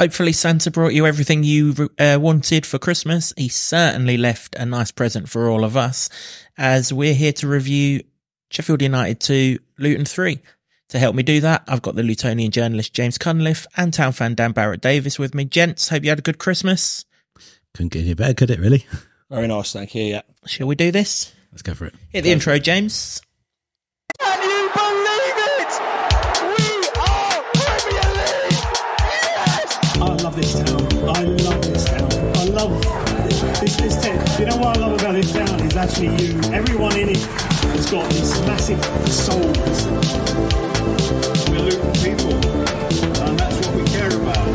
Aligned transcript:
Hopefully, 0.00 0.32
Santa 0.32 0.70
brought 0.70 0.94
you 0.94 1.04
everything 1.06 1.44
you 1.44 1.90
uh, 1.98 2.16
wanted 2.18 2.64
for 2.64 2.78
Christmas. 2.78 3.34
He 3.36 3.50
certainly 3.50 4.16
left 4.16 4.54
a 4.54 4.64
nice 4.64 4.90
present 4.90 5.28
for 5.28 5.50
all 5.50 5.62
of 5.62 5.76
us 5.76 6.08
as 6.56 6.90
we're 6.90 7.12
here 7.12 7.34
to 7.34 7.46
review 7.46 8.04
Sheffield 8.48 8.80
United 8.80 9.20
2, 9.20 9.58
Luton 9.76 10.06
3. 10.06 10.40
To 10.88 10.98
help 10.98 11.14
me 11.14 11.22
do 11.22 11.42
that, 11.42 11.64
I've 11.68 11.82
got 11.82 11.96
the 11.96 12.02
Lutonian 12.02 12.50
journalist 12.50 12.94
James 12.94 13.18
Cunliffe 13.18 13.66
and 13.76 13.92
town 13.92 14.12
fan 14.12 14.34
Dan 14.34 14.54
Barratt 14.54 14.80
Davis 14.80 15.18
with 15.18 15.34
me. 15.34 15.44
Gents, 15.44 15.90
hope 15.90 16.02
you 16.02 16.08
had 16.08 16.20
a 16.20 16.22
good 16.22 16.38
Christmas. 16.38 17.04
Couldn't 17.74 17.92
get 17.92 18.00
any 18.00 18.14
better, 18.14 18.32
could 18.32 18.50
it, 18.50 18.58
really? 18.58 18.86
Very 19.28 19.48
nice, 19.48 19.74
thank 19.74 19.94
you. 19.94 20.04
Yeah. 20.04 20.22
Shall 20.46 20.66
we 20.66 20.76
do 20.76 20.90
this? 20.90 21.30
Let's 21.52 21.60
go 21.60 21.74
for 21.74 21.84
it. 21.84 21.94
Hit 22.08 22.22
the 22.22 22.32
intro, 22.32 22.58
James. 22.58 23.20
This 30.40 30.54
town. 30.54 30.80
I 31.08 31.22
love 31.22 31.60
this 31.62 31.84
town. 31.84 32.12
I 32.36 32.44
love 32.46 32.82
this, 33.60 33.76
this 33.76 34.02
town. 34.02 34.40
You 34.40 34.46
know 34.46 34.56
what 34.56 34.76
I 34.76 34.80
love 34.80 35.00
about 35.00 35.14
this 35.14 35.32
town 35.32 35.60
is 35.60 35.76
actually 35.76 36.16
you. 36.16 36.40
Everyone 36.52 36.96
in 36.96 37.10
it 37.10 37.18
has 37.18 37.90
got 37.90 38.08
this 38.10 38.40
massive 38.46 38.82
soul. 39.08 39.40
We're 41.50 41.60
Luton 41.60 41.92
people, 41.92 42.32
and 43.22 43.38
that's 43.38 43.66
what 43.66 43.76
we 43.76 43.84
care 43.84 44.08
about. 44.08 44.46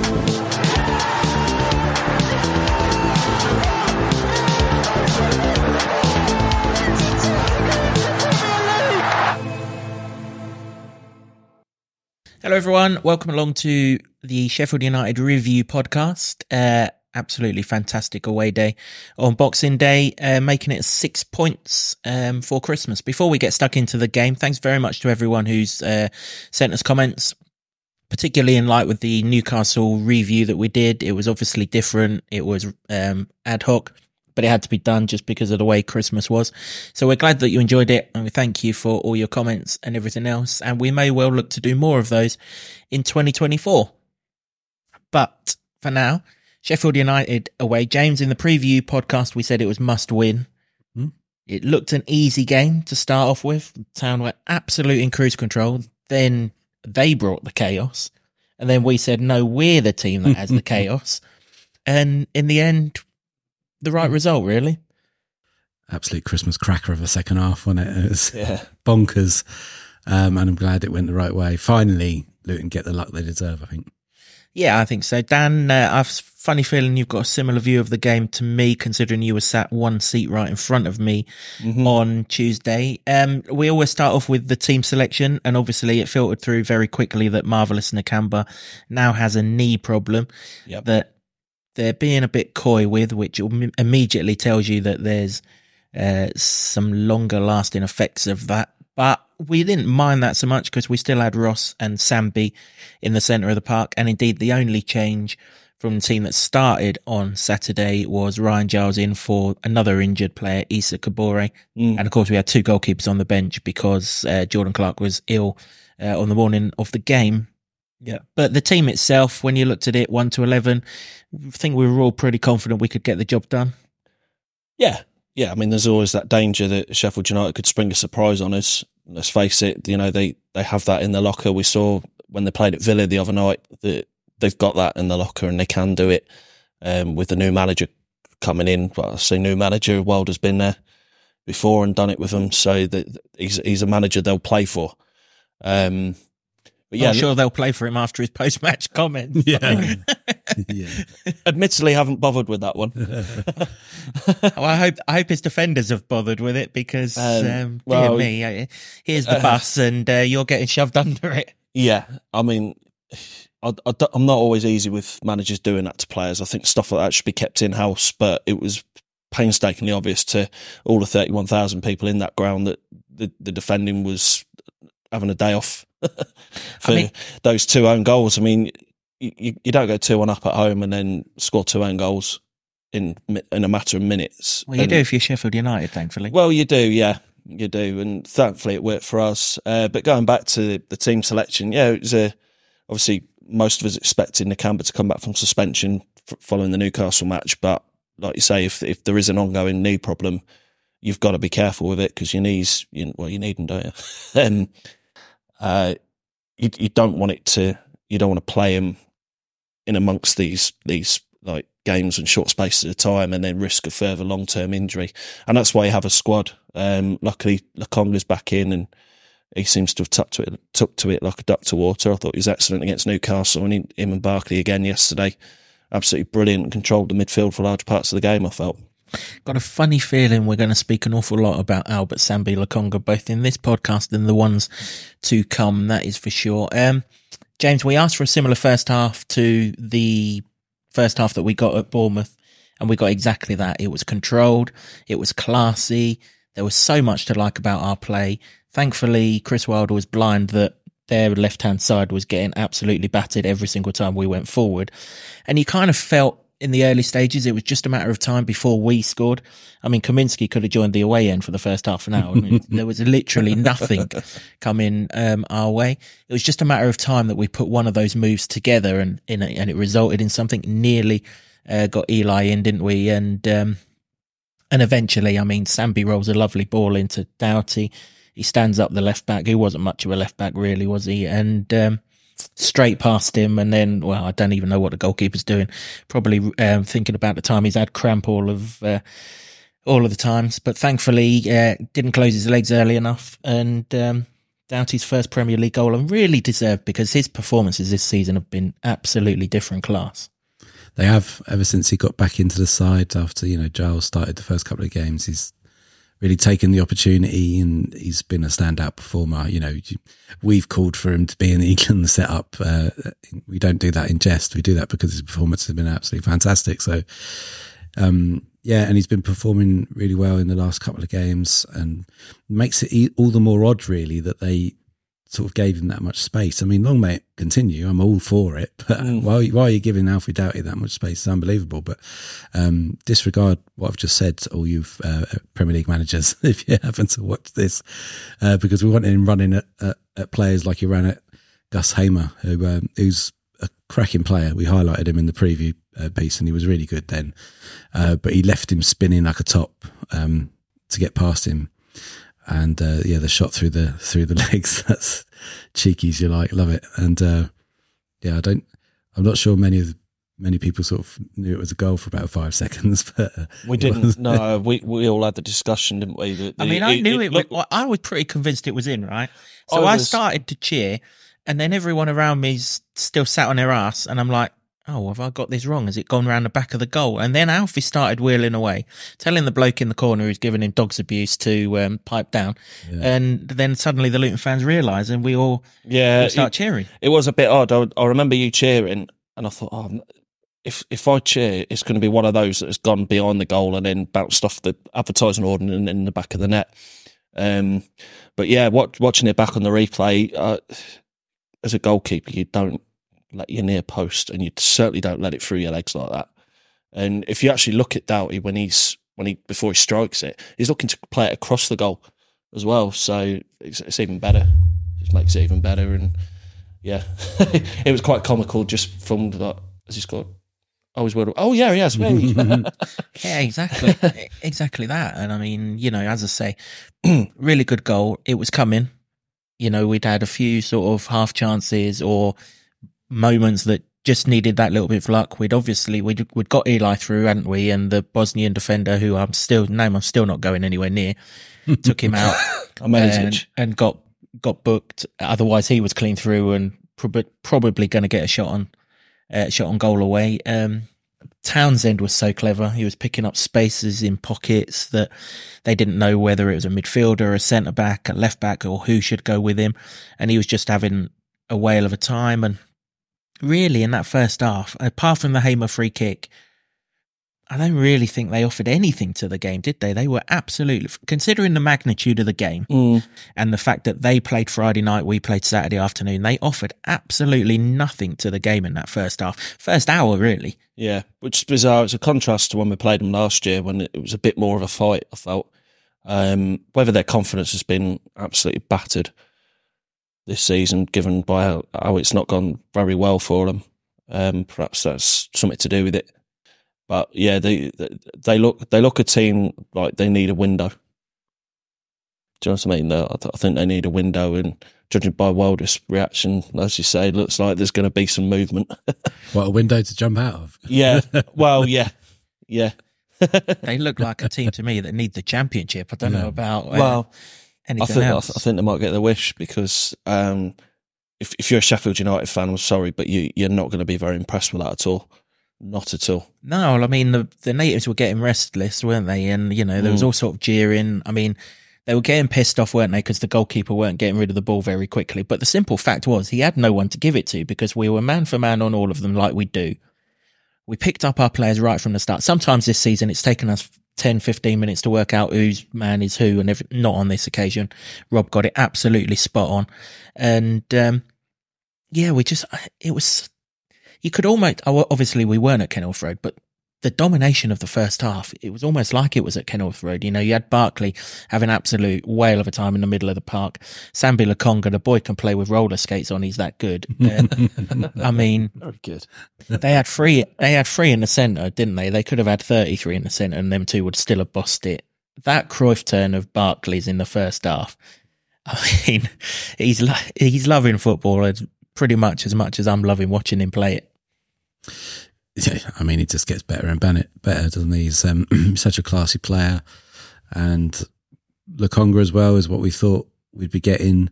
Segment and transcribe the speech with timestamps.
[12.42, 13.00] Hello, everyone.
[13.04, 16.44] Welcome along to the Sheffield United Review podcast.
[16.52, 18.76] Uh, absolutely fantastic away day
[19.18, 23.02] on Boxing Day, uh, making it six points um, for Christmas.
[23.02, 26.10] Before we get stuck into the game, thanks very much to everyone who's uh,
[26.52, 27.34] sent us comments.
[28.08, 32.24] Particularly in light with the Newcastle review that we did, it was obviously different.
[32.30, 33.94] It was um, ad hoc,
[34.36, 36.52] but it had to be done just because of the way Christmas was.
[36.94, 39.80] So we're glad that you enjoyed it and we thank you for all your comments
[39.82, 40.62] and everything else.
[40.62, 42.38] And we may well look to do more of those
[42.92, 43.92] in 2024.
[45.16, 46.24] But for now,
[46.60, 47.86] Sheffield United away.
[47.86, 50.46] James, in the preview podcast, we said it was must win.
[50.94, 51.08] Hmm.
[51.48, 53.72] It looked an easy game to start off with.
[53.94, 55.80] Town were absolute in cruise control.
[56.10, 56.52] Then
[56.86, 58.12] they brought the chaos.
[58.60, 61.22] And then we said, no, we're the team that has the chaos.
[61.86, 63.00] And in the end,
[63.80, 64.80] the right result, really.
[65.90, 67.98] Absolute Christmas cracker of a second half, wasn't it?
[68.06, 68.64] It was Yeah.
[68.86, 69.46] bonkers.
[70.06, 71.56] Um, and I'm glad it went the right way.
[71.56, 73.90] Finally, Luton get the luck they deserve, I think.
[74.56, 75.22] Yeah, I think so.
[75.22, 78.44] Dan, uh, I've a funny feeling you've got a similar view of the game to
[78.44, 81.26] me, considering you were sat one seat right in front of me
[81.78, 83.00] on Tuesday.
[83.06, 86.88] Um, we always start off with the team selection, and obviously it filtered through very
[86.88, 88.48] quickly that Marvelous Nakamba
[88.90, 90.28] now has a knee problem
[90.68, 90.86] Yep.
[90.86, 91.16] that
[91.74, 95.42] they're being a bit coy with, which immediately tells you that there's
[95.98, 98.74] uh, some longer lasting effects of that.
[98.96, 102.54] But we didn't mind that so much because we still had Ross and Sambi
[103.02, 103.94] in the centre of the park.
[103.98, 105.38] And indeed, the only change
[105.80, 110.64] from the team that started on Saturday was Ryan Giles in for another injured player,
[110.70, 111.52] Issa Kabore.
[111.78, 111.98] Mm.
[111.98, 115.22] And of course, we had two goalkeepers on the bench because uh, Jordan Clark was
[115.28, 115.58] ill
[116.02, 117.48] uh, on the morning of the game.
[118.02, 118.20] Yeah.
[118.36, 120.84] But the team itself, when you looked at it, 1 to 11,
[121.34, 123.74] I think we were all pretty confident we could get the job done.
[124.78, 125.02] Yeah.
[125.34, 125.52] Yeah.
[125.52, 128.84] I mean, there's always that danger that Sheffield United could spring a surprise on us.
[129.08, 131.52] Let's face it, you know, they, they have that in the locker.
[131.52, 134.08] We saw when they played at Villa the other night that
[134.40, 136.28] they've got that in the locker and they can do it
[136.82, 137.88] um, with the new manager
[138.42, 138.92] coming in.
[138.98, 140.76] Well, I say new manager, Wilder's been there
[141.46, 142.52] before and done it with them.
[142.52, 144.94] So that he's, he's a manager they'll play for.
[145.64, 146.16] Um,
[146.90, 149.44] but Yeah, yeah, I'm sure they'll play for him after his post match comments.
[149.46, 149.96] Yeah.
[150.68, 150.88] yeah.
[151.46, 152.92] admittedly haven't bothered with that one.
[154.42, 158.18] well, I hope I hope his defenders have bothered with it because, Um, um, well-
[158.18, 158.66] dear me, uh,
[159.04, 161.54] here's the bus and uh, you're getting shoved under it.
[161.74, 162.76] Yeah, I mean,
[163.62, 163.74] I,
[164.14, 166.42] am not always easy with managers doing that to players.
[166.42, 168.84] I think stuff like that should be kept in house, but it was
[169.32, 170.50] painstakingly obvious to
[170.86, 172.80] all the 31,000 people in that ground that
[173.14, 174.46] the, the defending was
[175.12, 175.86] having a day off
[176.80, 177.12] for mean-
[177.44, 178.38] those two own goals.
[178.38, 178.72] I mean,
[179.20, 182.40] you, you, don't go 2 1 up at home and then score two own goals
[182.94, 183.16] in
[183.52, 184.64] in a matter of minutes.
[184.68, 186.30] Well, you And- do if you're Sheffield United, thankfully.
[186.32, 189.60] well, you do, yeah, you do, and thankfully it worked for us.
[189.66, 192.34] Uh, but going back to the team selection, yeah, it was a,
[192.90, 196.02] obviously most of us expecting Nakamba to come back from suspension
[196.32, 197.60] f- following the Newcastle match.
[197.62, 197.84] But
[198.18, 200.42] like you say, if if there is an ongoing knee problem,
[201.02, 203.68] you've got to be careful with it because your knees, you, well, you need them,
[203.68, 203.92] don't you?
[204.36, 204.68] and
[205.60, 205.96] uh,
[206.58, 207.78] you you don't want it to,
[208.10, 208.98] you don't want to play him
[209.88, 213.92] in amongst these these like games and short spaces of time and then risk a
[213.92, 215.12] further long term injury.
[215.48, 216.52] And that's why you have a squad.
[216.74, 218.88] Um, luckily, Lokonga's back in and
[219.56, 222.12] he seems to have tucked to it, took to it like a duck to water.
[222.12, 225.38] I thought he was excellent against Newcastle and he, him and Barkley again yesterday.
[225.92, 228.80] Absolutely brilliant and controlled the midfield for large parts of the game, I felt.
[229.46, 233.04] Got a funny feeling we're going to speak an awful lot about Albert Sambi Lokonga,
[233.04, 234.70] both in this podcast and the ones
[235.24, 235.88] to come.
[235.88, 236.68] That is for sure.
[236.72, 237.04] Um,
[237.60, 240.44] James, we asked for a similar first half to the
[240.92, 242.36] first half that we got at Bournemouth,
[242.80, 243.78] and we got exactly that.
[243.80, 244.72] It was controlled,
[245.08, 246.20] it was classy.
[246.56, 248.40] There was so much to like about our play.
[248.72, 250.78] Thankfully, Chris Wilder was blind that
[251.08, 254.92] their left hand side was getting absolutely battered every single time we went forward.
[255.46, 258.18] And you kind of felt in the early stages, it was just a matter of
[258.18, 259.42] time before we scored.
[259.84, 262.32] I mean, Kaminski could have joined the away end for the first half an hour.
[262.32, 264.10] I mean, there was literally nothing
[264.62, 265.98] coming um, our way.
[266.28, 269.00] It was just a matter of time that we put one of those moves together,
[269.00, 270.64] and in a, and it resulted in something.
[270.66, 271.24] Nearly
[271.68, 273.10] uh, got Eli in, didn't we?
[273.10, 273.78] And um,
[274.72, 277.92] and eventually, I mean, Sambi rolls a lovely ball into Doughty.
[278.34, 281.06] He stands up the left back, who wasn't much of a left back, really, was
[281.06, 281.26] he?
[281.26, 282.00] And um,
[282.56, 285.68] straight past him, and then, well, I don't even know what the goalkeeper's doing.
[286.08, 289.00] Probably um, thinking about the time he's had cramp all of uh,
[289.86, 294.26] all of the times, but thankfully uh, didn't close his legs early enough, and um,
[294.68, 298.74] Doughty's first Premier League goal, and really deserved because his performances this season have been
[298.84, 300.30] absolutely different class.
[300.96, 304.38] They have ever since he got back into the side after you know Giles started
[304.38, 305.26] the first couple of games.
[305.26, 305.54] He's
[306.26, 309.48] really taken the opportunity and he's been a standout performer.
[309.48, 309.76] You know,
[310.42, 312.56] we've called for him to be in the England setup.
[312.60, 312.90] Uh,
[313.48, 314.56] we don't do that in jest.
[314.56, 316.82] We do that because his performance has been absolutely fantastic.
[316.82, 317.04] So,
[317.98, 322.06] um, yeah, and he's been performing really well in the last couple of games and
[322.50, 324.74] makes it all the more odd, really, that they
[325.36, 326.62] sort of gave him that much space.
[326.64, 327.88] I mean, long may it continue.
[327.88, 329.22] I'm all for it, but Mm.
[329.22, 331.20] why, why are you giving Alfie Doughty that much space?
[331.20, 331.82] It's unbelievable.
[331.82, 332.00] But
[332.54, 336.78] um, disregard what I've just said to all you uh, Premier League managers if you
[336.82, 337.84] happen to watch this,
[338.42, 341.22] uh, because we wanted him running at, at, at players like he ran at
[341.72, 344.54] Gus Hamer, who um, who's a cracking player.
[344.56, 347.34] We highlighted him in the preview uh, piece, and he was really good then.
[347.94, 350.52] Uh, but he left him spinning like a top um,
[350.90, 351.70] to get past him
[352.48, 354.84] and uh, yeah, the shot through the through the legs.
[354.84, 355.26] That's
[355.74, 356.86] cheeky as you like, love it.
[356.98, 357.44] And uh,
[358.22, 358.64] yeah, I don't.
[359.18, 359.96] I'm not sure many of
[360.38, 363.46] many people sort of knew it was a goal for about five seconds, but uh,
[363.68, 364.02] We didn't.
[364.02, 366.34] was- no, we we all had the discussion, didn't we?
[366.36, 367.32] that I the- mean, I knew it.
[367.32, 369.30] looked- I was pretty convinced it was in, right?
[369.70, 371.00] So I I, started to cheer,
[371.46, 374.52] and then everyone around me's still sat on their ass, and I'm like,
[374.88, 375.86] "Oh, have I got this wrong?
[375.86, 378.86] Has it gone round the back of the goal?" And then Alfie started wheeling away,
[379.18, 382.56] telling the bloke in the corner who's giving him dog's abuse to um, pipe down,
[382.92, 386.86] and then suddenly the Luton fans realise, and we all yeah, we start it, cheering.
[387.02, 387.72] it was a bit odd.
[387.72, 390.02] I, I remember you cheering, and I thought, oh,
[390.64, 393.40] if if I cheer, it's going to be one of those that has gone behind
[393.40, 396.48] the goal and then bounced off the advertising order and in the back of the
[396.48, 396.74] net.
[397.36, 397.84] Um,
[398.36, 400.58] but yeah, what, watching it back on the replay, uh,
[401.64, 402.82] as a goalkeeper, you don't
[403.36, 406.30] let your near post, and you certainly don't let it through your legs like that.
[406.94, 410.42] And if you actually look at Doughty when he's when he before he strikes it,
[410.58, 412.02] he's looking to play it across the goal
[412.54, 412.92] as well.
[412.92, 414.48] So it's, it's even better.
[415.00, 415.94] Just makes it even better.
[415.94, 416.18] And
[416.82, 417.04] yeah,
[417.86, 420.28] it was quite comical just from that as he scored.
[420.96, 421.34] Oh, he's well.
[421.36, 421.98] Oh yeah, he has.
[421.98, 422.10] Yeah,
[423.24, 425.18] Yeah, exactly, exactly that.
[425.18, 426.56] And I mean, you know, as I say,
[427.36, 428.20] really good goal.
[428.26, 428.90] It was coming.
[429.60, 432.36] You know, we'd had a few sort of half chances or
[433.10, 435.40] moments that just needed that little bit of luck.
[435.40, 437.72] We'd obviously we'd we'd got Eli through, hadn't we?
[437.72, 441.16] And the Bosnian defender, who I'm still name I'm still not going anywhere near,
[441.84, 442.36] took him out
[443.26, 443.98] and, and got
[444.42, 445.06] got booked.
[445.20, 448.70] Otherwise, he was clean through and prob- probably going to get a shot on
[449.34, 450.40] uh, shot on goal away.
[450.46, 450.84] Um,
[451.42, 455.12] Townsend was so clever; he was picking up spaces in pockets that
[455.64, 458.80] they didn't know whether it was a midfielder, a centre back, a left back, or
[458.80, 459.74] who should go with him,
[460.20, 461.10] and he was just having
[461.50, 462.44] a whale of a time.
[462.44, 462.58] And
[463.42, 466.30] really, in that first half, apart from the Hamer free kick.
[467.48, 469.94] I don't really think they offered anything to the game, did they?
[469.94, 474.20] They were absolutely, considering the magnitude of the game, Mm, and the fact that they
[474.20, 478.74] played Friday night, we played Saturday afternoon, they offered absolutely nothing to the game in
[478.74, 479.40] that first half.
[479.60, 480.58] First hour, really.
[480.76, 481.84] yeah, which is bizarre.
[481.84, 484.40] It's a contrast to when we played them last year when it was a bit
[484.40, 485.06] more of a fight.
[485.14, 485.48] I felt
[486.04, 489.12] um, whether their confidence has been absolutely battered
[490.28, 493.64] this season, given by how, how it's not gone very well for them.
[494.10, 496.12] Um, perhaps that's something to do with it.
[496.88, 497.72] But yeah, they
[498.16, 500.70] they look they look a team like they need a window.
[502.42, 502.92] Do you know what I mean?
[502.92, 506.84] I, th- I think they need a window, and judging by Wilder's reaction, as you
[506.84, 508.72] say, it looks like there's going to be some movement.
[509.34, 510.60] what a window to jump out of.
[510.68, 511.02] yeah,
[511.36, 511.90] well, yeah,
[512.48, 512.72] yeah.
[513.62, 515.92] They look like a team to me that need the championship.
[515.94, 517.12] I don't know about uh, Well,
[517.70, 518.30] I think I, else.
[518.36, 520.54] I think they might get the wish because um,
[521.20, 523.86] if if you're a Sheffield United fan, I'm sorry, but you you're not going to
[523.86, 525.10] be very impressed with that at all.
[525.62, 526.28] Not at all.
[526.44, 529.28] No, I mean the the natives were getting restless, weren't they?
[529.28, 530.06] And you know there was Mm.
[530.08, 531.02] all sort of jeering.
[531.06, 531.38] I mean
[531.86, 532.98] they were getting pissed off, weren't they?
[533.00, 535.22] Because the goalkeeper weren't getting rid of the ball very quickly.
[535.24, 537.90] But the simple fact was he had no one to give it to because we
[537.90, 539.76] were man for man on all of them, like we do.
[540.68, 542.24] We picked up our players right from the start.
[542.24, 546.18] Sometimes this season it's taken us 10, 15 minutes to work out whose man is
[546.18, 547.72] who, and every, not on this occasion.
[548.12, 549.68] Rob got it absolutely spot on,
[550.16, 551.04] and um,
[551.92, 552.46] yeah, we just
[552.80, 553.30] it was
[554.02, 556.36] you could almost oh, obviously we weren't at Kenilworth Road, but
[556.82, 560.04] the domination of the first half, it was almost like it was at Kenilworth Road.
[560.04, 560.94] You know, you had Barkley
[561.30, 563.58] having absolute whale of a time in the middle of the park.
[563.94, 566.22] Sambi Lokonga, the boy can play with roller skates on.
[566.22, 566.86] He's that good.
[568.00, 569.08] I mean, Very good.
[569.48, 570.26] they had three.
[570.38, 571.90] They had three in the centre, didn't they?
[571.90, 574.66] They could have had thirty-three in the centre, and them two would still have bossed
[574.68, 574.84] it.
[575.24, 577.76] That Cruyff turn of Barkley's in the first half.
[578.46, 579.10] I mean,
[579.58, 581.42] he's lo- he's loving football as
[581.74, 583.92] pretty much as much as I'm loving watching him play it.
[585.36, 587.84] Yeah, I mean, he just gets better and better, doesn't he?
[587.84, 588.26] He's um,
[588.56, 589.62] such a classy player,
[590.32, 590.82] and
[591.54, 594.10] Lokonga as well is what we thought we'd be getting.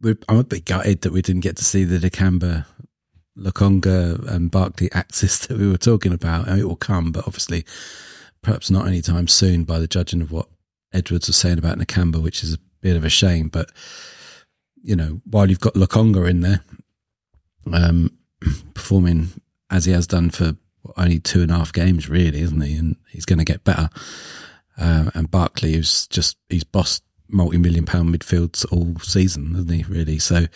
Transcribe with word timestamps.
We're, 0.00 0.18
I'm 0.28 0.38
a 0.38 0.44
bit 0.44 0.64
gutted 0.64 1.02
that 1.02 1.12
we 1.12 1.20
didn't 1.20 1.42
get 1.42 1.56
to 1.56 1.64
see 1.64 1.84
the 1.84 1.98
December 1.98 2.64
Lokonga 3.36 4.26
and 4.28 4.50
Barkley 4.50 4.90
axis 4.92 5.38
that 5.46 5.58
we 5.58 5.68
were 5.68 5.76
talking 5.76 6.12
about. 6.12 6.46
I 6.46 6.52
mean, 6.52 6.60
it 6.60 6.68
will 6.68 6.76
come, 6.76 7.10
but 7.10 7.26
obviously, 7.26 7.64
perhaps 8.40 8.70
not 8.70 8.86
anytime 8.86 9.26
soon. 9.26 9.64
By 9.64 9.80
the 9.80 9.88
judging 9.88 10.22
of 10.22 10.30
what 10.30 10.48
Edwards 10.92 11.26
was 11.26 11.36
saying 11.36 11.58
about 11.58 11.78
Nakamba, 11.78 12.22
which 12.22 12.44
is 12.44 12.54
a 12.54 12.58
bit 12.80 12.96
of 12.96 13.04
a 13.04 13.10
shame. 13.10 13.48
But 13.48 13.70
you 14.82 14.94
know, 14.94 15.20
while 15.24 15.50
you've 15.50 15.60
got 15.60 15.74
Lokonga 15.74 16.30
in 16.30 16.40
there, 16.40 16.60
um, 17.72 18.16
performing 18.74 19.30
as 19.70 19.84
he 19.84 19.92
has 19.92 20.06
done 20.06 20.30
for 20.30 20.56
only 20.96 21.18
two 21.18 21.42
and 21.42 21.50
a 21.50 21.56
half 21.56 21.72
games, 21.72 22.08
really, 22.08 22.40
isn't 22.40 22.60
he? 22.60 22.76
And 22.76 22.96
he's 23.08 23.24
going 23.24 23.38
to 23.38 23.44
get 23.44 23.64
better. 23.64 23.88
Uh, 24.78 25.10
and 25.14 25.30
Barkley, 25.30 25.74
who's 25.74 26.06
just 26.06 26.38
he's 26.48 26.64
bossed 26.64 27.02
multi-million 27.28 27.84
pound 27.84 28.14
midfields 28.14 28.64
all 28.72 28.98
season, 29.00 29.54
hasn't 29.54 29.70
he? 29.70 29.82
Really, 29.84 30.18
so 30.18 30.46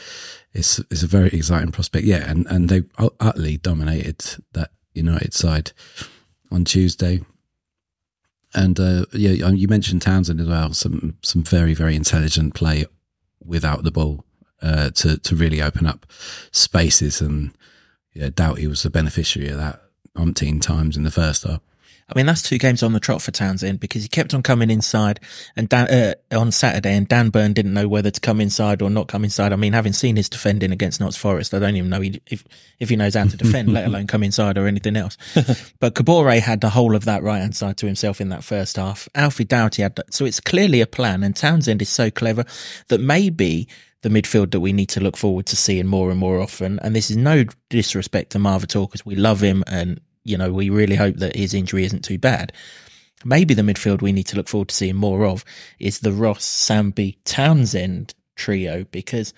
it's 0.53 0.79
it's 0.91 1.03
a 1.03 1.09
very 1.09 1.29
exciting 1.29 1.73
prospect. 1.73 2.07
Yeah, 2.07 2.29
and 2.29 2.47
and 2.47 2.69
they 2.69 2.85
utterly 3.21 3.59
dominated 3.59 4.43
that 4.53 4.71
United 4.95 5.35
side 5.35 5.73
on 6.51 6.65
Tuesday. 6.65 7.21
And 8.55 8.79
uh, 8.79 9.07
yeah, 9.13 9.51
you 9.51 9.69
mentioned 9.69 10.03
Townsend 10.03 10.41
as 10.41 10.49
well. 10.49 10.73
Some 10.73 11.19
some 11.23 11.43
very 11.43 11.75
very 11.75 11.97
intelligent 11.97 12.55
play 12.55 12.87
without 13.45 13.83
the 13.85 13.91
ball 13.91 14.25
uh, 14.63 14.91
to 14.91 15.19
to 15.19 15.37
really 15.37 15.61
open 15.61 15.87
up 15.87 16.07
spaces, 16.51 17.21
and 17.21 17.51
yeah, 18.15 18.31
Doughty 18.35 18.67
was 18.67 18.83
the 18.83 18.91
beneficiary 18.91 19.51
of 19.51 19.59
that 19.59 19.83
umpteen 20.17 20.61
times 20.61 20.97
in 20.97 21.03
the 21.03 21.11
first 21.11 21.45
half. 21.45 21.61
I 22.09 22.19
mean, 22.19 22.27
that's 22.27 22.43
two 22.43 22.59
games 22.59 22.83
on 22.83 22.93
the 22.93 23.01
trot 23.01 23.23
for 23.23 23.31
Townsend 23.31 23.81
because 23.81 24.03
he 24.03 24.09
kept 24.09 24.35
on 24.35 24.43
coming 24.43 24.71
inside 24.71 25.21
and 25.57 25.69
Dan, 25.69 25.89
uh, 25.89 26.39
on 26.39 26.53
Saturday 26.53 26.95
and 26.95 27.09
Dan 27.09 27.31
Burn 27.31 27.55
didn't 27.55 27.73
know 27.73 27.89
whether 27.89 28.11
to 28.11 28.21
come 28.21 28.43
inside 28.43 28.83
or 28.83 28.91
not 28.91 29.09
come 29.09 29.25
inside. 29.25 29.55
I 29.55 29.57
mean, 29.57 29.73
having 29.73 29.95
seen 29.95 30.17
his 30.17 30.29
defending 30.29 30.71
against 30.71 31.01
Notts 31.01 31.17
Forest, 31.17 31.55
I 31.55 31.61
don't 31.61 31.77
even 31.77 31.89
know 31.89 32.03
he, 32.03 32.21
if, 32.27 32.45
if 32.79 32.91
he 32.91 32.97
knows 32.97 33.15
how 33.15 33.25
to 33.25 33.37
defend, 33.37 33.73
let 33.73 33.87
alone 33.89 34.07
come 34.07 34.23
inside 34.23 34.59
or 34.59 34.67
anything 34.67 34.97
else. 34.97 35.17
but 35.81 35.95
Kabore 35.95 36.41
had 36.41 36.61
the 36.61 36.71
whole 36.71 36.95
of 36.95 37.07
that 37.07 37.23
right 37.23 37.39
hand 37.39 37.57
side 37.57 37.79
to 37.79 37.87
himself 37.87 38.21
in 38.21 38.29
that 38.29 38.45
first 38.45 38.77
half. 38.77 39.09
Alfie 39.15 39.45
Doughty 39.45 39.81
had 39.81 39.97
that. 39.97 40.13
So 40.13 40.27
it's 40.27 40.41
clearly 40.41 40.83
a 40.83 40.87
plan 40.87 41.23
and 41.23 41.35
Townsend 41.35 41.81
is 41.81 41.89
so 41.89 42.11
clever 42.11 42.45
that 42.89 43.01
maybe 43.01 43.67
the 44.05 44.11
midfield 44.11 44.51
that 44.51 44.61
we 44.61 44.71
need 44.71 44.91
to 44.91 45.01
look 45.01 45.17
forward 45.17 45.47
to 45.47 45.57
seeing 45.57 45.87
more 45.87 46.11
and 46.11 46.21
more 46.21 46.39
often. 46.39 46.79
And 46.81 46.95
this 46.95 47.11
is 47.11 47.17
no 47.17 47.47
disrespect 47.71 48.33
to 48.33 48.39
Marva 48.39 48.67
Tor 48.67 48.87
because 48.87 49.07
we 49.07 49.17
love 49.17 49.43
him 49.43 49.65
and 49.67 49.99
you 50.25 50.37
know, 50.37 50.53
we 50.53 50.71
really 50.71 50.97
hope 50.97 51.17
that 51.17 51.37
his 51.37 51.55
injury 51.55 51.85
isn't 51.85 52.05
too 52.05 52.19
bad. 52.19 52.53
Maybe 53.25 53.55
the 53.55 53.63
midfield 53.63 54.03
we 54.03 54.13
need 54.13 54.25
to 54.25 54.37
look 54.37 54.49
forward 54.49 54.69
to 54.69 54.75
seeing 54.75 54.97
more 54.97 55.25
of 55.25 55.43
is 55.79 56.01
the 56.01 56.13
Ross, 56.13 56.45
Sambi, 56.45 57.17
Townsend 57.25 58.15
trio 58.37 58.85
because, 58.91 59.33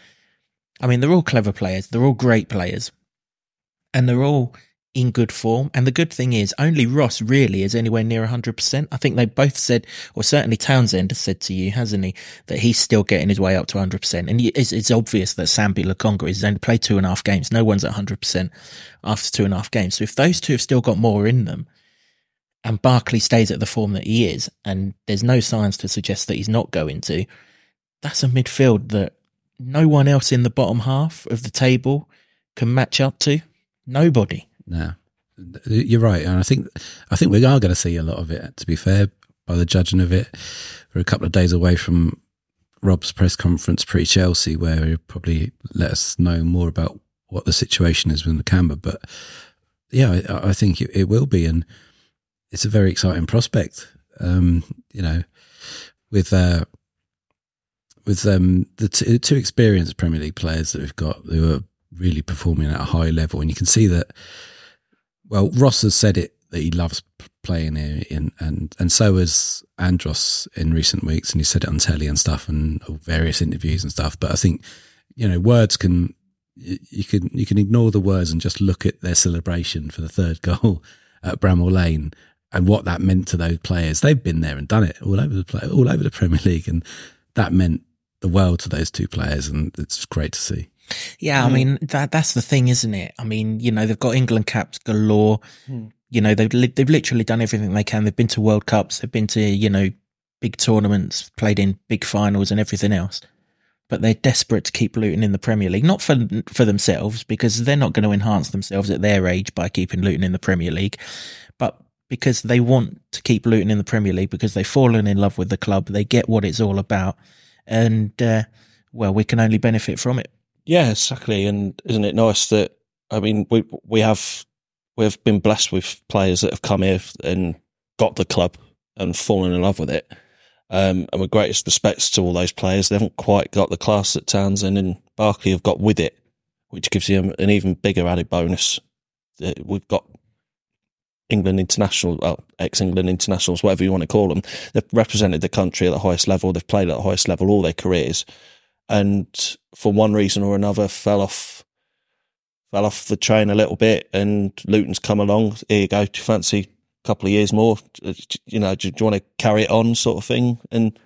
I 0.80 0.88
mean, 0.88 0.98
they're 0.98 1.12
all 1.12 1.22
clever 1.22 1.52
players. 1.52 1.86
They're 1.86 2.04
all 2.04 2.12
great 2.12 2.48
players 2.48 2.90
and 3.94 4.08
they're 4.08 4.24
all 4.24 4.54
in 4.96 5.10
good 5.10 5.30
form. 5.30 5.70
And 5.74 5.86
the 5.86 5.92
good 5.92 6.10
thing 6.10 6.32
is 6.32 6.54
only 6.58 6.86
Ross 6.86 7.20
really 7.20 7.62
is 7.62 7.74
anywhere 7.74 8.02
near 8.02 8.26
100%. 8.26 8.88
I 8.90 8.96
think 8.96 9.14
they 9.14 9.26
both 9.26 9.58
said, 9.58 9.86
or 10.14 10.22
certainly 10.22 10.56
Townsend 10.56 11.10
has 11.10 11.18
said 11.18 11.40
to 11.42 11.54
you, 11.54 11.70
hasn't 11.70 12.02
he, 12.02 12.14
that 12.46 12.60
he's 12.60 12.78
still 12.78 13.04
getting 13.04 13.28
his 13.28 13.38
way 13.38 13.56
up 13.56 13.66
to 13.68 13.78
100%. 13.78 14.28
And 14.28 14.40
it's, 14.40 14.72
it's 14.72 14.90
obvious 14.90 15.34
that 15.34 15.48
Sambi 15.48 15.84
Lokonga 15.84 16.26
has 16.26 16.42
only 16.42 16.58
played 16.58 16.80
two 16.80 16.96
and 16.96 17.04
a 17.04 17.10
half 17.10 17.22
games. 17.22 17.52
No 17.52 17.62
one's 17.62 17.84
at 17.84 17.92
100% 17.92 18.50
after 19.04 19.30
two 19.30 19.44
and 19.44 19.52
a 19.52 19.58
half 19.58 19.70
games. 19.70 19.96
So 19.96 20.04
if 20.04 20.14
those 20.14 20.40
two 20.40 20.54
have 20.54 20.62
still 20.62 20.80
got 20.80 20.96
more 20.96 21.26
in 21.26 21.44
them 21.44 21.66
and 22.64 22.80
Barkley 22.80 23.20
stays 23.20 23.50
at 23.50 23.60
the 23.60 23.66
form 23.66 23.92
that 23.92 24.04
he 24.04 24.26
is, 24.26 24.50
and 24.64 24.94
there's 25.06 25.22
no 25.22 25.40
signs 25.40 25.76
to 25.78 25.88
suggest 25.88 26.26
that 26.28 26.36
he's 26.36 26.48
not 26.48 26.70
going 26.70 27.02
to, 27.02 27.26
that's 28.00 28.22
a 28.22 28.28
midfield 28.28 28.88
that 28.88 29.12
no 29.58 29.86
one 29.88 30.08
else 30.08 30.32
in 30.32 30.42
the 30.42 30.50
bottom 30.50 30.80
half 30.80 31.26
of 31.26 31.42
the 31.42 31.50
table 31.50 32.08
can 32.56 32.72
match 32.72 32.98
up 32.98 33.18
to. 33.20 33.40
Nobody. 33.86 34.48
No, 34.66 34.92
you're 35.66 36.00
right, 36.00 36.24
and 36.24 36.38
I 36.38 36.42
think 36.42 36.68
I 37.10 37.16
think 37.16 37.30
we 37.30 37.44
are 37.44 37.60
going 37.60 37.70
to 37.70 37.74
see 37.74 37.96
a 37.96 38.02
lot 38.02 38.18
of 38.18 38.30
it. 38.30 38.56
To 38.56 38.66
be 38.66 38.76
fair, 38.76 39.08
by 39.46 39.54
the 39.54 39.66
judging 39.66 40.00
of 40.00 40.12
it, 40.12 40.28
we're 40.94 41.00
a 41.00 41.04
couple 41.04 41.26
of 41.26 41.32
days 41.32 41.52
away 41.52 41.76
from 41.76 42.20
Rob's 42.82 43.12
press 43.12 43.36
conference 43.36 43.84
pre 43.84 44.04
Chelsea, 44.04 44.56
where 44.56 44.84
he'll 44.84 44.98
probably 45.08 45.52
let 45.74 45.90
us 45.90 46.18
know 46.18 46.42
more 46.42 46.68
about 46.68 46.98
what 47.28 47.44
the 47.44 47.52
situation 47.52 48.10
is 48.10 48.24
with 48.24 48.36
the 48.36 48.44
camera. 48.44 48.76
But 48.76 49.02
yeah, 49.90 50.20
I, 50.28 50.48
I 50.48 50.52
think 50.52 50.80
it, 50.80 50.90
it, 50.94 51.08
will 51.08 51.26
be, 51.26 51.46
and 51.46 51.64
it's 52.50 52.64
a 52.64 52.70
very 52.70 52.90
exciting 52.90 53.26
prospect. 53.26 53.88
Um, 54.20 54.64
you 54.92 55.02
know, 55.02 55.22
with 56.10 56.32
uh, 56.32 56.64
with 58.06 58.26
um, 58.26 58.66
the 58.76 58.88
t- 58.88 59.18
two 59.18 59.36
experienced 59.36 59.96
Premier 59.96 60.20
League 60.20 60.36
players 60.36 60.72
that 60.72 60.80
we've 60.80 60.96
got 60.96 61.16
who 61.26 61.54
are 61.54 61.60
really 61.96 62.22
performing 62.22 62.70
at 62.70 62.80
a 62.80 62.84
high 62.84 63.10
level, 63.10 63.40
and 63.40 63.50
you 63.50 63.56
can 63.56 63.66
see 63.66 63.86
that 63.86 64.12
well, 65.28 65.50
Ross 65.50 65.82
has 65.82 65.94
said 65.94 66.16
it 66.16 66.34
that 66.50 66.60
he 66.60 66.70
loves 66.70 67.02
playing 67.42 67.76
here, 67.76 68.02
in, 68.10 68.32
and 68.38 68.74
and 68.78 68.90
so 68.90 69.16
has 69.16 69.62
Andros 69.78 70.48
in 70.56 70.72
recent 70.72 71.04
weeks, 71.04 71.32
and 71.32 71.40
he 71.40 71.44
said 71.44 71.64
it 71.64 71.68
on 71.68 71.78
telly 71.78 72.06
and 72.06 72.18
stuff, 72.18 72.48
and 72.48 72.82
various 72.86 73.42
interviews 73.42 73.82
and 73.82 73.92
stuff. 73.92 74.18
But 74.18 74.32
I 74.32 74.34
think 74.34 74.62
you 75.14 75.28
know 75.28 75.38
words 75.38 75.76
can 75.76 76.14
you 76.56 77.04
can 77.04 77.28
you 77.32 77.46
can 77.46 77.58
ignore 77.58 77.90
the 77.90 78.00
words 78.00 78.30
and 78.30 78.40
just 78.40 78.60
look 78.60 78.86
at 78.86 79.00
their 79.00 79.14
celebration 79.14 79.90
for 79.90 80.00
the 80.00 80.08
third 80.08 80.42
goal 80.42 80.82
at 81.22 81.40
Bramall 81.40 81.70
Lane 81.70 82.12
and 82.52 82.66
what 82.66 82.84
that 82.84 83.00
meant 83.00 83.28
to 83.28 83.36
those 83.36 83.58
players. 83.58 84.00
They've 84.00 84.22
been 84.22 84.40
there 84.40 84.56
and 84.56 84.68
done 84.68 84.84
it 84.84 85.00
all 85.02 85.20
over 85.20 85.34
the 85.34 85.44
play, 85.44 85.68
all 85.68 85.88
over 85.88 86.02
the 86.02 86.10
Premier 86.10 86.40
League, 86.44 86.68
and 86.68 86.84
that 87.34 87.52
meant 87.52 87.82
the 88.20 88.28
world 88.28 88.60
to 88.60 88.68
those 88.68 88.90
two 88.90 89.08
players, 89.08 89.48
and 89.48 89.74
it's 89.78 90.04
great 90.06 90.32
to 90.32 90.40
see. 90.40 90.68
Yeah, 91.18 91.44
I 91.44 91.48
mean 91.48 91.78
that 91.82 92.10
that's 92.10 92.34
the 92.34 92.42
thing, 92.42 92.68
isn't 92.68 92.94
it? 92.94 93.14
I 93.18 93.24
mean, 93.24 93.60
you 93.60 93.70
know, 93.70 93.86
they've 93.86 93.98
got 93.98 94.14
England 94.14 94.46
caps 94.46 94.78
galore. 94.78 95.40
Mm. 95.68 95.92
You 96.10 96.20
know, 96.20 96.34
they've 96.34 96.52
li- 96.52 96.72
they've 96.74 96.88
literally 96.88 97.24
done 97.24 97.40
everything 97.40 97.72
they 97.74 97.84
can. 97.84 98.04
They've 98.04 98.14
been 98.14 98.28
to 98.28 98.40
World 98.40 98.66
Cups, 98.66 99.00
they've 99.00 99.10
been 99.10 99.26
to 99.28 99.40
you 99.40 99.70
know 99.70 99.90
big 100.40 100.56
tournaments, 100.56 101.30
played 101.36 101.58
in 101.58 101.78
big 101.88 102.04
finals, 102.04 102.50
and 102.50 102.60
everything 102.60 102.92
else. 102.92 103.20
But 103.88 104.02
they're 104.02 104.14
desperate 104.14 104.64
to 104.64 104.72
keep 104.72 104.96
Luton 104.96 105.22
in 105.22 105.32
the 105.32 105.38
Premier 105.38 105.70
League, 105.70 105.84
not 105.84 106.02
for 106.02 106.16
for 106.48 106.64
themselves 106.64 107.24
because 107.24 107.64
they're 107.64 107.76
not 107.76 107.92
going 107.92 108.04
to 108.04 108.12
enhance 108.12 108.50
themselves 108.50 108.90
at 108.90 109.02
their 109.02 109.26
age 109.26 109.54
by 109.54 109.68
keeping 109.68 110.02
Luton 110.02 110.24
in 110.24 110.32
the 110.32 110.38
Premier 110.38 110.70
League, 110.70 110.98
but 111.58 111.80
because 112.08 112.42
they 112.42 112.60
want 112.60 113.00
to 113.12 113.22
keep 113.22 113.46
Luton 113.46 113.70
in 113.70 113.78
the 113.78 113.84
Premier 113.84 114.12
League 114.12 114.30
because 114.30 114.54
they've 114.54 114.66
fallen 114.66 115.06
in 115.06 115.16
love 115.16 115.38
with 115.38 115.48
the 115.48 115.56
club. 115.56 115.86
They 115.86 116.04
get 116.04 116.28
what 116.28 116.44
it's 116.44 116.60
all 116.60 116.78
about, 116.78 117.16
and 117.66 118.10
uh, 118.22 118.44
well, 118.92 119.12
we 119.12 119.24
can 119.24 119.40
only 119.40 119.58
benefit 119.58 119.98
from 119.98 120.18
it. 120.18 120.30
Yeah, 120.66 120.90
exactly. 120.90 121.46
And 121.46 121.80
isn't 121.84 122.04
it 122.04 122.14
nice 122.14 122.48
that 122.48 122.76
I 123.10 123.20
mean 123.20 123.46
we 123.50 123.64
we 123.84 124.00
have 124.00 124.44
we've 124.96 125.22
been 125.24 125.38
blessed 125.38 125.72
with 125.72 126.02
players 126.08 126.40
that 126.40 126.50
have 126.50 126.62
come 126.62 126.82
here 126.82 127.00
and 127.22 127.54
got 127.98 128.16
the 128.16 128.24
club 128.24 128.56
and 128.96 129.16
fallen 129.16 129.52
in 129.52 129.62
love 129.62 129.78
with 129.78 129.90
it. 129.90 130.12
Um, 130.68 131.06
and 131.12 131.20
with 131.20 131.30
greatest 131.30 131.66
respects 131.66 132.10
to 132.10 132.22
all 132.22 132.32
those 132.32 132.50
players, 132.50 132.88
they 132.88 132.96
haven't 132.96 133.16
quite 133.16 133.52
got 133.52 133.70
the 133.70 133.76
class 133.76 134.14
that 134.14 134.26
Townsend 134.26 134.76
and 134.76 134.96
Barkley 135.16 135.52
have 135.52 135.62
got 135.62 135.78
with 135.78 136.00
it, 136.00 136.18
which 136.70 136.90
gives 136.90 137.08
you 137.08 137.32
an 137.38 137.50
even 137.50 137.74
bigger 137.74 138.06
added 138.06 138.28
bonus. 138.28 138.80
We've 139.62 139.86
got 139.86 140.04
England 141.28 141.60
international, 141.60 142.18
well, 142.20 142.42
ex-England 142.58 143.08
internationals, 143.08 143.62
whatever 143.62 143.84
you 143.84 143.92
want 143.92 144.00
to 144.00 144.08
call 144.08 144.28
them. 144.28 144.42
They've 144.72 144.82
represented 144.92 145.40
the 145.40 145.48
country 145.48 145.86
at 145.86 145.90
the 145.90 146.00
highest 146.00 146.26
level. 146.26 146.52
They've 146.52 146.66
played 146.66 146.88
at 146.88 146.96
the 146.96 147.02
highest 147.02 147.28
level 147.28 147.50
all 147.50 147.62
their 147.62 147.72
careers 147.72 148.24
and 148.88 149.56
for 149.74 149.92
one 149.92 150.12
reason 150.12 150.42
or 150.42 150.54
another 150.54 150.88
fell 150.88 151.20
off 151.20 151.64
fell 152.70 152.84
off 152.84 153.06
the 153.06 153.16
train 153.16 153.50
a 153.50 153.54
little 153.54 153.76
bit 153.76 154.08
and 154.12 154.52
Luton's 154.66 154.98
come 154.98 155.20
along. 155.20 155.56
Here 155.68 155.82
you 155.82 155.88
go. 155.88 156.04
Do 156.04 156.18
you 156.18 156.24
fancy 156.24 156.68
a 157.04 157.06
couple 157.06 157.26
of 157.26 157.32
years 157.32 157.52
more. 157.52 157.78
Uh, 158.04 158.14
You 158.46 158.58
know, 158.58 158.74
do, 158.74 158.90
do 158.90 159.04
you 159.04 159.10
want 159.10 159.16
to 159.16 159.28
carry 159.38 159.62
it 159.62 159.70
on, 159.70 159.94
sort 159.94 160.18
of 160.18 160.24
thing? 160.24 160.58
And 160.70 160.98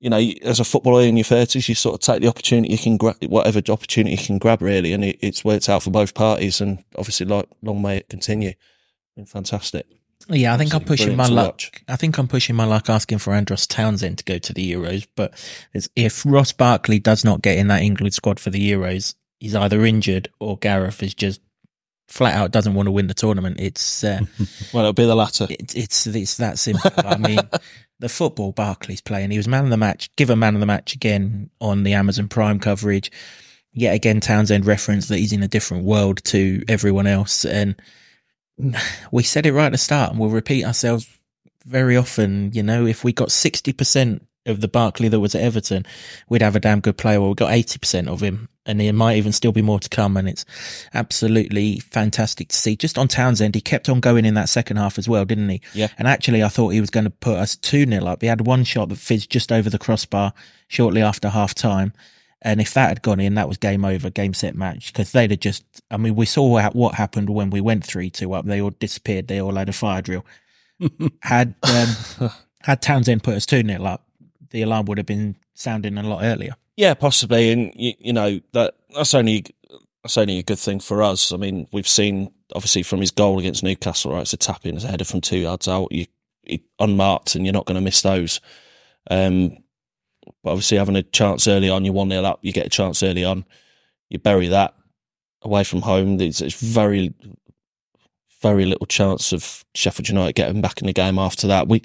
you 0.00 0.08
know, 0.10 0.18
as 0.42 0.60
a 0.60 0.64
footballer 0.64 1.02
in 1.02 1.16
your 1.16 1.24
thirties, 1.24 1.68
you 1.68 1.74
sort 1.74 1.94
of 1.94 2.00
take 2.00 2.22
the 2.22 2.28
opportunity 2.28 2.72
you 2.72 2.78
can 2.78 2.96
grab, 2.96 3.16
whatever 3.24 3.60
opportunity 3.68 4.16
you 4.16 4.24
can 4.24 4.38
grab, 4.38 4.62
really. 4.62 4.92
And 4.92 5.04
it, 5.04 5.18
it's 5.20 5.44
worked 5.44 5.68
out 5.68 5.82
for 5.82 5.90
both 5.90 6.14
parties, 6.14 6.60
and 6.60 6.84
obviously, 6.96 7.26
like 7.26 7.48
long 7.62 7.82
may 7.82 7.98
it 7.98 8.08
continue. 8.08 8.52
Been 9.16 9.26
fantastic. 9.26 9.86
Yeah, 10.28 10.54
I 10.54 10.58
think 10.58 10.74
I'm 10.74 10.84
pushing 10.84 11.16
my 11.16 11.26
luck. 11.26 11.60
I 11.88 11.96
think 11.96 12.18
I'm 12.18 12.28
pushing 12.28 12.54
my 12.56 12.64
luck 12.64 12.90
asking 12.90 13.18
for 13.18 13.32
Andros 13.32 13.66
Townsend 13.66 14.18
to 14.18 14.24
go 14.24 14.38
to 14.38 14.52
the 14.52 14.72
Euros. 14.72 15.06
But 15.16 15.30
it's- 15.72 15.88
if 15.96 16.24
Ross 16.26 16.52
Barkley 16.52 16.98
does 16.98 17.24
not 17.24 17.42
get 17.42 17.56
in 17.58 17.68
that 17.68 17.82
England 17.82 18.14
squad 18.14 18.38
for 18.38 18.50
the 18.50 18.72
Euros, 18.72 19.14
he's 19.40 19.54
either 19.54 19.84
injured 19.84 20.28
or 20.40 20.58
Gareth 20.58 21.02
is 21.02 21.14
just 21.14 21.40
flat 22.08 22.34
out 22.34 22.50
doesn't 22.50 22.72
want 22.74 22.86
to 22.86 22.90
win 22.90 23.06
the 23.06 23.14
tournament. 23.14 23.60
It's 23.60 24.02
uh, 24.04 24.20
Well, 24.72 24.82
it'll 24.84 24.92
be 24.92 25.04
the 25.04 25.14
latter. 25.14 25.46
it's 25.50 25.74
it's 25.74 26.06
it's 26.06 26.36
that 26.38 26.58
simple. 26.58 26.90
I 26.96 27.16
mean, 27.16 27.38
the 27.98 28.08
football 28.08 28.52
Barkley's 28.52 29.00
playing. 29.00 29.30
He 29.30 29.36
was 29.36 29.48
man 29.48 29.64
of 29.64 29.70
the 29.70 29.76
match. 29.76 30.08
Give 30.16 30.28
Given 30.28 30.38
man 30.38 30.54
of 30.54 30.60
the 30.60 30.66
match 30.66 30.94
again 30.94 31.50
on 31.60 31.82
the 31.84 31.94
Amazon 31.94 32.28
Prime 32.28 32.60
coverage. 32.60 33.10
Yet 33.72 33.94
again, 33.94 34.20
Townsend 34.20 34.66
referenced 34.66 35.08
that 35.10 35.18
he's 35.18 35.32
in 35.32 35.42
a 35.42 35.48
different 35.48 35.84
world 35.84 36.22
to 36.24 36.64
everyone 36.68 37.06
else, 37.06 37.44
and 37.44 37.76
we 39.12 39.22
said 39.22 39.46
it 39.46 39.52
right 39.52 39.66
at 39.66 39.72
the 39.72 39.78
start, 39.78 40.10
and 40.10 40.20
we'll 40.20 40.30
repeat 40.30 40.64
ourselves 40.64 41.08
very 41.64 41.96
often. 41.96 42.50
You 42.52 42.62
know, 42.62 42.86
if 42.86 43.04
we 43.04 43.12
got 43.12 43.32
sixty 43.32 43.72
percent 43.72 44.26
of 44.46 44.60
the 44.60 44.68
Barkley 44.68 45.08
that 45.08 45.20
was 45.20 45.34
at 45.34 45.42
Everton, 45.42 45.84
we'd 46.28 46.42
have 46.42 46.56
a 46.56 46.60
damn 46.60 46.80
good 46.80 46.96
player. 46.96 47.20
Well, 47.20 47.30
we 47.30 47.34
got 47.34 47.52
eighty 47.52 47.78
percent 47.78 48.08
of 48.08 48.20
him, 48.20 48.48
and 48.66 48.80
there 48.80 48.92
might 48.92 49.16
even 49.16 49.32
still 49.32 49.52
be 49.52 49.62
more 49.62 49.80
to 49.80 49.88
come. 49.88 50.16
And 50.16 50.28
it's 50.28 50.44
absolutely 50.94 51.78
fantastic 51.80 52.48
to 52.48 52.56
see. 52.56 52.76
Just 52.76 52.98
on 52.98 53.08
Townsend, 53.08 53.54
he 53.54 53.60
kept 53.60 53.88
on 53.88 54.00
going 54.00 54.24
in 54.24 54.34
that 54.34 54.48
second 54.48 54.76
half 54.76 54.98
as 54.98 55.08
well, 55.08 55.24
didn't 55.24 55.48
he? 55.48 55.60
Yeah. 55.74 55.88
And 55.98 56.08
actually, 56.08 56.42
I 56.42 56.48
thought 56.48 56.70
he 56.70 56.80
was 56.80 56.90
going 56.90 57.04
to 57.04 57.10
put 57.10 57.36
us 57.36 57.56
2 57.56 57.86
0 57.86 58.06
up. 58.06 58.22
He 58.22 58.28
had 58.28 58.46
one 58.46 58.64
shot 58.64 58.88
that 58.88 58.98
fizzed 58.98 59.30
just 59.30 59.52
over 59.52 59.70
the 59.70 59.78
crossbar 59.78 60.32
shortly 60.68 61.02
after 61.02 61.28
half 61.28 61.54
time. 61.54 61.92
And 62.42 62.60
if 62.60 62.74
that 62.74 62.88
had 62.88 63.02
gone 63.02 63.18
in, 63.20 63.34
that 63.34 63.48
was 63.48 63.56
game 63.58 63.84
over, 63.84 64.10
game 64.10 64.32
set 64.34 64.54
match. 64.54 64.92
Because 64.92 65.10
they'd 65.12 65.30
have 65.30 65.40
just, 65.40 65.64
I 65.90 65.96
mean, 65.96 66.14
we 66.14 66.26
saw 66.26 66.46
what- 66.46 66.74
what 66.76 66.94
happened 66.94 67.30
when 67.30 67.50
we 67.50 67.60
went 67.60 67.84
3 67.84 68.10
2 68.10 68.32
up. 68.32 68.44
They 68.46 68.60
all 68.60 68.70
disappeared. 68.70 69.28
They 69.28 69.40
all 69.40 69.56
had 69.56 69.68
a 69.68 69.72
fire 69.72 70.02
drill. 70.02 70.24
had 71.22 71.54
um, 71.62 72.30
had 72.62 72.80
Townsend 72.82 73.22
put 73.22 73.34
us 73.34 73.46
2 73.46 73.62
0 73.66 73.84
up, 73.84 74.04
the 74.50 74.62
alarm 74.62 74.86
would 74.86 74.98
have 74.98 75.06
been 75.06 75.36
sounding 75.54 75.98
a 75.98 76.02
lot 76.02 76.22
earlier. 76.22 76.54
Yeah, 76.76 76.94
possibly, 76.94 77.50
and 77.50 77.72
you, 77.74 77.94
you 77.98 78.12
know 78.12 78.40
that 78.52 78.74
that's 78.94 79.12
only 79.14 79.44
that's 80.04 80.16
only 80.16 80.38
a 80.38 80.44
good 80.44 80.60
thing 80.60 80.78
for 80.78 81.02
us. 81.02 81.32
I 81.32 81.36
mean, 81.36 81.66
we've 81.72 81.88
seen 81.88 82.30
obviously 82.54 82.84
from 82.84 83.00
his 83.00 83.10
goal 83.10 83.40
against 83.40 83.64
Newcastle, 83.64 84.12
right? 84.12 84.22
It's 84.22 84.32
a 84.32 84.36
tap 84.36 84.64
in, 84.64 84.76
it's 84.76 84.84
a 84.84 84.88
header 84.88 85.04
from 85.04 85.20
two 85.20 85.38
yards 85.38 85.66
out. 85.66 85.90
You, 85.90 86.06
you 86.44 86.60
unmarked, 86.78 87.34
and 87.34 87.44
you're 87.44 87.52
not 87.52 87.66
going 87.66 87.74
to 87.74 87.80
miss 87.80 88.02
those. 88.02 88.40
Um, 89.10 89.56
but 90.42 90.50
obviously, 90.50 90.78
having 90.78 90.96
a 90.96 91.02
chance 91.02 91.46
early 91.48 91.70
on, 91.70 91.84
you're 91.84 91.94
one 91.94 92.10
0 92.10 92.24
up. 92.24 92.40
You 92.42 92.52
get 92.52 92.66
a 92.66 92.70
chance 92.70 93.02
early 93.02 93.24
on, 93.24 93.44
you 94.08 94.18
bury 94.18 94.48
that 94.48 94.74
away 95.42 95.64
from 95.64 95.82
home. 95.82 96.16
There's, 96.16 96.38
there's 96.38 96.54
very 96.54 97.14
very 98.40 98.64
little 98.64 98.86
chance 98.86 99.32
of 99.32 99.64
Sheffield 99.74 100.08
United 100.08 100.34
getting 100.34 100.60
back 100.60 100.80
in 100.80 100.86
the 100.86 100.92
game 100.92 101.18
after 101.18 101.46
that. 101.48 101.68
We 101.68 101.82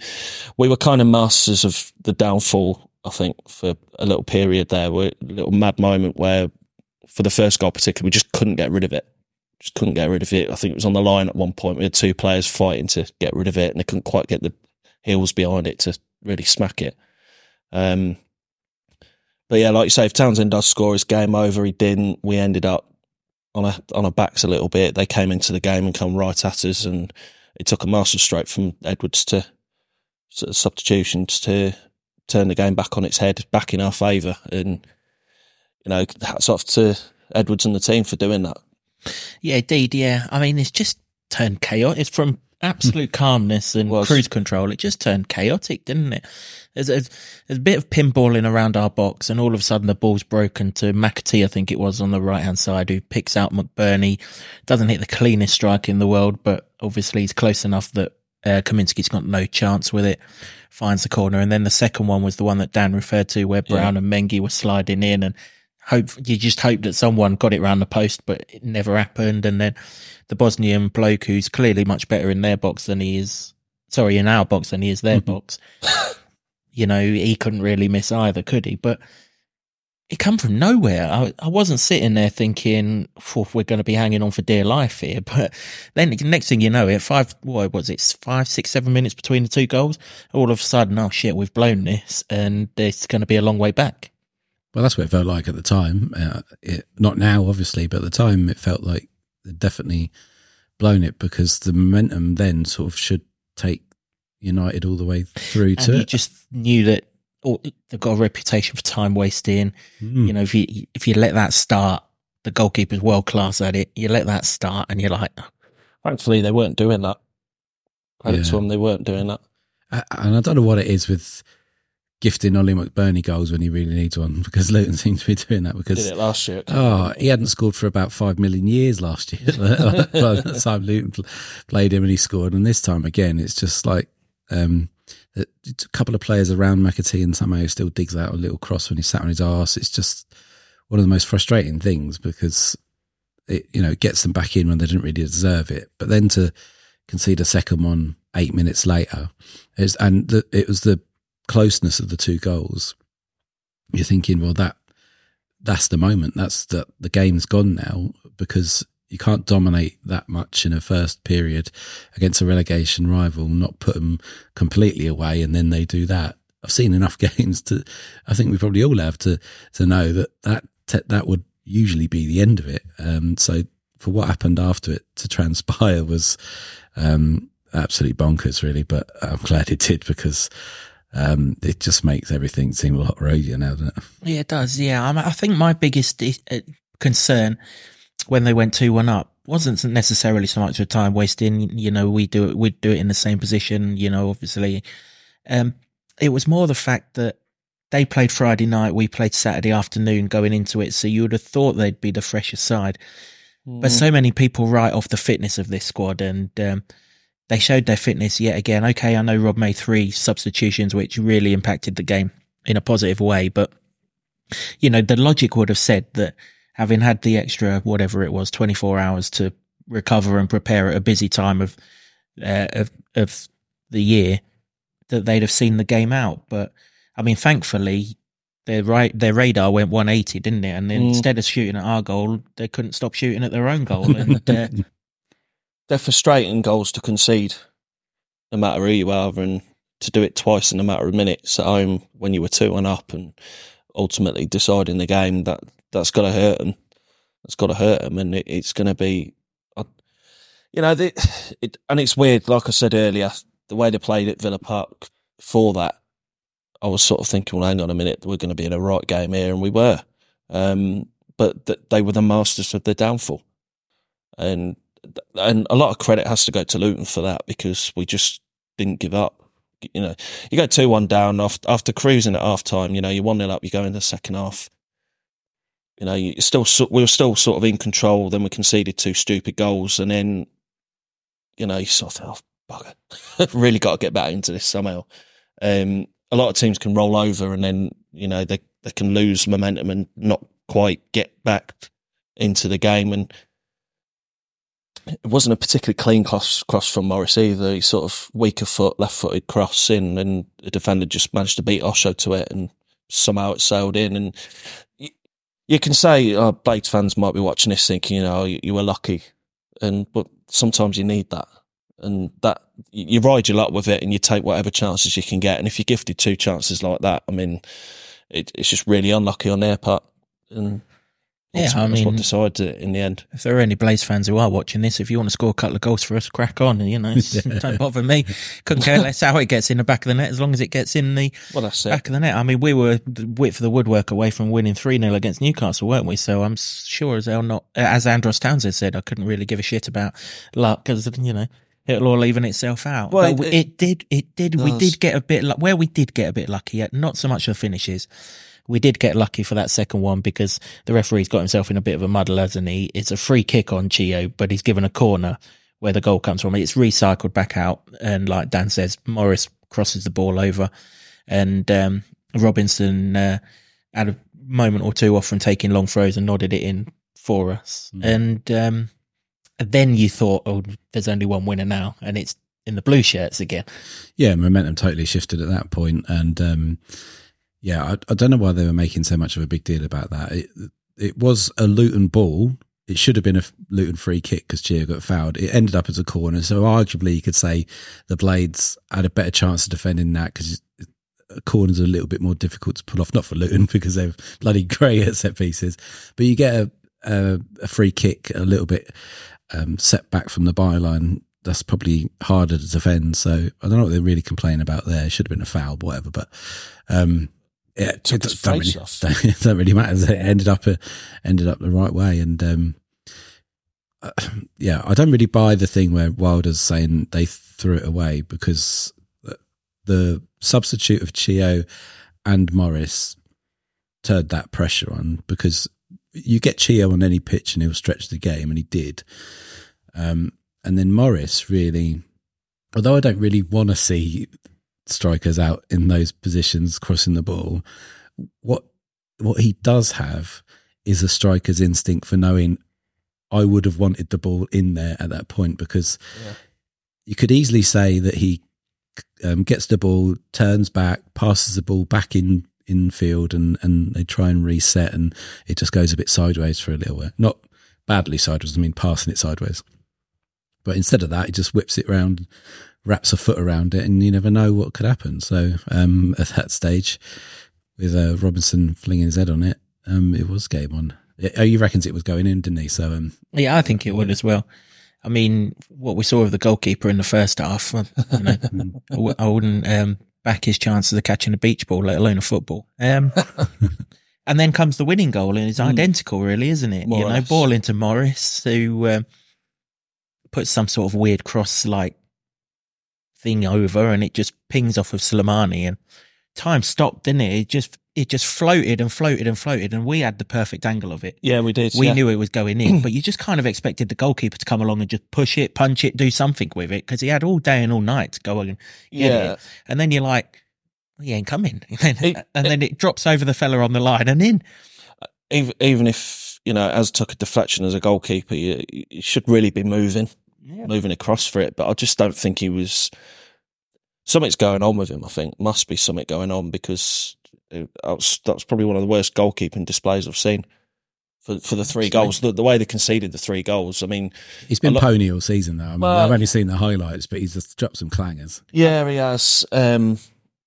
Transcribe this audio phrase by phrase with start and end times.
[0.58, 4.88] we were kind of masters of the downfall, I think, for a little period there.
[4.88, 6.52] A little mad moment where,
[7.08, 9.08] for the first goal particularly, we just couldn't get rid of it.
[9.60, 10.50] Just couldn't get rid of it.
[10.50, 11.78] I think it was on the line at one point.
[11.78, 14.44] We had two players fighting to get rid of it, and they couldn't quite get
[14.44, 14.54] the
[15.02, 16.96] heels behind it to really smack it.
[17.72, 18.18] Um,
[19.50, 21.64] but yeah, like you say, if Townsend does score, it's game over.
[21.66, 22.20] He didn't.
[22.24, 22.92] We ended up
[23.56, 24.96] on a on our backs a little bit.
[24.96, 27.14] They came into the game and come right at us, and
[27.60, 29.46] it took a masterstroke from Edwards to
[30.30, 31.76] sort of substitutions to
[32.28, 34.36] turn the game back on its head, back in our favour.
[34.52, 34.86] And
[35.86, 36.98] you know, hats off to
[37.36, 38.58] Edwards and the team for doing that.
[39.42, 39.94] Yeah, indeed.
[39.94, 40.28] Yeah.
[40.32, 40.98] I mean, it's just
[41.30, 42.00] turned chaotic.
[42.00, 44.08] It's from absolute calmness and Was.
[44.08, 44.72] cruise control.
[44.72, 46.26] It just turned chaotic, didn't it?
[46.74, 47.10] There's, there's,
[47.48, 50.24] there's a bit of pinballing around our box, and all of a sudden the ball's
[50.24, 53.54] broken to McAtee, I think it was on the right hand side, who picks out
[53.54, 54.20] McBurnie.
[54.66, 58.14] Doesn't hit the cleanest strike in the world, but obviously he's close enough that
[58.46, 60.20] uh, Kaminski's got no chance with it.
[60.70, 63.46] Finds the corner, and then the second one was the one that Dan referred to,
[63.46, 65.36] where Brown and Mengi were sliding in, and
[65.86, 69.46] hope you just hope that someone got it round the post, but it never happened.
[69.46, 69.76] And then
[70.28, 73.54] the Bosnian bloke, who's clearly much better in their box than he is,
[73.90, 75.32] sorry, in our box than he is their mm-hmm.
[75.32, 75.58] box.
[76.72, 78.76] You know, he couldn't really miss either, could he?
[78.76, 79.00] But
[80.10, 81.10] it come from nowhere.
[81.12, 85.02] I, I wasn't sitting there thinking, we're going to be hanging on for dear life
[85.02, 85.22] here.
[85.26, 85.54] But
[85.96, 89.16] then the next thing you know, it five, what was it, five, six, seven minutes
[89.16, 89.98] between the two goals.
[90.34, 93.42] All of a sudden, oh shit, we've blown this and it's going to be a
[93.42, 94.13] long way back.
[94.74, 96.14] Well, that's what it felt like at the time.
[96.18, 99.10] Uh, it, not now, obviously, but at the time it felt like
[99.46, 100.12] they'd definitely
[100.80, 103.22] blown it because the momentum then sort of should
[103.56, 103.84] take
[104.40, 106.08] United all the way through and to you it.
[106.08, 107.06] just knew that
[107.46, 109.74] oh, they've got a reputation for time wasting.
[110.02, 110.28] Mm.
[110.28, 112.04] You know, if you if you let that start,
[112.44, 113.92] the goalkeeper's world class at it.
[113.96, 115.32] You let that start, and you're like,
[116.04, 117.18] Thankfully, they weren't doing that.
[118.20, 118.44] Credit Yeah.
[118.44, 119.40] to them, they weren't doing that.
[119.92, 121.44] And I don't know what it is with
[122.24, 125.64] gifting Ollie McBurnie goals when he really needs one because Luton seems to be doing
[125.64, 126.64] that Did because it last year.
[126.70, 129.46] Oh, he hadn't scored for about five million years last year.
[129.58, 131.26] By the time Luton
[131.68, 134.08] played him and he scored, and this time again, it's just like
[134.50, 134.88] um,
[135.36, 138.90] a a couple of players around McAtee, and somehow still digs out a little cross
[138.90, 139.76] when he's sat on his arse.
[139.76, 140.34] It's just
[140.88, 142.78] one of the most frustrating things because
[143.50, 146.08] it you know it gets them back in when they didn't really deserve it, but
[146.08, 146.54] then to
[147.10, 149.30] concede a second one eight minutes later,
[150.00, 151.02] and the, it was the
[151.48, 152.96] closeness of the two goals.
[153.92, 154.76] You're thinking, well, that
[155.62, 156.36] that's the moment.
[156.36, 161.24] That's the the game's gone now because you can't dominate that much in a first
[161.24, 161.70] period
[162.16, 164.20] against a relegation rival, not put them
[164.56, 166.36] completely away, and then they do that.
[166.64, 167.84] I've seen enough games to,
[168.28, 169.40] I think we probably all have to
[169.74, 170.64] to know that that
[171.10, 172.84] that would usually be the end of it.
[173.00, 173.64] Um, so
[173.98, 176.38] for what happened after it to transpire was
[176.96, 178.84] um, absolutely bonkers, really.
[178.84, 180.50] But I'm glad it did because
[181.14, 184.04] um, it just makes everything seem a lot rosier now, doesn't it?
[184.24, 184.80] yeah, it does.
[184.80, 186.60] Yeah, I, I think my biggest uh,
[187.00, 187.58] concern
[188.28, 191.78] when they went two one up wasn't necessarily so much of time wasting.
[191.78, 193.98] You know, we do it, we'd do it in the same position.
[193.98, 194.84] You know, obviously,
[195.50, 195.76] um,
[196.20, 197.38] it was more the fact that
[197.92, 200.96] they played Friday night, we played Saturday afternoon going into it.
[200.96, 202.98] So you would have thought they'd be the fresher side,
[203.66, 206.84] but so many people write off the fitness of this squad, and um,
[207.50, 208.86] they showed their fitness yet again.
[208.86, 212.32] Okay, I know Rob made three substitutions, which really impacted the game
[212.66, 213.72] in a positive way, but
[214.80, 216.36] you know, the logic would have said that
[216.74, 219.54] having had the extra, whatever it was, 24 hours to
[219.88, 221.76] recover and prepare at a busy time of,
[222.42, 223.48] uh, of, of
[223.90, 224.40] the year,
[225.10, 226.44] that they'd have seen the game out.
[226.50, 226.74] But
[227.16, 228.18] I mean, thankfully,
[228.66, 230.72] their right, their radar went 180, didn't it?
[230.72, 233.84] And then instead of shooting at our goal, they couldn't stop shooting at their own
[233.84, 234.16] goal.
[234.16, 234.68] And, uh,
[235.94, 237.54] They're frustrating goals to concede,
[238.52, 239.62] no matter who you are, and
[240.00, 242.76] to do it twice in a matter of minutes at home when you were two
[242.78, 243.32] and up, and
[243.94, 245.44] ultimately deciding the game.
[245.44, 245.60] That
[245.92, 246.74] that's got to hurt them.
[247.44, 249.36] That's got to hurt them, and it, it's going to be,
[249.78, 251.14] you know, the,
[251.62, 252.50] it, and it's weird.
[252.50, 253.30] Like I said earlier,
[253.70, 256.02] the way they played at Villa Park for that,
[256.82, 258.74] I was sort of thinking, well, hang on a minute, we're going to be in
[258.74, 260.02] a right game here, and we were.
[260.50, 263.44] Um, but th- they were the masters of their downfall,
[264.40, 264.76] and
[265.36, 268.42] and a lot of credit has to go to Luton for that because we just
[268.78, 269.42] didn't give up.
[269.94, 270.16] You know,
[270.50, 272.96] you go two one down after, after cruising at half time.
[272.96, 273.64] You know, you're one 0 up.
[273.64, 274.70] You go in the second half.
[276.00, 278.30] You know, you still we were still sort of in control.
[278.30, 280.48] Then we conceded two stupid goals, and then
[281.58, 282.94] you know you sort of thought, oh,
[283.40, 285.04] bugger, really got to get back into this somehow.
[285.62, 289.14] Um, a lot of teams can roll over, and then you know they they can
[289.14, 291.74] lose momentum and not quite get back
[292.36, 293.32] into the game and
[295.06, 297.74] it wasn't a particularly clean cross, cross from Morris either.
[297.74, 301.64] He sort of weaker foot, left footed cross in, and the defender just managed to
[301.64, 302.70] beat Osho to it, and
[303.10, 304.16] somehow it sailed in.
[304.16, 304.36] And
[304.98, 305.10] you,
[305.68, 308.74] you can say, oh, Blades fans might be watching this thinking, you know, you, you
[308.74, 309.24] were lucky,
[309.82, 311.48] and but sometimes you need that,
[312.00, 312.62] and that
[312.92, 315.58] you ride your luck with it, and you take whatever chances you can get.
[315.58, 317.62] And if you're gifted two chances like that, I mean,
[318.30, 320.04] it, it's just really unlucky on their part,
[320.50, 320.82] and
[321.54, 323.26] Yeah, I that's what mean- decided it in the end.
[323.32, 325.52] if there are any Blades fans who are watching this, if you want to score
[325.52, 326.80] a couple of goals for us, crack on.
[326.80, 327.14] You know,
[327.60, 328.26] don't bother me.
[328.66, 330.62] Couldn't care less how it gets in the back of the net as long as
[330.62, 332.36] it gets in the Well, that's back of the net.
[332.36, 335.88] I mean, we were the for the woodwork away from winning 3 0 against Newcastle,
[335.88, 336.16] weren't we?
[336.16, 339.64] So I'm sure as hell not, as Andros Townsend said, I couldn't really give a
[339.64, 340.14] shit about
[340.56, 341.46] luck because, you know,
[341.86, 343.12] it'll all even itself out.
[343.12, 345.86] Well, but it- it, did, it did, we did get a bit, lu- where we
[345.86, 348.08] did get a bit lucky, uh, not so much the finishes.
[348.68, 351.82] We did get lucky for that second one because the referee's got himself in a
[351.82, 352.90] bit of a muddle, hasn't he?
[352.94, 355.38] It's a free kick on Chio, but he's given a corner
[355.80, 356.56] where the goal comes from.
[356.56, 357.82] It's recycled back out.
[358.00, 360.70] And like Dan says, Morris crosses the ball over
[361.28, 362.04] and um,
[362.36, 363.40] Robinson uh,
[363.94, 367.52] had a moment or two off from taking long throws and nodded it in for
[367.52, 367.92] us.
[368.02, 368.90] And um,
[369.60, 373.40] then you thought, oh, there's only one winner now, and it's in the blue shirts
[373.40, 373.66] again.
[374.16, 376.78] yeah, momentum totally shifted at that point, and um,
[377.64, 379.86] yeah, I, I don't know why they were making so much of a big deal
[379.86, 380.34] about that.
[380.34, 380.50] It,
[380.98, 382.52] it was a Luton ball.
[382.90, 385.38] It should have been a Luton free kick because Chia got fouled.
[385.38, 387.66] It ended up as a corner, so arguably you could say
[388.10, 390.62] the Blades had a better chance of defending that because
[391.46, 393.14] corners are a little bit more difficult to pull off.
[393.14, 395.78] Not for Luton because they're bloody great at set pieces,
[396.18, 396.72] but you get a,
[397.06, 398.94] a, a free kick a little bit
[399.54, 401.22] um, set back from the byline.
[401.44, 403.16] That's probably harder to defend.
[403.16, 405.06] So I don't know what they're really complaining about there.
[405.06, 406.10] It should have been a foul, whatever.
[406.10, 406.28] But
[406.90, 407.30] um,
[407.78, 409.00] yeah, it Took his face really, off.
[409.42, 410.14] don't really matter.
[410.14, 410.76] It ended up uh,
[411.24, 412.76] ended up the right way, and um,
[414.02, 414.12] uh,
[414.58, 418.94] yeah, I don't really buy the thing where Wilder's saying they threw it away because
[419.86, 421.64] the substitute of Chio
[422.26, 423.16] and Morris
[424.04, 425.68] turned that pressure on because
[426.14, 429.04] you get Chio on any pitch and he'll stretch the game, and he did.
[429.96, 430.34] Um,
[430.64, 432.02] and then Morris really,
[432.76, 434.28] although I don't really want to see
[434.86, 437.62] strikers out in those positions crossing the ball,
[438.42, 438.64] what
[439.20, 440.42] what he does have
[440.86, 442.58] is a striker's instinct for knowing
[443.32, 445.98] I would have wanted the ball in there at that point because
[447.06, 448.42] you could easily say that he
[449.24, 453.94] um, gets the ball, turns back, passes the ball back in in field, and and
[453.94, 455.16] they try and reset, and
[455.48, 457.12] it just goes a bit sideways for a little while.
[457.18, 457.38] Not
[457.88, 458.58] badly sideways.
[458.58, 459.64] I mean, passing it sideways.
[460.64, 462.26] But instead of that, he just whips it around,
[462.86, 465.22] wraps a foot around it, and you never know what could happen.
[465.22, 467.00] So um, at that stage,
[467.78, 470.94] with uh, Robinson flinging his head on it, um, it was game on.
[471.38, 472.68] Oh, he reckons it was going in, didn't he?
[472.68, 474.48] So um, Yeah, I think it would as well.
[475.04, 477.84] I mean, what we saw of the goalkeeper in the first half, you
[478.20, 478.38] know,
[478.92, 482.18] I w- I wouldn't um, back his chances of catching a beach ball, let alone
[482.18, 482.68] a football.
[482.80, 483.12] Um,
[484.28, 486.88] and then comes the winning goal, and it's identical, really, isn't it?
[486.88, 489.06] More you know, ball into Morris, who um,
[490.32, 491.98] puts some sort of weird cross like
[493.24, 495.78] thing over, and it just pings off of Soleimani, and
[496.36, 497.34] time stopped, didn't it?
[497.40, 500.92] It just it just floated and floated and floated, and we had the perfect angle
[500.92, 501.18] of it.
[501.22, 501.74] Yeah, we did.
[501.78, 501.94] We yeah.
[501.94, 504.62] knew it was going in, but you just kind of expected the goalkeeper to come
[504.62, 507.38] along and just push it, punch it, do something with it because he had all
[507.40, 508.58] day and all night to go and
[508.92, 509.34] Yeah.
[509.34, 509.40] it.
[509.68, 510.42] And then you're like,
[510.98, 511.62] well, he ain't coming.
[511.84, 514.42] and It- then it drops over the fella on the line and in.
[515.30, 519.28] even even if you know, as took a deflection as a goalkeeper, you, you should
[519.30, 520.10] really be moving,
[520.46, 521.56] moving across for it.
[521.56, 522.90] But I just don't think he was.
[524.06, 525.06] Something's going on with him.
[525.06, 527.16] I think must be something going on because
[527.50, 530.44] it, that, was, that was probably one of the worst goalkeeping displays I've seen
[531.22, 532.20] for for the three goals.
[532.20, 533.82] The, the way they conceded the three goals.
[533.82, 534.12] I mean,
[534.50, 535.66] He's been A lot- pony all season though.
[535.66, 538.42] I mean, Well- I've only seen the highlights, but he's just dropped some clangers.
[538.52, 539.46] yeah, he has.
[539.54, 539.98] Um,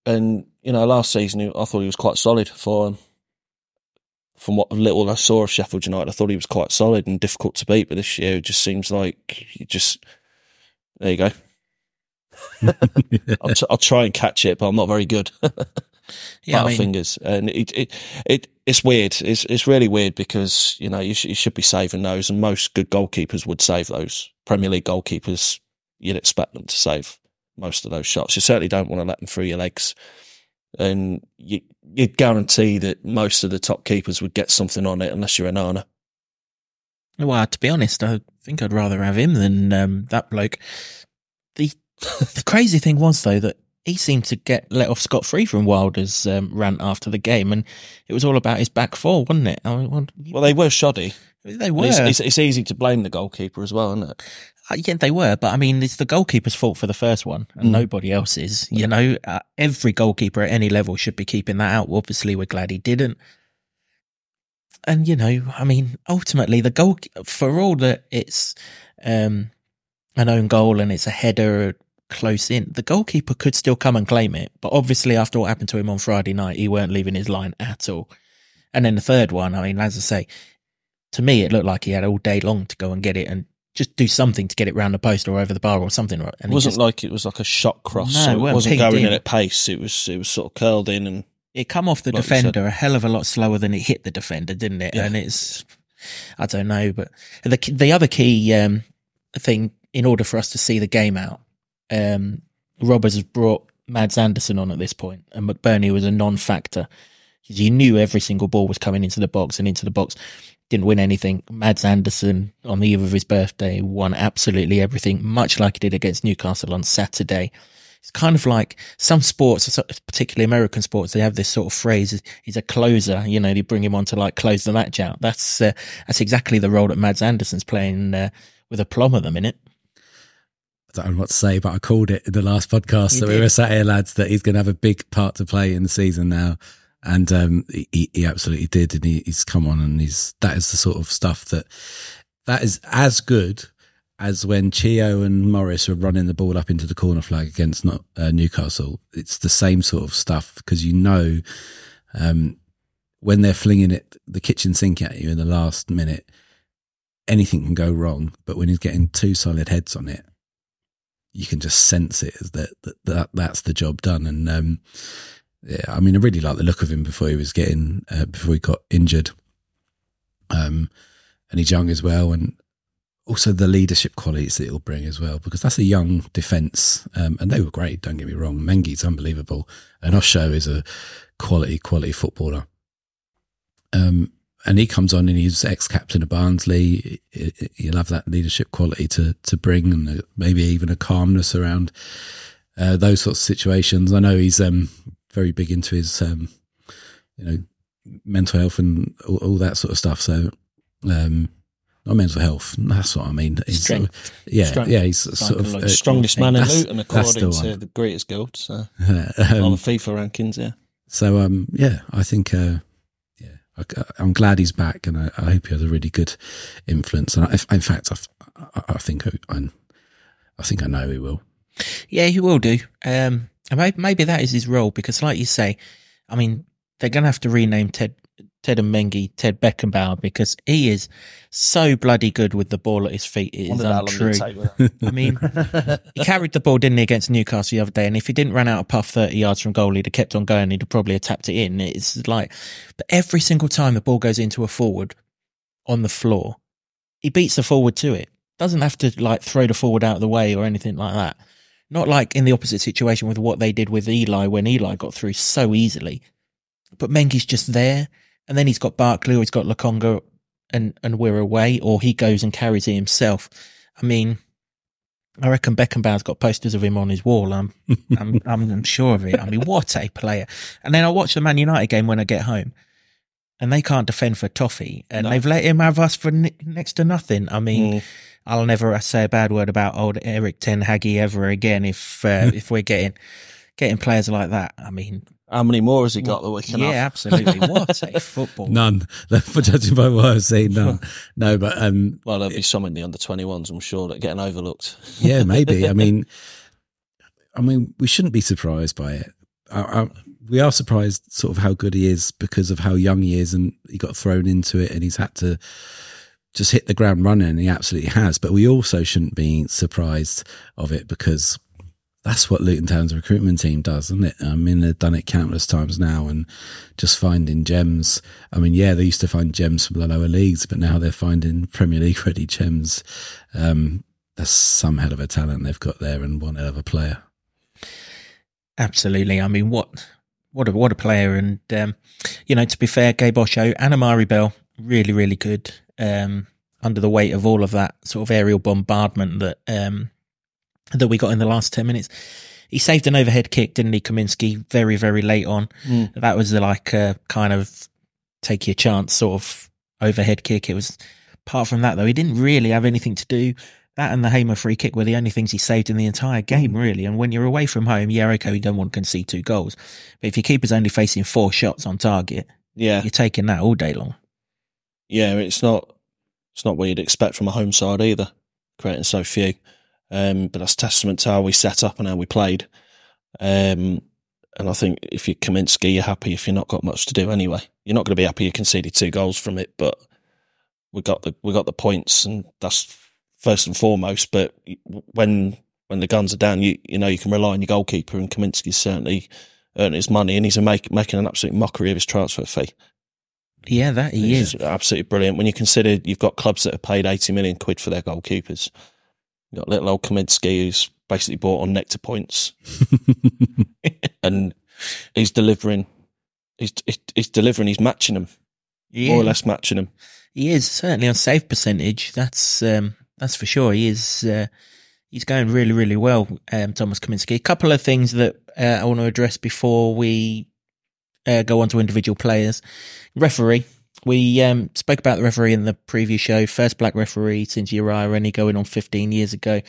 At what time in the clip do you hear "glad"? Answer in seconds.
62.47-62.71, 214.33-214.59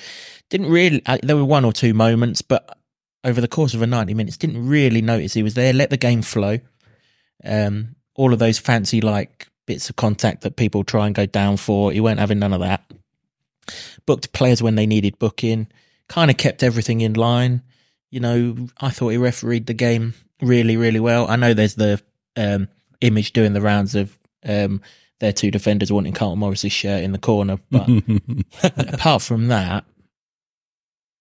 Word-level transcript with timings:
Didn't 0.49 0.69
really. 0.69 1.01
Uh, 1.05 1.17
there 1.23 1.35
were 1.35 1.45
one 1.45 1.65
or 1.65 1.73
two 1.73 1.93
moments, 1.93 2.41
but 2.41 2.77
over 3.23 3.41
the 3.41 3.47
course 3.47 3.73
of 3.73 3.81
a 3.81 3.87
90 3.87 4.13
minutes, 4.13 4.37
didn't 4.37 4.67
really 4.67 5.01
notice 5.01 5.33
he 5.33 5.43
was 5.43 5.55
there. 5.55 5.73
Let 5.73 5.89
the 5.89 5.97
game 5.97 6.21
flow. 6.21 6.59
Um, 7.43 7.95
all 8.15 8.33
of 8.33 8.39
those 8.39 8.59
fancy 8.59 9.01
like 9.01 9.47
bits 9.65 9.89
of 9.89 9.95
contact 9.95 10.41
that 10.41 10.55
people 10.55 10.83
try 10.83 11.05
and 11.05 11.15
go 11.15 11.25
down 11.25 11.57
for. 11.57 11.91
He 11.91 12.01
weren't 12.01 12.19
having 12.19 12.39
none 12.39 12.53
of 12.53 12.59
that. 12.61 12.83
Booked 14.05 14.33
players 14.33 14.61
when 14.61 14.75
they 14.75 14.85
needed 14.85 15.19
booking. 15.19 15.67
Kind 16.09 16.31
of 16.31 16.37
kept 16.37 16.63
everything 16.63 17.01
in 17.01 17.13
line. 17.13 17.63
You 18.09 18.19
know, 18.19 18.67
I 18.79 18.89
thought 18.89 19.09
he 19.09 19.17
refereed 19.17 19.67
the 19.67 19.73
game 19.73 20.13
really, 20.41 20.77
really 20.77 20.99
well. 20.99 21.27
I 21.27 21.35
know 21.35 21.53
there's 21.53 21.75
the 21.75 22.01
um, 22.35 22.67
image 23.01 23.33
doing 23.33 23.53
the 23.53 23.61
rounds 23.61 23.95
of 23.95 24.17
um, 24.45 24.81
their 25.19 25.33
two 25.33 25.51
defenders 25.51 25.91
wanting 25.91 26.13
Carlton 26.13 26.39
Morris's 26.39 26.71
shirt 26.71 27.03
in 27.03 27.11
the 27.11 27.17
corner, 27.17 27.57
but 27.71 27.89
apart 28.63 29.21
from 29.21 29.47
that, 29.47 29.85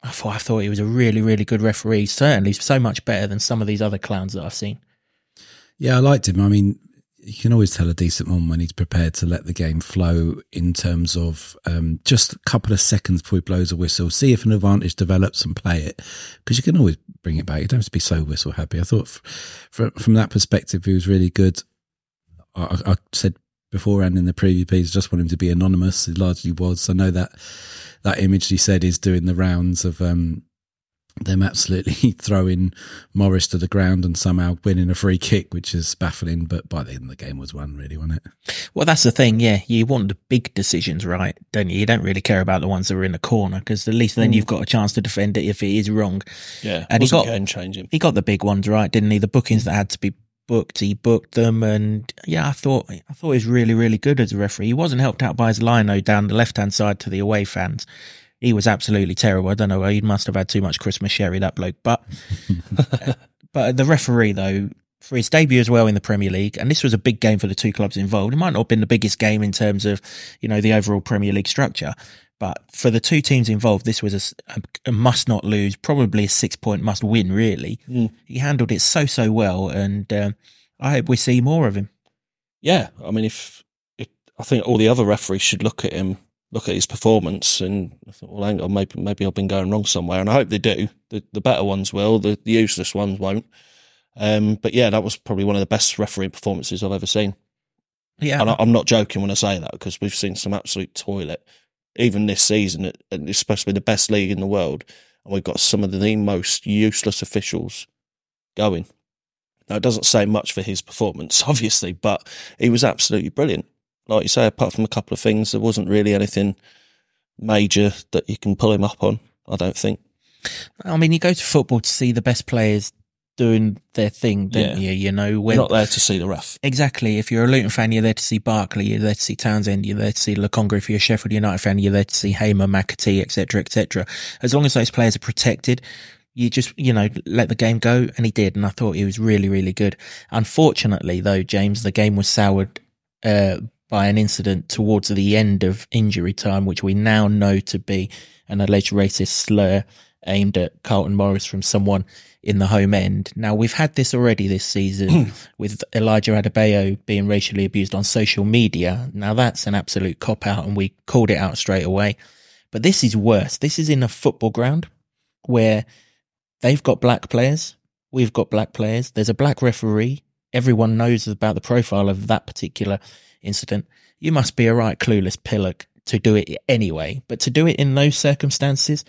I 0.03 0.11
thought 0.11 0.35
I 0.35 0.39
thought 0.39 0.59
he 0.61 0.69
was 0.69 0.79
a 0.79 0.85
really, 0.85 1.23
really 1.23 1.45
good 1.45 1.63
referee. 1.63 2.07
Certainly, 2.07 2.53
so 2.53 2.79
much 2.79 3.05
better 3.05 3.27
than 3.27 3.41
some 3.41 3.61
of 3.61 3.67
these 3.67 3.83
other 3.83 3.99
clowns 3.99 4.35
that 4.35 4.45
I've 4.45 4.55
seen. 4.55 4.79
Yeah, 5.79 5.97
I 5.97 6.01
liked 6.01 6.29
him. 6.29 6.41
I 6.41 6.49
mean, 6.49 6.79
you 7.27 7.35
can 7.43 7.53
always 7.53 7.75
tell 7.75 7.91
a 7.91 7.95
decent 7.95 8.29
one 8.29 8.49
when 8.49 8.61
he's 8.61 8.73
prepared 8.73 9.13
to 9.13 9.27
let 9.27 9.47
the 9.47 9.53
game 9.53 9.81
flow 9.81 10.37
in 10.53 10.73
terms 10.73 11.17
of 11.17 11.57
um, 11.67 11.99
just 12.05 12.35
a 12.35 12.39
couple 12.47 12.73
of 12.73 12.81
seconds 12.81 13.21
before 13.21 13.39
he 13.39 13.41
blows 13.41 13.73
a 13.73 13.77
whistle, 13.77 14.11
see 14.11 14.33
if 14.33 14.45
an 14.45 14.53
advantage 14.53 14.95
develops 14.95 15.45
and 15.45 15.57
play 15.57 15.79
it. 15.83 16.01
Because 16.39 16.57
you 16.57 16.63
can 16.63 16.79
always 16.79 16.97
bring 17.25 17.37
it 17.37 17.45
back. 17.45 17.63
You 17.63 17.67
don't 17.67 17.79
have 17.79 17.87
to 17.87 17.91
be 17.91 17.99
so 17.99 18.23
whistle 18.23 18.53
happy. 18.53 18.79
I 18.79 18.85
thought 18.85 19.09
from, 19.09 19.91
from 19.93 20.15
that 20.15 20.31
perspective, 20.31 20.85
he 20.85 20.95
was 20.95 21.09
really 21.09 21.29
good. 21.29 21.65
I, 22.55 22.81
I 22.87 22.95
said 23.13 23.35
beforehand 23.73 24.17
in 24.17 24.27
the 24.27 24.33
preview 24.33 24.69
piece, 24.69 24.93
I 24.93 24.95
just 24.95 25.11
want 25.11 25.23
him 25.23 25.29
to 25.29 25.37
be 25.37 25.51
anonymous. 25.51 26.07
He 26.07 26.13
largely 26.13 26.53
was. 26.53 26.89
I 26.89 26.93
know 26.93 27.11
that 27.11 27.33
that 28.03 28.21
image 28.21 28.47
he 28.47 28.57
said 28.57 28.85
is 28.85 29.01
doing 29.01 29.27
the 29.27 29.35
rounds 29.35 29.85
of 29.85 30.01
um, 30.01 30.43
them 31.21 31.43
absolutely 31.43 32.13
throwing 32.19 32.73
Morris 33.15 33.47
to 33.49 33.59
the 33.59 33.69
ground 33.69 34.05
and 34.05 34.17
somehow 34.17 34.57
winning 34.65 34.91
a 34.91 34.95
free 34.95 35.19
kick, 35.19 35.53
which 35.55 35.75
is 35.75 35.95
baffling. 35.95 36.45
But 36.45 36.69
by 36.69 36.83
the 36.83 36.93
end, 36.93 37.09
the 37.09 37.17
game 37.17 37.39
was 37.39 37.55
won, 37.55 37.77
really, 37.77 37.97
wasn't 37.97 38.21
it? 38.25 38.71
Well, 38.75 38.85
that's 38.85 39.03
the 39.03 39.11
thing. 39.11 39.41
Yeah, 39.41 39.61
you 39.67 39.87
want 39.87 40.09
the 40.09 40.17
big 40.29 40.53
decisions, 40.55 41.07
right? 41.07 41.37
Don't 41.53 41.71
you? 41.71 41.79
You 41.79 41.87
don't 41.87 42.03
really 42.03 42.21
care 42.21 42.41
about 42.41 42.61
the 42.61 42.69
ones 42.69 42.89
that 42.89 42.97
are 42.97 43.05
in 43.05 43.13
the 43.13 43.19
corner 43.19 43.59
because 43.59 43.89
at 43.89 43.95
least 43.95 44.17
then 44.17 44.33
mm. 44.33 44.35
you've 44.35 44.47
got 44.47 44.63
a 44.63 44.67
chance 44.67 44.93
to 44.95 45.01
defend 45.01 45.37
it 45.37 45.45
if 45.45 45.63
it 45.63 45.75
is 45.75 45.91
wrong. 45.91 46.23
Yeah, 46.63 46.87
And 46.91 47.03
he 47.03 47.05
wasn't 47.05 47.25
got- 47.25 47.33
game 47.33 47.47
changing. 47.47 47.89
He 47.91 47.99
got 47.99 48.15
the 48.15 48.23
big 48.23 48.45
ones 48.45 48.69
right, 48.69 48.91
didn't 48.91 49.11
he? 49.11 49.19
The 49.19 49.29
bookings 49.29 49.63
mm. 49.63 49.67
that 49.67 49.75
had 49.75 49.91
to 49.91 49.99
be 49.99 50.15
booked, 50.47 50.79
he 50.79 50.95
booked 50.95 51.35
them, 51.35 51.63
and 51.63 52.13
yeah, 52.27 52.49
I 52.49 52.53
thought 52.53 52.87
I 52.89 53.13
thought 53.13 53.33
he 53.33 53.37
was 53.37 53.47
really, 53.47 53.75
really 53.75 53.99
good 53.99 54.21
as 54.21 54.33
a 54.33 54.37
referee. 54.37 54.67
He 54.67 54.75
wasn't 54.75 55.01
helped 55.01 55.23
out 55.23 55.37
by 55.37 55.49
his 55.49 55.63
lino 55.63 56.01
down 56.01 56.29
the 56.29 56.35
left 56.35 56.57
hand 56.57 56.73
side 56.73 57.01
to 57.01 57.11
the 57.11 57.19
away 57.19 57.45
fans. 57.45 57.87
He 58.41 58.53
was 58.53 58.67
absolutely 58.67 59.15
terrible. 59.15 59.49
I 59.49 59.55
don't 59.55 59.69
know. 59.71 59.83
He 59.85 60.01
must 60.01 60.27
have 60.27 60.37
had 60.37 60.49
too 60.49 60.61
much 60.61 60.79
Christmas 60.79 61.11
sherry, 61.13 61.39
that 61.39 61.55
bloke. 61.55 61.77
But 61.83 62.03
but 63.53 63.77
the 63.77 63.85
referee 63.85 64.33
though, 64.33 64.69
for 65.01 65.17
his 65.17 65.31
debut 65.31 65.61
as 65.61 65.71
well 65.71 65.87
in 65.87 65.95
the 65.95 66.01
Premier 66.01 66.31
League, 66.31 66.57
and 66.59 66.71
this 66.71 66.83
was 66.83 66.93
a 66.95 66.99
big 66.99 67.21
game 67.21 67.39
for 67.39 67.47
the 67.47 67.55
two 67.55 67.73
clubs 67.73 67.97
involved. 67.97 68.35
It 68.35 68.39
might 68.39 68.53
not 68.53 68.61
have 68.61 68.69
been 68.69 68.81
the 68.81 68.87
biggest 68.87 69.19
game 69.19 69.43
in 69.43 69.53
terms 69.53 69.87
of, 69.87 70.01
you 70.41 70.49
know, 70.49 70.61
the 70.61 70.73
overall 70.75 71.01
Premier 71.01 71.33
League 71.33 71.49
structure, 71.49 71.95
but 72.39 72.59
for 72.73 72.91
the 72.91 73.01
two 73.01 73.21
teams 73.23 73.49
involved, 73.49 73.87
this 73.87 74.03
was 74.03 74.35
a 74.85 74.93
must 74.93 75.29
not 75.29 75.45
lose, 75.45 75.77
probably 75.77 76.25
a 76.25 76.29
six 76.29 76.57
point 76.57 76.83
must 76.83 77.03
win. 77.05 77.33
Really, 77.33 77.79
Mm. 77.89 78.11
he 78.27 78.39
handled 78.39 78.73
it 78.73 78.81
so 78.81 79.07
so 79.07 79.33
well, 79.33 79.69
and 79.69 80.13
um, 80.13 80.35
I 80.79 80.91
hope 80.91 81.09
we 81.09 81.17
see 81.17 81.41
more 81.41 81.67
of 81.67 81.77
him. 81.77 81.89
Yeah, 82.61 82.89
I 83.05 83.11
mean, 83.13 83.25
if, 83.25 83.63
if 83.97 84.09
I 84.39 84.43
think 84.43 84.67
all 84.67 84.77
the 84.77 84.89
other 84.89 85.05
referees 85.05 85.43
should 85.43 85.63
look 85.63 85.85
at 85.85 85.93
him 85.93 86.19
look 86.57 86.69
at 86.69 86.75
his 86.75 86.87
performance, 86.87 87.61
and 87.61 87.95
I 88.09 88.13
thought, 88.13 88.31
well, 88.31 88.45
hang 88.45 88.61
on, 88.61 88.73
maybe 88.73 88.99
maybe 89.01 89.27
I've 89.27 89.35
been 89.35 89.47
going 89.47 89.71
wrong 89.71 89.85
somewhere, 89.85 90.21
and 90.21 90.31
I 90.31 90.33
hope 90.33 90.49
they 90.49 90.59
do. 90.59 90.89
The 91.11 91.23
the 91.33 91.41
better 91.41 91.63
ones 91.63 91.93
will, 91.93 92.19
the, 92.19 92.39
the 92.45 92.53
useless 92.53 92.95
ones 92.95 93.19
won't. 93.19 93.47
Um, 94.17 94.55
but 94.57 94.73
yeah, 94.73 94.89
that 94.91 95.05
was 95.05 95.17
probably 95.17 95.45
one 95.45 95.57
of 95.57 95.61
the 95.61 95.67
best 95.67 95.99
refereeing 95.99 96.31
performances 96.31 96.83
I've 96.83 96.93
ever 96.93 97.07
seen. 97.07 97.37
Yeah, 98.19 98.41
And 98.41 98.49
I, 98.49 98.57
I'm 98.59 98.73
not 98.73 98.87
joking 98.87 99.21
when 99.21 99.31
I 99.31 99.35
say 99.35 99.59
that 99.59 99.73
because 99.73 100.01
we've 100.01 100.15
seen 100.15 100.35
some 100.37 100.55
absolute 100.55 100.95
toilet, 100.95 101.47
even 101.97 102.25
this 102.27 102.43
season. 102.43 102.87
it- 102.87 103.03
It's 103.11 103.39
supposed 103.39 103.61
to 103.61 103.67
be 103.67 103.73
the 103.73 103.81
best 103.83 104.11
league 104.11 104.31
in 104.31 104.41
the 104.41 104.47
world, 104.47 104.85
and 105.25 105.35
we've 105.35 105.45
got 105.45 105.61
some 105.61 105.85
of 105.85 105.91
the 105.93 106.17
most 106.17 106.65
useless 106.67 107.21
officials 107.21 107.87
going. 108.57 108.87
Now, 109.69 109.77
it 109.77 109.83
doesn't 109.83 110.07
say 110.07 110.25
much 110.25 110.53
for 110.53 110.63
his 110.63 110.81
performance, 110.81 111.43
obviously, 111.47 111.93
but 111.93 112.27
he 112.59 112.71
was 112.71 112.85
absolutely 112.85 113.29
brilliant. 113.29 113.67
Like 114.09 114.23
you 114.23 114.29
say, 114.29 114.47
apart 114.47 114.73
from 114.73 114.85
a 114.85 114.89
couple 114.89 115.15
of 115.15 115.21
things, 115.21 115.53
there 115.53 115.61
wasn't 115.61 115.89
really 115.89 116.15
anything 116.15 116.55
major 117.39 117.93
that 118.13 118.29
you 118.29 118.37
can 118.37 118.57
pull 118.57 118.73
him 118.73 118.85
up 118.85 119.03
on. 119.03 119.21
I 119.49 119.57
don't 119.57 119.77
think. 119.77 120.01
I 120.85 120.97
mean, 120.97 121.13
you 121.13 121.19
go 121.19 121.33
to 121.33 121.45
football 121.45 121.81
to 121.81 121.89
see 121.89 122.13
the 122.13 122.23
best 122.23 122.47
players 122.47 122.93
doing 123.37 123.79
their 123.95 124.09
thing, 124.09 124.49
don't 124.49 124.81
Yeah. 124.81 124.91
you? 124.91 124.93
You 124.93 125.13
know, 125.13 125.41
We're 125.41 125.57
not 125.57 125.71
there 125.71 125.87
to 125.87 126.01
see 126.01 126.19
the 126.19 126.27
ref. 126.27 126.59
Exactly. 126.63 127.19
If 127.19 127.31
you're 127.31 127.45
a 127.45 127.49
Luton 127.49 127.69
fan, 127.69 127.93
you're 127.93 128.03
there 128.03 128.15
to 128.15 128.23
see 128.23 128.39
Barkley. 128.39 128.87
You're 128.87 129.01
there 129.01 129.15
to 129.15 129.21
see 129.21 129.37
Townsend. 129.37 129.85
You're 129.85 129.99
there 129.99 130.13
to 130.13 130.21
see 130.21 130.35
Lokonga. 130.35 130.73
If 130.79 130.89
you're 130.89 130.97
a 130.97 131.01
Sheffield 131.01 131.33
United 131.33 131.59
fan, 131.59 131.79
you're 131.79 131.93
there 131.93 132.05
to 132.05 132.15
see 132.15 132.33
Hamer, 132.33 132.67
McAtee, 132.67 133.21
etc., 133.21 133.61
etc. 133.61 134.07
As 134.41 134.55
long 134.55 134.65
as 134.65 134.73
those 134.75 134.91
players 134.91 135.17
are 135.17 135.21
protected, 135.21 135.83
you 136.33 136.49
just 136.49 136.73
you 136.79 136.93
know 136.93 137.09
let 137.27 137.49
the 137.51 137.55
game 137.55 137.79
go, 137.79 138.09
and 138.17 138.25
he 138.25 138.33
did. 138.33 138.57
And 138.57 138.65
I 138.65 138.71
thought 138.71 138.93
he 138.97 139.05
was 139.05 139.19
really, 139.19 139.49
really 139.51 139.73
good. 139.75 139.97
Unfortunately, 140.31 141.21
though, 141.21 141.43
James, 141.43 141.83
the 141.83 141.91
game 141.93 142.17
was 142.17 142.29
soured 142.29 142.81
uh, 143.25 143.59
by 143.89 144.07
an 144.07 144.19
incident 144.19 144.69
towards 144.69 145.09
the 145.09 145.37
end 145.37 145.63
of 145.63 145.87
injury 145.91 146.33
time, 146.33 146.67
which 146.67 146.83
we 146.83 146.95
now 146.95 147.29
know 147.29 147.61
to 147.61 147.79
be 147.79 148.11
an 148.49 148.61
alleged 148.61 148.93
racist 148.93 149.29
slur 149.29 149.85
aimed 150.27 150.59
at 150.59 150.83
Carlton 150.83 151.15
Morris 151.15 151.47
from 151.47 151.63
someone 151.63 152.05
in 152.43 152.59
the 152.59 152.67
home 152.67 152.95
end. 152.95 153.33
Now 153.37 153.55
we've 153.55 153.73
had 153.73 153.95
this 153.95 154.15
already 154.15 154.49
this 154.49 154.65
season 154.65 155.33
with 155.59 155.83
Elijah 155.95 156.33
Adebayo 156.33 156.99
being 157.07 157.27
racially 157.27 157.65
abused 157.65 157.95
on 157.95 158.05
social 158.05 158.45
media. 158.45 159.11
Now 159.13 159.35
that's 159.35 159.67
an 159.67 159.75
absolute 159.75 160.21
cop 160.21 160.47
out 160.47 160.65
and 160.65 160.77
we 160.77 160.95
called 161.07 161.31
it 161.31 161.39
out 161.39 161.59
straight 161.59 161.85
away. 161.85 162.17
But 162.71 162.83
this 162.83 163.03
is 163.03 163.17
worse. 163.17 163.59
This 163.59 163.79
is 163.79 163.89
in 163.89 164.03
a 164.03 164.09
football 164.09 164.51
ground 164.51 164.89
where 165.47 165.87
they've 166.61 166.83
got 166.83 167.01
black 167.01 167.29
players. 167.29 167.77
We've 168.11 168.33
got 168.33 168.51
black 168.51 168.73
players. 168.73 169.11
There's 169.13 169.29
a 169.29 169.35
black 169.35 169.63
referee. 169.63 170.23
Everyone 170.53 170.97
knows 170.97 171.27
about 171.27 171.55
the 171.55 171.61
profile 171.61 172.09
of 172.09 172.29
that 172.29 172.47
particular 172.47 172.99
incident. 173.47 173.87
You 174.19 174.33
must 174.33 174.57
be 174.57 174.67
a 174.67 174.75
right 174.75 174.99
clueless 174.99 175.43
pillock 175.43 175.87
to 176.07 176.19
do 176.19 176.35
it 176.35 176.57
anyway. 176.69 177.23
But 177.29 177.41
to 177.41 177.51
do 177.51 177.67
it 177.67 177.77
in 177.77 177.95
those 177.95 178.17
circumstances 178.17 179.05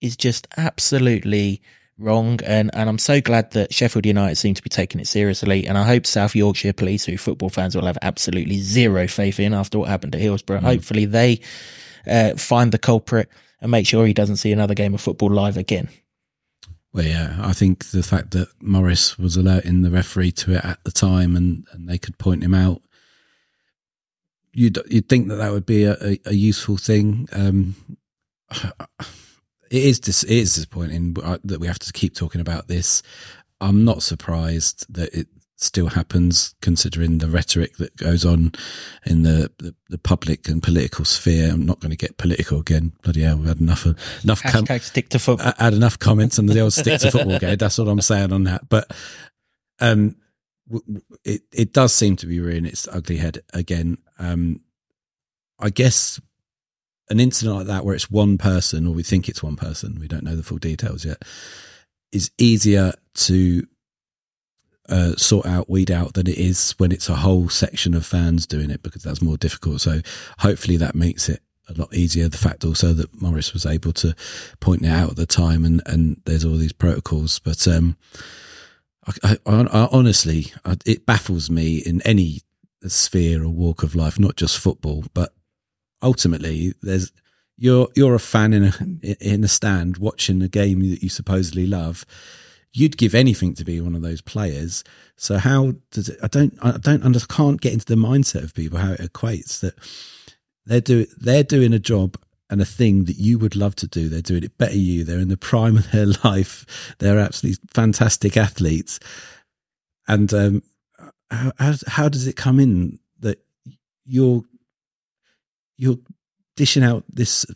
is 0.00 0.16
just 0.16 0.46
absolutely 0.56 1.62
wrong. 1.98 2.40
And, 2.44 2.70
and 2.74 2.88
I'm 2.88 2.98
so 2.98 3.20
glad 3.20 3.52
that 3.52 3.72
Sheffield 3.72 4.06
United 4.06 4.36
seem 4.36 4.54
to 4.54 4.62
be 4.62 4.70
taking 4.70 5.00
it 5.00 5.06
seriously. 5.06 5.66
And 5.66 5.78
I 5.78 5.84
hope 5.84 6.06
South 6.06 6.34
Yorkshire 6.34 6.72
Police, 6.72 7.04
who 7.04 7.16
football 7.16 7.50
fans 7.50 7.76
will 7.76 7.86
have 7.86 7.98
absolutely 8.02 8.58
zero 8.58 9.06
faith 9.06 9.38
in 9.38 9.54
after 9.54 9.78
what 9.78 9.88
happened 9.88 10.14
at 10.14 10.20
Hillsborough, 10.20 10.60
hopefully 10.60 11.04
they 11.04 11.40
uh, 12.06 12.34
find 12.36 12.72
the 12.72 12.78
culprit 12.78 13.28
and 13.60 13.70
make 13.70 13.86
sure 13.86 14.06
he 14.06 14.14
doesn't 14.14 14.36
see 14.36 14.52
another 14.52 14.74
game 14.74 14.94
of 14.94 15.00
football 15.00 15.30
live 15.30 15.56
again. 15.56 15.88
Well, 16.92 17.04
yeah, 17.04 17.36
I 17.40 17.52
think 17.52 17.90
the 17.90 18.02
fact 18.02 18.32
that 18.32 18.48
Morris 18.60 19.16
was 19.16 19.36
alerting 19.36 19.82
the 19.82 19.90
referee 19.90 20.32
to 20.32 20.54
it 20.56 20.64
at 20.64 20.82
the 20.82 20.90
time 20.90 21.36
and, 21.36 21.64
and 21.72 21.88
they 21.88 21.98
could 21.98 22.18
point 22.18 22.42
him 22.42 22.54
out, 22.54 22.82
you'd 24.52 24.78
you'd 24.88 25.08
think 25.08 25.28
that 25.28 25.36
that 25.36 25.52
would 25.52 25.66
be 25.66 25.84
a, 25.84 25.96
a, 26.02 26.20
a 26.26 26.34
useful 26.34 26.76
thing. 26.76 27.28
Um, 27.32 27.74
it 29.70 29.82
is 29.82 30.00
dis- 30.00 30.24
it 30.24 30.30
is 30.30 30.54
disappointing 30.54 31.14
that 31.14 31.60
we 31.60 31.66
have 31.66 31.78
to 31.78 31.92
keep 31.92 32.14
talking 32.14 32.40
about 32.40 32.68
this. 32.68 33.02
I'm 33.60 33.84
not 33.84 34.02
surprised 34.02 34.86
that 34.92 35.14
it 35.14 35.28
still 35.56 35.88
happens, 35.88 36.54
considering 36.62 37.18
the 37.18 37.28
rhetoric 37.28 37.76
that 37.76 37.94
goes 37.96 38.24
on 38.24 38.52
in 39.04 39.22
the, 39.22 39.50
the, 39.58 39.74
the 39.90 39.98
public 39.98 40.48
and 40.48 40.62
political 40.62 41.04
sphere. 41.04 41.50
I'm 41.52 41.66
not 41.66 41.80
going 41.80 41.90
to 41.90 41.96
get 41.96 42.16
political 42.16 42.60
again. 42.60 42.92
Bloody 43.02 43.22
hell, 43.22 43.36
we've 43.36 43.48
had 43.48 43.60
enough 43.60 43.84
of, 43.84 43.98
enough. 44.24 44.42
com- 44.42 44.66
stick 44.78 45.10
to 45.10 45.18
football. 45.18 45.52
I 45.58 45.64
had 45.64 45.74
enough 45.74 45.98
comments 45.98 46.38
on 46.38 46.46
the 46.46 46.60
old 46.60 46.72
stick 46.72 47.00
to 47.00 47.10
football 47.10 47.38
game. 47.38 47.56
That's 47.58 47.76
what 47.76 47.88
I'm 47.88 48.00
saying 48.00 48.32
on 48.32 48.44
that. 48.44 48.68
But 48.70 48.90
um, 49.80 50.16
w- 50.66 50.84
w- 50.86 51.02
it 51.24 51.42
it 51.52 51.72
does 51.74 51.92
seem 51.94 52.16
to 52.16 52.26
be 52.26 52.40
rearing 52.40 52.64
its 52.64 52.88
ugly 52.88 53.18
head 53.18 53.40
again. 53.52 53.98
Um, 54.20 54.60
I 55.58 55.70
guess 55.70 56.20
an 57.08 57.18
incident 57.18 57.56
like 57.56 57.66
that, 57.66 57.84
where 57.84 57.94
it's 57.94 58.10
one 58.10 58.38
person, 58.38 58.86
or 58.86 58.94
we 58.94 59.02
think 59.02 59.28
it's 59.28 59.42
one 59.42 59.56
person, 59.56 59.98
we 59.98 60.06
don't 60.06 60.22
know 60.22 60.36
the 60.36 60.44
full 60.44 60.58
details 60.58 61.04
yet, 61.04 61.22
is 62.12 62.30
easier 62.38 62.92
to 63.14 63.66
uh, 64.88 65.16
sort 65.16 65.46
out, 65.46 65.68
weed 65.68 65.90
out 65.90 66.14
than 66.14 66.26
it 66.26 66.38
is 66.38 66.74
when 66.78 66.92
it's 66.92 67.08
a 67.08 67.16
whole 67.16 67.48
section 67.48 67.94
of 67.94 68.06
fans 68.06 68.46
doing 68.46 68.70
it 68.70 68.82
because 68.82 69.02
that's 69.02 69.22
more 69.22 69.36
difficult. 69.36 69.80
So 69.80 70.00
hopefully 70.38 70.76
that 70.78 70.94
makes 70.94 71.28
it 71.28 71.40
a 71.68 71.74
lot 71.74 71.94
easier. 71.94 72.28
The 72.28 72.36
fact 72.36 72.64
also 72.64 72.92
that 72.92 73.20
Morris 73.20 73.52
was 73.52 73.66
able 73.66 73.92
to 73.94 74.14
point 74.60 74.82
it 74.82 74.88
out 74.88 75.10
at 75.10 75.16
the 75.16 75.26
time 75.26 75.64
and, 75.64 75.82
and 75.86 76.20
there's 76.24 76.44
all 76.44 76.56
these 76.56 76.72
protocols. 76.72 77.38
But 77.38 77.66
um, 77.68 77.96
I, 79.06 79.36
I, 79.46 79.60
I 79.60 79.88
honestly, 79.92 80.52
it 80.84 81.06
baffles 81.06 81.50
me 81.50 81.78
in 81.78 82.02
any 82.02 82.40
sphere 82.88 83.44
or 83.44 83.48
walk 83.50 83.82
of 83.82 83.94
life, 83.94 84.18
not 84.18 84.36
just 84.36 84.58
football, 84.58 85.04
but 85.12 85.34
ultimately 86.02 86.72
there's 86.82 87.12
you're 87.56 87.88
you're 87.94 88.14
a 88.14 88.20
fan 88.20 88.52
in 88.52 88.64
a 88.64 89.16
in 89.20 89.44
a 89.44 89.48
stand 89.48 89.98
watching 89.98 90.42
a 90.42 90.48
game 90.48 90.80
that 90.90 91.02
you 91.02 91.08
supposedly 91.08 91.66
love. 91.66 92.06
You'd 92.72 92.96
give 92.96 93.14
anything 93.14 93.54
to 93.54 93.64
be 93.64 93.80
one 93.80 93.94
of 93.94 94.02
those 94.02 94.20
players. 94.20 94.84
So 95.16 95.36
how 95.38 95.74
does 95.90 96.08
it 96.08 96.18
i 96.22 96.28
don't 96.28 96.56
i 96.62 96.78
don't 96.78 97.04
under 97.04 97.20
can't 97.20 97.60
get 97.60 97.74
into 97.74 97.84
the 97.84 97.96
mindset 97.96 98.44
of 98.44 98.54
people 98.54 98.78
how 98.78 98.92
it 98.92 99.00
equates 99.00 99.60
that 99.60 99.74
they're 100.64 100.80
doing 100.80 101.06
they're 101.18 101.42
doing 101.42 101.74
a 101.74 101.78
job 101.78 102.16
and 102.48 102.60
a 102.60 102.64
thing 102.64 103.04
that 103.04 103.16
you 103.16 103.38
would 103.38 103.54
love 103.54 103.76
to 103.76 103.86
do. 103.86 104.08
They're 104.08 104.20
doing 104.20 104.42
it 104.42 104.58
better 104.58 104.76
you. 104.76 105.04
They're 105.04 105.20
in 105.20 105.28
the 105.28 105.36
prime 105.36 105.76
of 105.76 105.90
their 105.92 106.06
life. 106.24 106.94
They're 106.98 107.18
absolutely 107.18 107.62
fantastic 107.72 108.36
athletes. 108.36 108.98
And 110.08 110.32
um 110.34 110.62
how, 111.30 111.74
how, 111.86 112.08
does 112.08 112.26
it 112.26 112.36
come 112.36 112.58
in 112.58 112.98
that 113.20 113.38
you're 114.04 114.42
you're 115.76 115.98
dishing 116.56 116.82
out 116.82 117.04
this 117.08 117.46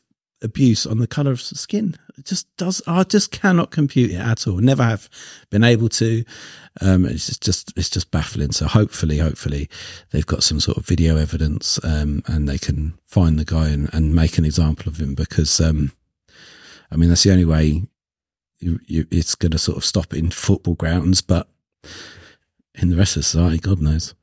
abuse 0.45 0.87
on 0.87 0.99
the 0.99 1.07
color 1.07 1.33
of 1.33 1.41
skin. 1.41 1.97
It 2.16 2.27
just 2.27 2.55
does. 2.57 2.83
I 2.87 3.03
just 3.03 3.33
cannot 3.33 3.70
compute 3.70 4.12
it 4.12 4.20
at 4.20 4.47
all. 4.47 4.59
Never 4.59 4.85
have 4.85 5.09
been 5.51 5.64
able 5.64 5.89
to. 5.89 6.25
Um, 6.81 7.07
it's 7.07 7.27
just, 7.27 7.43
just 7.43 7.72
it's 7.77 7.91
just 7.91 8.11
baffling. 8.11 8.53
So 8.53 8.66
hopefully, 8.66 9.18
hopefully, 9.18 9.68
they've 10.11 10.27
got 10.27 10.45
some 10.45 10.61
sort 10.61 10.77
of 10.77 10.87
video 10.87 11.16
evidence, 11.16 11.83
um, 11.83 12.22
and 12.27 12.49
they 12.49 12.59
can 12.59 12.97
find 13.07 13.39
the 13.39 13.45
guy 13.45 13.70
and, 13.70 13.93
and 13.93 14.14
make 14.14 14.39
an 14.39 14.45
example 14.45 14.89
of 14.89 15.01
him 15.01 15.14
because, 15.14 15.61
um, 15.61 15.93
I 16.93 16.97
mean, 16.97 17.09
that's 17.09 17.25
the 17.25 17.33
only 17.33 17.47
way 17.47 17.83
you, 18.61 18.79
you, 18.87 19.07
it's 19.11 19.35
going 19.35 19.53
to 19.53 19.59
sort 19.59 19.79
of 19.79 19.85
stop 19.85 20.14
in 20.14 20.31
football 20.31 20.75
grounds, 20.75 21.20
but 21.20 21.49
in 22.77 22.91
the 22.91 22.97
rest 22.97 23.16
of 23.16 23.25
society, 23.25 23.59
God 23.59 23.81
knows. 23.81 24.14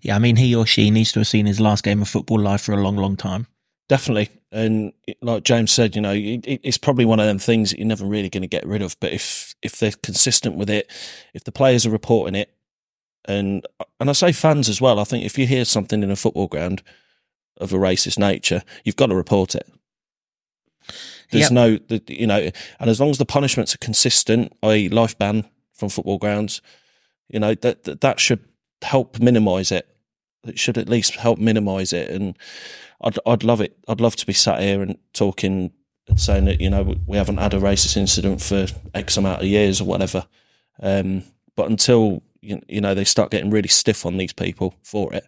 Yeah, 0.00 0.16
I 0.16 0.18
mean, 0.18 0.36
he 0.36 0.54
or 0.54 0.66
she 0.66 0.90
needs 0.90 1.12
to 1.12 1.20
have 1.20 1.28
seen 1.28 1.46
his 1.46 1.60
last 1.60 1.84
game 1.84 2.02
of 2.02 2.08
football 2.08 2.40
live 2.40 2.60
for 2.60 2.72
a 2.72 2.82
long, 2.82 2.96
long 2.96 3.16
time. 3.16 3.46
Definitely. 3.88 4.30
And 4.50 4.92
like 5.20 5.44
James 5.44 5.70
said, 5.70 5.94
you 5.94 6.02
know, 6.02 6.12
it's 6.14 6.78
probably 6.78 7.04
one 7.04 7.20
of 7.20 7.26
them 7.26 7.38
things 7.38 7.70
that 7.70 7.78
you're 7.78 7.86
never 7.86 8.04
really 8.04 8.28
going 8.28 8.42
to 8.42 8.48
get 8.48 8.66
rid 8.66 8.82
of. 8.82 8.96
But 9.00 9.12
if 9.12 9.54
if 9.62 9.78
they're 9.78 9.92
consistent 10.02 10.56
with 10.56 10.68
it, 10.70 10.90
if 11.34 11.44
the 11.44 11.52
players 11.52 11.86
are 11.86 11.90
reporting 11.90 12.34
it, 12.34 12.50
and 13.24 13.66
and 14.00 14.10
I 14.10 14.12
say 14.12 14.32
fans 14.32 14.68
as 14.68 14.80
well, 14.80 14.98
I 14.98 15.04
think 15.04 15.24
if 15.24 15.38
you 15.38 15.46
hear 15.46 15.64
something 15.64 16.02
in 16.02 16.10
a 16.10 16.16
football 16.16 16.48
ground 16.48 16.82
of 17.58 17.72
a 17.72 17.76
racist 17.76 18.18
nature, 18.18 18.62
you've 18.84 18.96
got 18.96 19.06
to 19.06 19.14
report 19.14 19.54
it. 19.54 19.70
There's 21.30 21.50
Yep. 21.50 21.52
no, 21.52 21.78
you 22.08 22.26
know, 22.26 22.50
and 22.80 22.90
as 22.90 23.00
long 23.00 23.10
as 23.10 23.18
the 23.18 23.24
punishments 23.24 23.74
are 23.74 23.78
consistent, 23.78 24.52
i.e., 24.64 24.88
life 24.88 25.16
ban 25.18 25.44
from 25.72 25.88
football 25.88 26.18
grounds, 26.18 26.60
you 27.32 27.40
know 27.40 27.54
that 27.54 27.84
that, 27.84 28.00
that 28.02 28.20
should 28.20 28.44
help 28.82 29.18
minimise 29.18 29.72
it. 29.72 29.88
It 30.44 30.58
should 30.58 30.78
at 30.78 30.88
least 30.88 31.16
help 31.16 31.38
minimise 31.38 31.92
it, 31.92 32.10
and 32.10 32.36
I'd 33.00 33.18
I'd 33.26 33.42
love 33.42 33.60
it. 33.60 33.76
I'd 33.88 34.00
love 34.00 34.16
to 34.16 34.26
be 34.26 34.32
sat 34.32 34.60
here 34.60 34.82
and 34.82 34.96
talking 35.12 35.72
and 36.08 36.20
saying 36.20 36.44
that 36.44 36.60
you 36.60 36.70
know 36.70 36.94
we 37.06 37.16
haven't 37.16 37.38
had 37.38 37.54
a 37.54 37.60
racist 37.60 37.96
incident 37.96 38.40
for 38.42 38.66
X 38.94 39.16
amount 39.16 39.40
of 39.40 39.46
years 39.46 39.80
or 39.80 39.84
whatever. 39.84 40.26
Um, 40.80 41.24
but 41.56 41.70
until 41.70 42.22
you, 42.40 42.80
know 42.80 42.94
they 42.94 43.04
start 43.04 43.30
getting 43.30 43.50
really 43.50 43.68
stiff 43.68 44.04
on 44.04 44.16
these 44.16 44.32
people 44.32 44.74
for 44.82 45.12
it, 45.14 45.26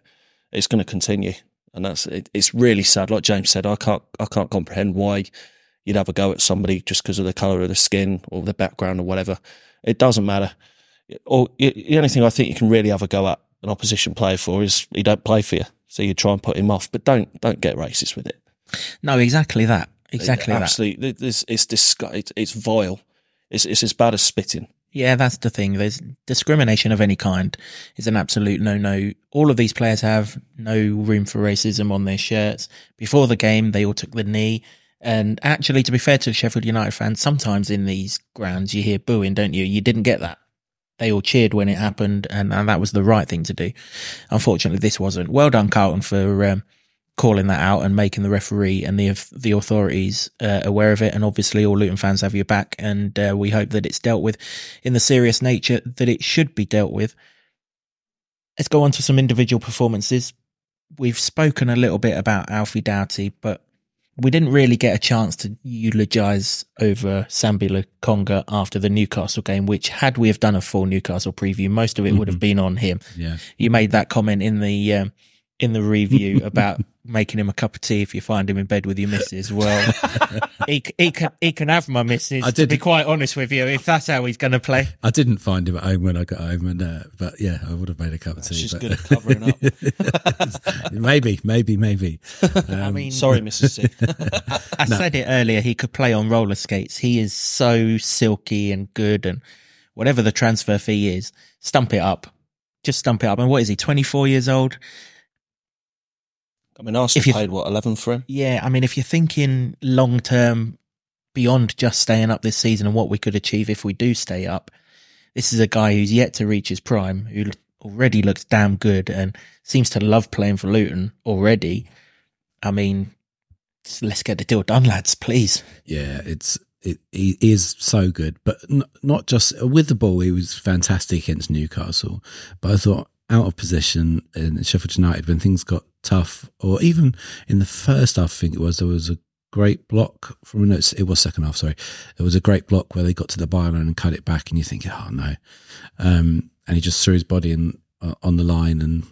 it's 0.51 0.67
going 0.67 0.83
to 0.83 0.89
continue, 0.89 1.33
and 1.73 1.85
that's 1.85 2.05
it, 2.07 2.29
it's 2.33 2.53
really 2.53 2.83
sad. 2.83 3.09
Like 3.09 3.23
James 3.23 3.49
said, 3.49 3.65
I 3.65 3.75
can't 3.75 4.03
I 4.19 4.25
can't 4.25 4.51
comprehend 4.51 4.95
why 4.95 5.25
you'd 5.85 5.95
have 5.95 6.09
a 6.09 6.13
go 6.13 6.31
at 6.31 6.41
somebody 6.41 6.81
just 6.81 7.03
because 7.03 7.19
of 7.19 7.25
the 7.25 7.33
color 7.33 7.61
of 7.61 7.69
the 7.69 7.75
skin 7.75 8.21
or 8.29 8.41
the 8.41 8.53
background 8.53 8.99
or 8.99 9.03
whatever. 9.03 9.39
It 9.83 9.99
doesn't 9.99 10.25
matter. 10.25 10.53
Or 11.25 11.47
the 11.59 11.97
only 11.97 12.09
thing 12.09 12.23
I 12.23 12.29
think 12.29 12.49
you 12.49 12.55
can 12.55 12.69
really 12.69 12.89
have 12.89 13.01
a 13.01 13.07
go 13.07 13.27
at 13.27 13.39
an 13.63 13.69
opposition 13.69 14.13
player 14.13 14.37
for 14.37 14.63
is 14.63 14.87
he 14.93 15.03
don't 15.03 15.23
play 15.23 15.41
for 15.41 15.55
you, 15.55 15.65
so 15.87 16.03
you 16.03 16.13
try 16.13 16.31
and 16.31 16.41
put 16.41 16.57
him 16.57 16.71
off. 16.71 16.91
But 16.91 17.03
don't 17.03 17.39
don't 17.41 17.61
get 17.61 17.75
racist 17.75 18.15
with 18.15 18.27
it. 18.27 18.39
No, 19.03 19.19
exactly 19.19 19.65
that. 19.65 19.89
Exactly 20.11 20.53
that. 20.53 20.63
Absolutely, 20.63 21.09
it's 21.09 21.45
it's, 21.47 21.65
disgu- 21.65 22.13
it's 22.13 22.31
it's 22.35 22.53
vile. 22.53 22.99
It's 23.49 23.65
it's 23.65 23.83
as 23.83 23.93
bad 23.93 24.13
as 24.13 24.21
spitting. 24.21 24.67
Yeah, 24.91 25.15
that's 25.15 25.37
the 25.37 25.49
thing. 25.49 25.73
There's 25.73 26.01
discrimination 26.25 26.93
of 26.93 27.01
any 27.01 27.17
kind 27.17 27.55
is 27.97 28.07
an 28.07 28.15
absolute 28.15 28.61
no 28.61 28.77
no. 28.77 29.11
All 29.31 29.51
of 29.51 29.57
these 29.57 29.73
players 29.73 30.01
have 30.01 30.41
no 30.57 30.77
room 30.77 31.25
for 31.25 31.39
racism 31.39 31.91
on 31.91 32.05
their 32.05 32.17
shirts. 32.17 32.69
Before 32.97 33.27
the 33.27 33.35
game, 33.35 33.71
they 33.71 33.85
all 33.85 33.93
took 33.93 34.11
the 34.11 34.23
knee. 34.23 34.63
And 35.01 35.39
actually, 35.43 35.83
to 35.83 35.91
be 35.91 35.97
fair 35.97 36.17
to 36.19 36.33
Sheffield 36.33 36.65
United 36.65 36.93
fans, 36.93 37.21
sometimes 37.21 37.69
in 37.69 37.85
these 37.85 38.19
grounds 38.33 38.73
you 38.73 38.81
hear 38.81 38.97
booing, 38.97 39.33
don't 39.33 39.53
you? 39.53 39.63
You 39.63 39.81
didn't 39.81 40.03
get 40.03 40.21
that. 40.21 40.39
They 40.97 41.11
all 41.11 41.21
cheered 41.21 41.53
when 41.53 41.67
it 41.67 41.77
happened, 41.77 42.27
and, 42.29 42.53
and 42.53 42.69
that 42.69 42.79
was 42.79 42.91
the 42.91 43.03
right 43.03 43.27
thing 43.27 43.43
to 43.43 43.53
do. 43.53 43.71
Unfortunately, 44.29 44.79
this 44.79 44.99
wasn't. 44.99 45.29
Well 45.29 45.49
done, 45.49 45.69
Carlton, 45.69 46.01
for 46.01 46.45
um, 46.45 46.63
calling 47.17 47.47
that 47.47 47.59
out 47.59 47.81
and 47.81 47.95
making 47.95 48.23
the 48.23 48.29
referee 48.29 48.83
and 48.83 48.99
the 48.99 49.09
the 49.33 49.51
authorities 49.51 50.29
uh, 50.41 50.61
aware 50.63 50.91
of 50.91 51.01
it. 51.01 51.13
And 51.13 51.25
obviously, 51.25 51.65
all 51.65 51.77
Luton 51.77 51.97
fans 51.97 52.21
have 52.21 52.35
your 52.35 52.45
back, 52.45 52.75
and 52.79 53.17
uh, 53.19 53.35
we 53.37 53.49
hope 53.49 53.71
that 53.71 53.85
it's 53.85 53.99
dealt 53.99 54.21
with 54.21 54.37
in 54.83 54.93
the 54.93 54.99
serious 54.99 55.41
nature 55.41 55.81
that 55.97 56.09
it 56.09 56.23
should 56.23 56.55
be 56.55 56.65
dealt 56.65 56.93
with. 56.93 57.13
Let's 58.57 58.69
go 58.69 58.83
on 58.83 58.91
to 58.91 59.03
some 59.03 59.19
individual 59.19 59.59
performances. 59.59 60.33
We've 60.97 61.19
spoken 61.19 61.69
a 61.69 61.75
little 61.75 61.97
bit 61.97 62.17
about 62.17 62.49
Alfie 62.49 62.79
Doughty, 62.79 63.29
but 63.29 63.65
we 64.17 64.31
didn't 64.31 64.49
really 64.49 64.77
get 64.77 64.95
a 64.95 64.99
chance 64.99 65.35
to 65.35 65.57
eulogise 65.63 66.63
over 66.79 67.25
Sambi 67.29 67.69
Lokonga 67.69 68.45
after 68.47 68.79
the 68.79 68.89
Newcastle 68.89 69.43
game, 69.43 69.65
which 69.65 69.89
had 69.89 70.17
we 70.17 70.29
have 70.29 70.39
done 70.39 70.55
a 70.55 70.61
full 70.61 70.85
Newcastle 70.85 71.33
preview, 71.33 71.69
most 71.69 71.99
of 71.99 72.05
it 72.05 72.13
would 72.13 72.29
have 72.29 72.39
been 72.39 72.59
on 72.59 72.77
him. 72.77 73.01
Yeah. 73.17 73.37
You 73.57 73.69
made 73.69 73.91
that 73.91 74.09
comment 74.09 74.41
in 74.41 74.61
the 74.61 74.93
um, 74.93 75.11
in 75.59 75.73
the 75.73 75.81
review 75.81 76.41
about 76.43 76.81
making 77.05 77.39
him 77.39 77.49
a 77.49 77.53
cup 77.53 77.75
of 77.75 77.81
tea 77.81 78.01
if 78.01 78.13
you 78.15 78.19
find 78.19 78.49
him 78.49 78.57
in 78.57 78.65
bed 78.65 78.85
with 78.85 78.99
your 78.99 79.07
missus. 79.07 79.51
Well, 79.51 79.93
he 80.67 80.83
he 80.97 81.11
can 81.11 81.31
he 81.39 81.51
can 81.51 81.69
have 81.69 81.87
my 81.87 82.03
missus. 82.03 82.43
I 82.43 82.51
To 82.51 82.67
be 82.67 82.77
quite 82.77 83.05
honest 83.05 83.35
with 83.37 83.51
you, 83.51 83.65
if 83.65 83.85
that's 83.85 84.07
how 84.07 84.25
he's 84.25 84.37
going 84.37 84.51
to 84.51 84.59
play. 84.59 84.89
I 85.01 85.11
didn't 85.11 85.37
find 85.37 85.67
him 85.69 85.77
at 85.77 85.83
home 85.83 86.03
when 86.03 86.17
I 86.17 86.25
got 86.25 86.39
home, 86.39 86.67
and 86.67 86.81
uh, 86.81 87.03
but 87.17 87.39
yeah, 87.39 87.59
I 87.67 87.73
would 87.73 87.89
have 87.89 87.99
made 87.99 88.13
a 88.13 88.17
cup 88.17 88.37
of 88.37 88.43
tea. 88.43 88.55
She's 88.55 88.73
but- 88.73 88.81
good 88.81 88.91
at 88.93 89.03
covering 89.03 89.43
up. 89.43 90.91
maybe, 90.91 91.39
maybe, 91.43 91.77
maybe. 91.77 92.19
I 92.67 92.91
mean, 92.91 93.11
Sorry, 93.11 93.39
Mrs. 93.39 93.69
C. 93.71 94.63
I 94.77 94.85
said 94.85 95.15
it 95.15 95.25
earlier. 95.27 95.61
He 95.61 95.75
could 95.75 95.93
play 95.93 96.11
on 96.11 96.27
roller 96.29 96.55
skates. 96.55 96.97
He 96.97 97.19
is 97.19 97.33
so 97.33 97.97
silky 97.97 98.71
and 98.71 98.93
good, 98.93 99.25
and 99.25 99.41
whatever 99.93 100.21
the 100.21 100.31
transfer 100.31 100.77
fee 100.77 101.15
is, 101.15 101.31
stump 101.59 101.93
it 101.93 101.99
up. 101.99 102.27
Just 102.83 102.99
stump 102.99 103.23
it 103.23 103.27
up. 103.27 103.39
And 103.39 103.49
what 103.49 103.61
is 103.61 103.67
he? 103.67 103.75
Twenty 103.75 104.03
four 104.03 104.27
years 104.27 104.49
old. 104.49 104.77
I 106.79 106.83
mean, 106.83 106.95
Arsenal 106.95 107.21
If 107.21 107.27
you- 107.27 107.33
paid 107.33 107.49
what 107.49 107.67
eleven 107.67 107.95
for 107.95 108.13
him. 108.13 108.23
Yeah, 108.27 108.59
I 108.63 108.69
mean, 108.69 108.83
if 108.83 108.97
you're 108.97 109.03
thinking 109.03 109.75
long 109.81 110.19
term 110.19 110.77
beyond 111.33 111.75
just 111.77 112.01
staying 112.01 112.31
up 112.31 112.41
this 112.41 112.57
season 112.57 112.87
and 112.87 112.95
what 112.95 113.09
we 113.09 113.17
could 113.17 113.35
achieve 113.35 113.69
if 113.69 113.83
we 113.85 113.93
do 113.93 114.13
stay 114.13 114.45
up, 114.45 114.71
this 115.35 115.51
is 115.53 115.59
a 115.59 115.67
guy 115.67 115.93
who's 115.93 116.13
yet 116.13 116.33
to 116.35 116.47
reach 116.47 116.69
his 116.69 116.79
prime, 116.79 117.25
who 117.25 117.45
already 117.81 118.21
looks 118.21 118.43
damn 118.45 118.75
good 118.77 119.09
and 119.09 119.37
seems 119.63 119.89
to 119.91 119.99
love 119.99 120.31
playing 120.31 120.57
for 120.57 120.67
Luton 120.71 121.11
already. 121.25 121.87
I 122.63 122.71
mean, 122.71 123.11
let's 124.01 124.23
get 124.23 124.37
the 124.37 124.43
deal 124.45 124.63
done, 124.63 124.85
lads, 124.85 125.13
please. 125.15 125.61
Yeah, 125.85 126.21
it's 126.25 126.57
it, 126.81 126.99
he 127.11 127.37
is 127.41 127.75
so 127.79 128.11
good, 128.11 128.37
but 128.43 128.57
n- 128.69 128.83
not 129.03 129.27
just 129.27 129.53
with 129.61 129.87
the 129.87 129.95
ball. 129.95 130.19
He 130.21 130.31
was 130.31 130.53
fantastic 130.57 131.23
against 131.23 131.49
Newcastle, 131.49 132.23
but 132.61 132.71
I 132.71 132.77
thought 132.77 133.09
out 133.29 133.47
of 133.47 133.55
position 133.55 134.21
in 134.35 134.61
Sheffield 134.63 134.95
United 134.97 135.27
when 135.27 135.39
things 135.39 135.63
got 135.63 135.83
tough, 136.05 136.49
or 136.59 136.81
even 136.81 137.15
in 137.47 137.59
the 137.59 137.65
first 137.65 138.15
half, 138.15 138.31
I 138.31 138.35
think 138.41 138.55
it 138.55 138.61
was 138.61 138.77
there 138.77 138.87
was 138.87 139.09
a 139.09 139.17
great 139.51 139.87
block 139.87 140.37
from 140.43 140.67
no, 140.69 140.75
it 140.75 141.07
was 141.07 141.19
second 141.19 141.43
half. 141.43 141.57
Sorry, 141.57 141.75
there 142.17 142.23
was 142.23 142.35
a 142.35 142.41
great 142.41 142.67
block 142.67 142.95
where 142.95 143.03
they 143.03 143.13
got 143.13 143.29
to 143.29 143.39
the 143.39 143.47
byline 143.47 143.81
and 143.81 143.97
cut 143.97 144.13
it 144.13 144.25
back, 144.25 144.49
and 144.49 144.57
you 144.57 144.63
think, 144.63 144.85
oh 144.87 145.09
no, 145.11 145.35
um, 145.99 146.49
and 146.67 146.75
he 146.75 146.81
just 146.81 147.03
threw 147.03 147.13
his 147.13 147.23
body 147.23 147.51
in 147.51 147.77
uh, 148.01 148.15
on 148.23 148.37
the 148.37 148.43
line 148.43 148.81
and 148.81 149.05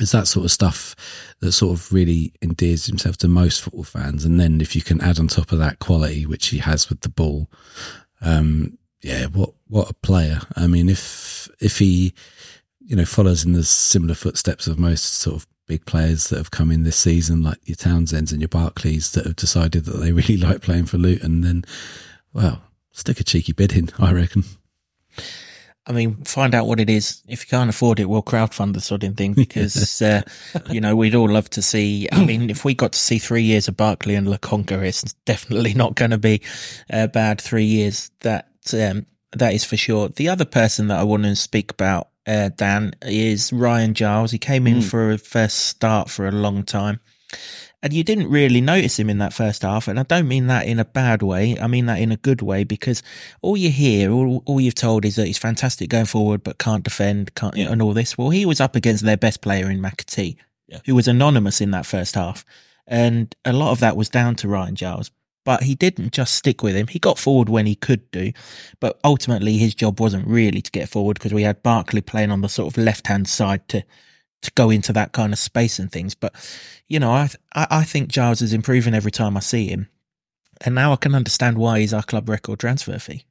it's 0.00 0.12
that 0.12 0.28
sort 0.28 0.44
of 0.44 0.50
stuff 0.50 0.94
that 1.40 1.52
sort 1.52 1.78
of 1.78 1.92
really 1.92 2.32
endears 2.42 2.86
himself 2.86 3.16
to 3.16 3.28
most 3.28 3.62
football 3.62 3.84
fans. 3.84 4.24
And 4.24 4.38
then 4.38 4.60
if 4.60 4.76
you 4.76 4.82
can 4.82 5.00
add 5.00 5.18
on 5.18 5.28
top 5.28 5.52
of 5.52 5.58
that 5.58 5.78
quality, 5.78 6.26
which 6.26 6.48
he 6.48 6.58
has 6.58 6.88
with 6.88 7.00
the 7.00 7.08
ball, 7.08 7.48
um, 8.20 8.78
yeah, 9.02 9.26
what 9.26 9.54
what 9.68 9.90
a 9.90 9.94
player! 9.94 10.40
I 10.54 10.66
mean, 10.66 10.88
if 10.88 11.48
if 11.60 11.78
he, 11.78 12.12
you 12.80 12.96
know, 12.96 13.04
follows 13.04 13.44
in 13.44 13.52
the 13.52 13.64
similar 13.64 14.14
footsteps 14.14 14.66
of 14.66 14.78
most 14.78 15.14
sort 15.14 15.36
of 15.36 15.46
big 15.66 15.84
players 15.86 16.28
that 16.28 16.38
have 16.38 16.50
come 16.50 16.70
in 16.70 16.84
this 16.84 16.96
season, 16.96 17.42
like 17.42 17.58
your 17.64 17.76
Townsends 17.76 18.32
and 18.32 18.40
your 18.40 18.48
Barkleys, 18.48 19.12
that 19.12 19.26
have 19.26 19.36
decided 19.36 19.84
that 19.84 19.98
they 19.98 20.12
really 20.12 20.36
like 20.36 20.62
playing 20.62 20.86
for 20.86 20.98
Luton, 20.98 21.40
then 21.42 21.64
well, 22.32 22.62
stick 22.92 23.20
a 23.20 23.24
cheeky 23.24 23.52
bid 23.52 23.72
in, 23.72 23.90
I 23.98 24.12
reckon. 24.12 24.44
I 25.88 25.92
mean, 25.92 26.16
find 26.24 26.54
out 26.54 26.66
what 26.66 26.80
it 26.80 26.90
is. 26.90 27.22
If 27.28 27.44
you 27.44 27.48
can't 27.48 27.70
afford 27.70 28.00
it, 28.00 28.08
we'll 28.08 28.22
crowdfund 28.22 28.74
the 28.74 28.80
sort 28.80 29.04
of 29.04 29.16
thing 29.16 29.32
because, 29.34 30.02
uh, 30.02 30.22
you 30.68 30.80
know, 30.80 30.96
we'd 30.96 31.14
all 31.14 31.28
love 31.28 31.48
to 31.50 31.62
see. 31.62 32.08
I 32.10 32.24
mean, 32.24 32.50
if 32.50 32.64
we 32.64 32.74
got 32.74 32.92
to 32.92 32.98
see 32.98 33.18
three 33.18 33.42
years 33.42 33.68
of 33.68 33.76
Barkley 33.76 34.16
and 34.16 34.26
Lokonga, 34.26 34.82
it's 34.82 35.12
definitely 35.24 35.74
not 35.74 35.94
going 35.94 36.10
to 36.10 36.18
be 36.18 36.42
a 36.90 37.06
bad 37.06 37.40
three 37.40 37.64
years. 37.64 38.10
That, 38.20 38.48
um, 38.74 39.06
that 39.32 39.54
is 39.54 39.64
for 39.64 39.76
sure. 39.76 40.08
The 40.08 40.28
other 40.28 40.44
person 40.44 40.88
that 40.88 40.98
I 40.98 41.04
want 41.04 41.22
to 41.22 41.36
speak 41.36 41.70
about, 41.70 42.08
uh, 42.26 42.50
Dan, 42.56 42.92
is 43.02 43.52
Ryan 43.52 43.94
Giles. 43.94 44.30
He 44.32 44.38
came 44.38 44.66
in 44.66 44.82
for 44.82 45.10
a 45.12 45.18
first 45.18 45.58
start 45.66 46.10
for 46.10 46.26
a 46.26 46.32
long 46.32 46.62
time. 46.64 47.00
And 47.82 47.92
you 47.92 48.02
didn't 48.02 48.28
really 48.30 48.60
notice 48.60 48.98
him 48.98 49.08
in 49.10 49.18
that 49.18 49.32
first 49.32 49.62
half. 49.62 49.86
And 49.86 50.00
I 50.00 50.02
don't 50.02 50.26
mean 50.26 50.46
that 50.48 50.66
in 50.66 50.80
a 50.80 50.84
bad 50.84 51.22
way. 51.22 51.56
I 51.60 51.66
mean 51.66 51.86
that 51.86 52.00
in 52.00 52.10
a 52.10 52.16
good 52.16 52.42
way 52.42 52.64
because 52.64 53.02
all 53.42 53.56
you 53.56 53.70
hear, 53.70 54.10
all, 54.10 54.42
all 54.46 54.60
you've 54.60 54.74
told 54.74 55.04
is 55.04 55.14
that 55.16 55.26
he's 55.26 55.38
fantastic 55.38 55.88
going 55.90 56.06
forward, 56.06 56.42
but 56.42 56.58
can't 56.58 56.82
defend, 56.82 57.34
can't, 57.34 57.54
Yeah. 57.56 57.70
and 57.70 57.80
all 57.82 57.92
this. 57.92 58.16
Well, 58.18 58.30
he 58.30 58.44
was 58.46 58.60
up 58.60 58.74
against 58.74 59.04
their 59.04 59.16
best 59.18 59.40
player 59.40 59.70
in 59.70 59.80
McAtee, 59.80 60.36
Yeah. 60.66 60.78
who 60.86 60.94
was 60.94 61.06
anonymous 61.06 61.60
in 61.60 61.70
that 61.72 61.86
first 61.86 62.14
half. 62.16 62.44
And 62.88 63.34
a 63.44 63.52
lot 63.52 63.72
of 63.72 63.80
that 63.80 63.96
was 63.96 64.08
down 64.08 64.34
to 64.36 64.48
Ryan 64.48 64.74
Giles. 64.74 65.10
But 65.46 65.62
he 65.62 65.76
didn't 65.76 66.12
just 66.12 66.34
stick 66.34 66.64
with 66.64 66.74
him. 66.74 66.88
He 66.88 66.98
got 66.98 67.20
forward 67.20 67.48
when 67.48 67.66
he 67.66 67.76
could 67.76 68.10
do, 68.10 68.32
but 68.80 68.98
ultimately 69.04 69.58
his 69.58 69.76
job 69.76 70.00
wasn't 70.00 70.26
really 70.26 70.60
to 70.60 70.70
get 70.72 70.88
forward 70.88 71.14
because 71.14 71.32
we 71.32 71.44
had 71.44 71.62
Barkley 71.62 72.00
playing 72.00 72.32
on 72.32 72.40
the 72.40 72.48
sort 72.48 72.66
of 72.66 72.76
left 72.76 73.06
hand 73.06 73.28
side 73.28 73.66
to 73.68 73.84
to 74.42 74.50
go 74.56 74.70
into 74.70 74.92
that 74.92 75.12
kind 75.12 75.32
of 75.32 75.38
space 75.38 75.78
and 75.78 75.90
things. 75.90 76.16
But 76.16 76.34
you 76.88 76.98
know, 76.98 77.12
I 77.12 77.30
I, 77.54 77.66
I 77.70 77.84
think 77.84 78.08
Giles 78.10 78.42
is 78.42 78.52
improving 78.52 78.92
every 78.92 79.12
time 79.12 79.36
I 79.36 79.40
see 79.40 79.68
him, 79.68 79.88
and 80.62 80.74
now 80.74 80.92
I 80.92 80.96
can 80.96 81.14
understand 81.14 81.58
why 81.58 81.78
he's 81.78 81.94
our 81.94 82.02
club 82.02 82.28
record 82.28 82.58
transfer 82.58 82.98
fee. 82.98 83.24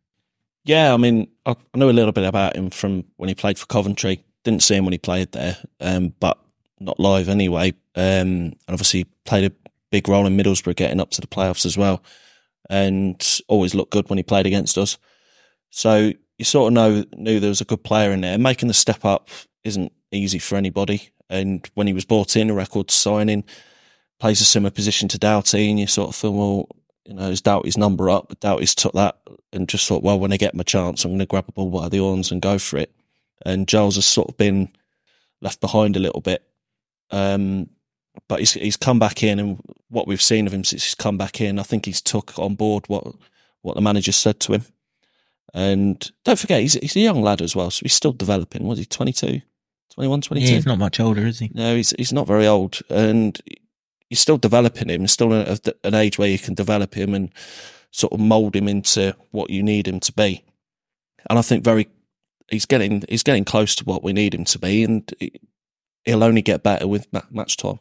Yeah, 0.63 0.93
I 0.93 0.97
mean, 0.97 1.27
I, 1.45 1.55
know 1.75 1.89
a 1.89 1.91
little 1.91 2.13
bit 2.13 2.23
about 2.23 2.55
him 2.55 2.69
from 2.69 3.03
when 3.17 3.27
he 3.27 3.35
played 3.35 3.59
for 3.59 3.65
Coventry. 3.65 4.23
Didn't 4.45 4.63
see 4.63 4.75
him 4.75 4.85
when 4.85 4.93
he 4.93 4.97
played 4.97 5.33
there, 5.33 5.57
um, 5.81 6.13
but 6.21 6.39
not 6.79 6.97
live 6.97 7.27
anyway. 7.27 7.73
Um, 7.93 8.53
and 8.53 8.55
obviously 8.69 9.03
played 9.25 9.51
a 9.51 9.64
big 9.91 10.07
role 10.07 10.25
in 10.25 10.37
Middlesbrough 10.37 10.75
getting 10.75 10.99
up 10.99 11.11
to 11.11 11.21
the 11.21 11.27
playoffs 11.27 11.65
as 11.65 11.77
well, 11.77 12.03
and 12.69 13.41
always 13.47 13.75
looked 13.75 13.91
good 13.91 14.09
when 14.09 14.17
he 14.17 14.23
played 14.23 14.45
against 14.45 14.77
us. 14.77 14.97
So 15.69 16.11
you 16.37 16.45
sort 16.45 16.67
of 16.67 16.73
know 16.73 17.03
knew 17.15 17.39
there 17.39 17.49
was 17.49 17.61
a 17.61 17.65
good 17.65 17.83
player 17.83 18.11
in 18.11 18.21
there. 18.21 18.37
Making 18.37 18.67
the 18.67 18.73
step 18.73 19.05
up 19.05 19.29
isn't 19.63 19.91
easy 20.11 20.39
for 20.39 20.55
anybody. 20.55 21.09
And 21.29 21.67
when 21.73 21.87
he 21.87 21.93
was 21.93 22.05
brought 22.05 22.35
in, 22.35 22.49
a 22.49 22.53
record 22.53 22.91
signing, 22.91 23.43
plays 24.19 24.41
a 24.41 24.45
similar 24.45 24.71
position 24.71 25.07
to 25.09 25.17
Doughty, 25.17 25.69
and 25.69 25.79
you 25.79 25.87
sort 25.87 26.09
of 26.09 26.15
feel, 26.15 26.33
well, 26.33 26.67
you 27.05 27.13
know, 27.13 27.29
is 27.29 27.41
Doughty's 27.41 27.77
number 27.77 28.09
up? 28.09 28.29
But 28.29 28.39
Doughty's 28.39 28.75
took 28.75 28.93
that 28.93 29.17
and 29.51 29.67
just 29.67 29.87
thought, 29.87 30.03
well, 30.03 30.19
when 30.19 30.33
I 30.33 30.37
get 30.37 30.55
my 30.55 30.63
chance, 30.63 31.03
I'm 31.03 31.11
going 31.11 31.19
to 31.19 31.25
grab 31.25 31.45
a 31.47 31.51
ball 31.51 31.69
by 31.69 31.89
the 31.89 31.97
horns 31.97 32.31
and 32.31 32.41
go 32.41 32.59
for 32.59 32.77
it. 32.77 32.93
And 33.45 33.67
Giles 33.67 33.95
has 33.95 34.05
sort 34.05 34.29
of 34.29 34.37
been 34.37 34.69
left 35.41 35.61
behind 35.61 35.95
a 35.95 35.99
little 35.99 36.21
bit. 36.21 36.43
Um, 37.11 37.69
but 38.27 38.39
he's 38.39 38.53
he's 38.53 38.77
come 38.77 38.99
back 38.99 39.23
in, 39.23 39.39
and 39.39 39.59
what 39.89 40.07
we've 40.07 40.21
seen 40.21 40.47
of 40.47 40.53
him 40.53 40.63
since 40.63 40.83
he's 40.83 40.95
come 40.95 41.17
back 41.17 41.41
in, 41.41 41.59
I 41.59 41.63
think 41.63 41.85
he's 41.85 42.01
took 42.01 42.37
on 42.39 42.55
board 42.55 42.85
what 42.87 43.05
what 43.61 43.75
the 43.75 43.81
manager 43.81 44.11
said 44.11 44.39
to 44.41 44.53
him. 44.53 44.65
And 45.53 46.11
don't 46.23 46.39
forget, 46.39 46.61
he's 46.61 46.73
he's 46.73 46.95
a 46.95 47.01
young 47.01 47.21
lad 47.21 47.41
as 47.41 47.55
well, 47.55 47.71
so 47.71 47.81
he's 47.83 47.93
still 47.93 48.13
developing. 48.13 48.65
Was 48.65 48.79
he 48.79 48.85
22, 48.85 49.41
21, 49.93 50.21
22? 50.21 50.45
Yeah, 50.47 50.55
he's 50.55 50.65
not 50.65 50.79
much 50.79 50.99
older, 50.99 51.25
is 51.25 51.39
he? 51.39 51.49
No, 51.53 51.75
he's 51.75 51.91
he's 51.97 52.13
not 52.13 52.27
very 52.27 52.45
old, 52.45 52.79
and 52.89 53.39
you're 54.09 54.17
still 54.17 54.37
developing 54.37 54.89
him. 54.89 55.01
He's 55.01 55.11
still 55.11 55.33
at 55.33 55.67
an 55.83 55.93
age 55.93 56.17
where 56.17 56.29
you 56.29 56.39
can 56.39 56.53
develop 56.53 56.93
him 56.93 57.13
and 57.13 57.31
sort 57.91 58.11
of 58.11 58.19
mold 58.19 58.55
him 58.55 58.67
into 58.67 59.15
what 59.31 59.49
you 59.49 59.63
need 59.63 59.87
him 59.87 59.99
to 60.01 60.11
be. 60.11 60.43
And 61.29 61.39
I 61.39 61.41
think 61.41 61.63
very 61.63 61.87
he's 62.49 62.65
getting 62.65 63.03
he's 63.09 63.23
getting 63.23 63.45
close 63.45 63.75
to 63.77 63.85
what 63.85 64.03
we 64.03 64.13
need 64.13 64.33
him 64.33 64.45
to 64.45 64.59
be, 64.59 64.83
and 64.83 65.11
he'll 66.03 66.23
only 66.23 66.41
get 66.41 66.63
better 66.63 66.87
with 66.87 67.07
ma- 67.11 67.21
match 67.31 67.57
time. 67.57 67.79